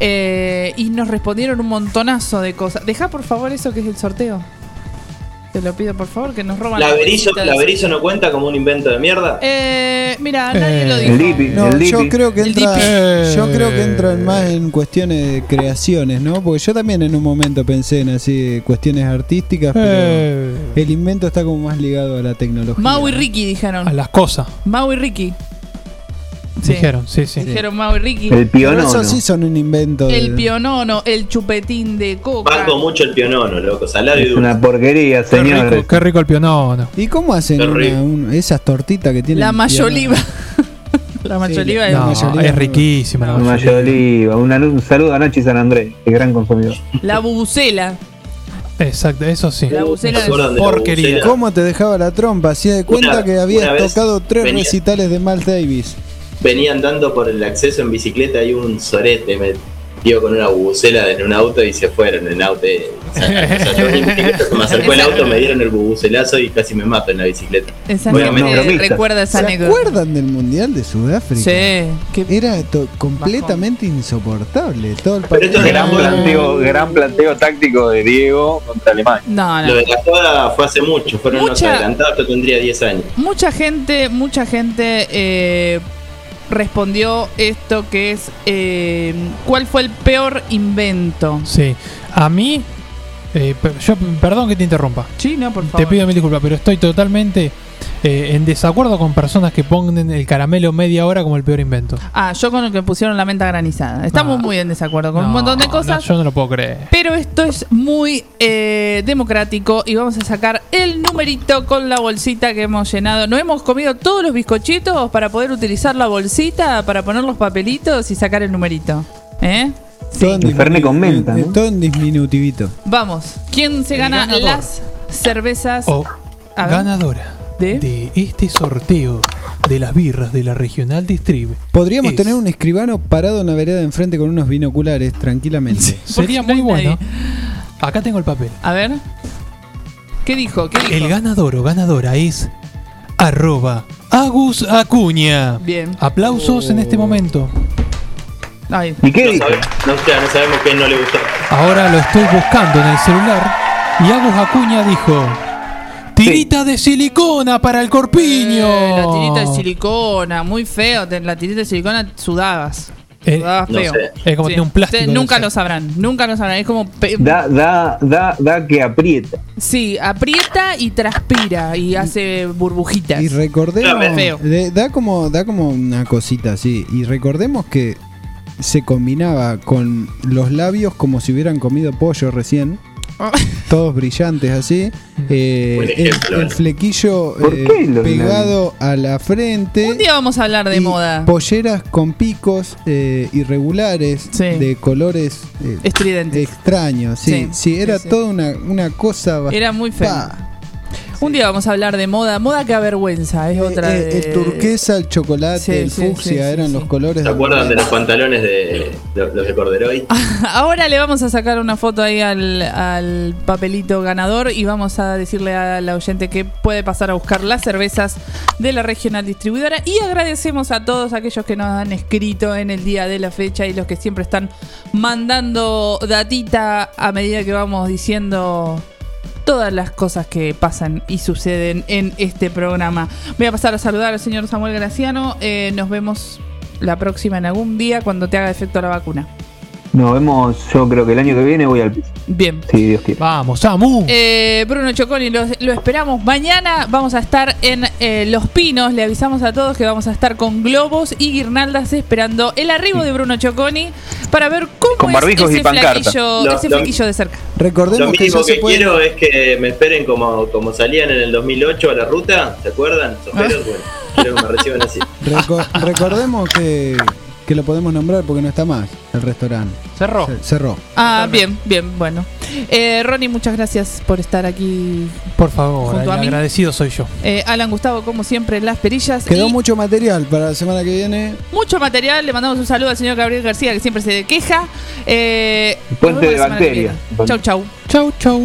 [0.00, 2.84] Eh, y nos respondieron un montonazo de cosas.
[2.86, 4.42] Deja por favor eso que es el sorteo.
[5.52, 7.32] Te lo pido por favor, que nos roban ¿La Berizo.
[7.34, 9.40] ¿La Berizo no cuenta como un invento de mierda?
[9.42, 11.16] Eh, mira, nadie lo dijo.
[11.56, 13.34] No, yo creo que entra, Dipi.
[13.36, 16.40] yo creo que entra más en cuestiones de creaciones, ¿no?
[16.40, 20.54] Porque yo también en un momento pensé en así cuestiones artísticas, pero Eh.
[20.76, 22.80] el invento está como más ligado a la tecnología.
[22.80, 23.88] Mau y Ricky dijeron.
[23.88, 24.46] A las cosas.
[24.64, 25.34] Mau y Ricky.
[26.62, 26.72] Sí.
[26.74, 27.40] Dijeron, sí, sí.
[27.40, 28.30] Dijeron Mau y Ricky.
[28.52, 30.06] Pero eso sí son un invento.
[30.06, 32.56] de- El pionono, el chupetín de coca.
[32.56, 34.40] Banco mucho el pionono, loco, salado y Es dulce.
[34.40, 36.88] una porquería, Qué rico, qué rico el pionono.
[36.96, 39.40] ¿Y cómo hacen una- un- esas tortitas que tienen?
[39.40, 40.16] La mayoliva.
[41.24, 41.94] la mayoliva es.
[41.94, 44.36] No, mayoliva es riquísima la mayoliva.
[44.36, 46.74] Una- un saludo a Nachi San Andrés, el gran consumidor.
[47.02, 47.94] La bubucela.
[48.78, 49.68] Exacto, eso sí.
[49.68, 51.20] La bucela ¿Se acuerdan de Porquería.
[51.20, 52.50] ¿Cómo te dejaba la trompa?
[52.50, 55.96] Hacía de cuenta Una- que habías tocado tres venía- recitales de Miles Davis.
[56.40, 59.52] Venía andando por el acceso en bicicleta y un sorete me
[60.02, 62.60] dio con una bubucela en un auto y se fueron en auto.
[62.64, 63.28] eh, o sea, o
[63.64, 66.48] sea, yo venía en bicicleta, se me acercó el auto, me dieron el bubucelazo y
[66.48, 67.70] casi me mato en la bicicleta.
[67.86, 71.42] Esa Bueno, no, recuerda esa ¿Se acuerdan del Mundial de Sudáfrica?
[71.42, 71.90] Sí.
[72.14, 72.56] qué- Era
[72.96, 74.94] completamente insoportable.
[75.04, 79.22] Todo el Pero esto Gran planteo, gran planteo táctico de Diego contra Alemania.
[79.26, 79.74] No, Lo no.
[79.74, 83.02] de la joda fue hace mucho, fueron unos Mucha- adelantados, yo tendría 10 años.
[83.16, 85.80] Mucha gente, mucha gente eh,
[86.50, 89.14] respondió esto que es eh,
[89.46, 91.40] ¿cuál fue el peor invento?
[91.44, 91.74] Sí.
[92.14, 92.62] A mí,
[93.34, 95.06] eh, yo, perdón que te interrumpa.
[95.16, 95.88] Sí, no, por Te favor.
[95.88, 97.50] pido mil disculpas, pero estoy totalmente
[98.02, 101.98] eh, en desacuerdo con personas que pongan el caramelo media hora como el peor invento.
[102.14, 104.06] Ah, yo con el que pusieron la menta granizada.
[104.06, 106.02] Estamos muy en desacuerdo con un montón de No, cosas.
[106.04, 106.88] yo no lo puedo creer.
[106.90, 112.54] Pero esto es muy eh, democrático y vamos a sacar el numerito con la bolsita
[112.54, 113.26] que hemos llenado.
[113.26, 118.10] ¿No hemos comido todos los bizcochitos para poder utilizar la bolsita para poner los papelitos
[118.10, 119.04] y sacar el numerito?
[119.42, 119.72] ¿Eh?
[120.18, 121.52] Todo en con menta, eh, ¿no?
[121.52, 122.68] Todo en disminutivito.
[122.84, 125.84] Vamos, ¿quién se gana las cervezas?
[125.88, 126.04] O
[126.56, 126.70] A ver.
[126.76, 128.10] ganadora ¿De?
[128.14, 129.20] este sorteo
[129.68, 131.50] de las birras de la regional Distrib.
[131.72, 135.98] Podríamos Es- tener un escribano parado en la vereda de enfrente con unos binoculares tranquilamente.
[136.04, 136.98] Sería muy bueno.
[137.80, 138.48] Acá tengo el papel.
[138.62, 138.92] A ver.
[140.24, 140.68] ¿Qué dijo?
[140.70, 140.92] ¿Qué dijo?
[140.92, 142.48] El ganador o ganadora es
[143.18, 145.58] arroba Agus Acuña.
[145.58, 145.96] Bien.
[146.00, 147.48] Aplausos en este momento.
[148.70, 148.94] Ay.
[149.02, 149.44] ¿Y qué no, dijo?
[149.46, 151.18] sabe- no, no sabemos qué no le gustó.
[151.50, 153.54] Ahora lo estoy buscando en el celular.
[154.00, 155.26] Y Agus Acuña dijo:
[156.24, 158.66] Tirita de silicona para el corpiño.
[158.66, 161.06] Eh, la tirita de silicona, muy feo.
[161.22, 162.92] La tirita de silicona sudabas.
[163.26, 163.92] Eh, Sudabas no feo.
[163.92, 164.10] sé.
[164.30, 166.56] Es como tiene un plástico Ustedes nunca lo sabrán, nunca lo sabrán.
[166.58, 166.88] Es como.
[167.18, 169.38] Da, da, da, da que aprieta.
[169.58, 173.20] Sí, aprieta y transpira y hace burbujitas.
[173.22, 174.38] Y recordemos, Feo.
[174.38, 176.86] de- da como da como una cosita así.
[176.92, 177.96] Y recordemos que
[178.58, 182.78] se combinaba con los labios como si hubieran comido pollo recién.
[183.68, 184.90] Todos brillantes así.
[185.28, 186.50] Eh, Buen el, el ¿eh?
[186.50, 189.86] flequillo ¿Por eh, pegado a la frente.
[189.88, 191.24] Un día vamos a hablar de y moda.
[191.24, 196.42] Polleras con picos eh, irregulares de colores eh, Estridentes.
[196.48, 197.20] extraños.
[197.20, 198.08] Sí, Sí, sí, era sí, sí.
[198.08, 200.08] toda una, una cosa Era muy feo.
[201.22, 202.38] Un día vamos a hablar de moda.
[202.38, 203.50] Moda que avergüenza.
[203.50, 204.18] Es otra Eh, de.
[204.20, 207.68] El turquesa, el chocolate, Sí, el sí, fucsia sí, sí, eran los colores ¿Se acuerdan
[207.68, 210.06] de los pantalones de, de- los de Corderoy?
[210.48, 215.18] Ahora le vamos a sacar una foto ahí al, al papelito ganador y vamos a
[215.18, 218.16] decirle a la oyente que puede pasar a buscar las cervezas
[218.58, 219.76] de la regional distribuidora.
[219.84, 223.66] Y agradecemos a todos aquellos que nos han escrito en el día de la fecha
[223.66, 224.48] y los que siempre están
[224.94, 228.80] mandando datita a medida que vamos diciendo
[229.50, 233.08] todas las cosas que pasan y suceden en este programa.
[233.36, 235.36] Voy a pasar a saludar al señor Samuel Graciano.
[235.40, 236.38] Eh, nos vemos
[236.78, 239.26] la próxima en algún día cuando te haga efecto la vacuna.
[239.92, 242.06] Nos vemos, yo creo que el año que viene voy al piso.
[242.28, 242.60] Bien.
[242.70, 243.18] Si Dios quiere.
[243.18, 244.04] Vamos, Samu.
[244.06, 246.22] Eh, Bruno Choconi, lo, lo esperamos.
[246.22, 248.92] Mañana vamos a estar en eh, Los Pinos.
[248.92, 253.02] Le avisamos a todos que vamos a estar con globos y guirnaldas esperando el arribo
[253.02, 253.88] de Bruno Choconi
[254.30, 255.92] para ver cómo Con es y ese pancarta.
[256.02, 257.38] flequillo, Lo- ese lo- flequillo de cerca.
[257.56, 261.20] Recordemos Lo que mínimo que puede- quiero es que me esperen como, como salían en
[261.20, 263.16] el 2008 a la ruta, ¿se acuerdan?
[263.24, 263.80] Soperos, bueno,
[264.14, 265.00] quiero que me reciban así.
[265.26, 266.96] Reco- recordemos que,
[267.50, 269.74] que lo podemos nombrar porque no está más el restaurante.
[269.98, 270.28] Cerró.
[270.40, 270.76] Cerró.
[270.94, 272.24] Ah, bien, bien, bueno.
[272.68, 275.08] Eh, Ronnie, muchas gracias por estar aquí.
[275.36, 276.26] Por favor, Junto el a mí.
[276.28, 277.06] agradecido soy yo.
[277.24, 279.24] Eh, Alan Gustavo, como siempre, en las perillas.
[279.24, 281.34] Quedó y mucho material para la semana que viene.
[281.50, 282.24] mucho material.
[282.24, 284.68] Le mandamos un saludo al señor Gabriel García, que siempre se queja.
[285.04, 286.94] Eh, Puente de bacterias.
[287.26, 287.64] Chau, chau.
[287.88, 288.40] Chau, chau.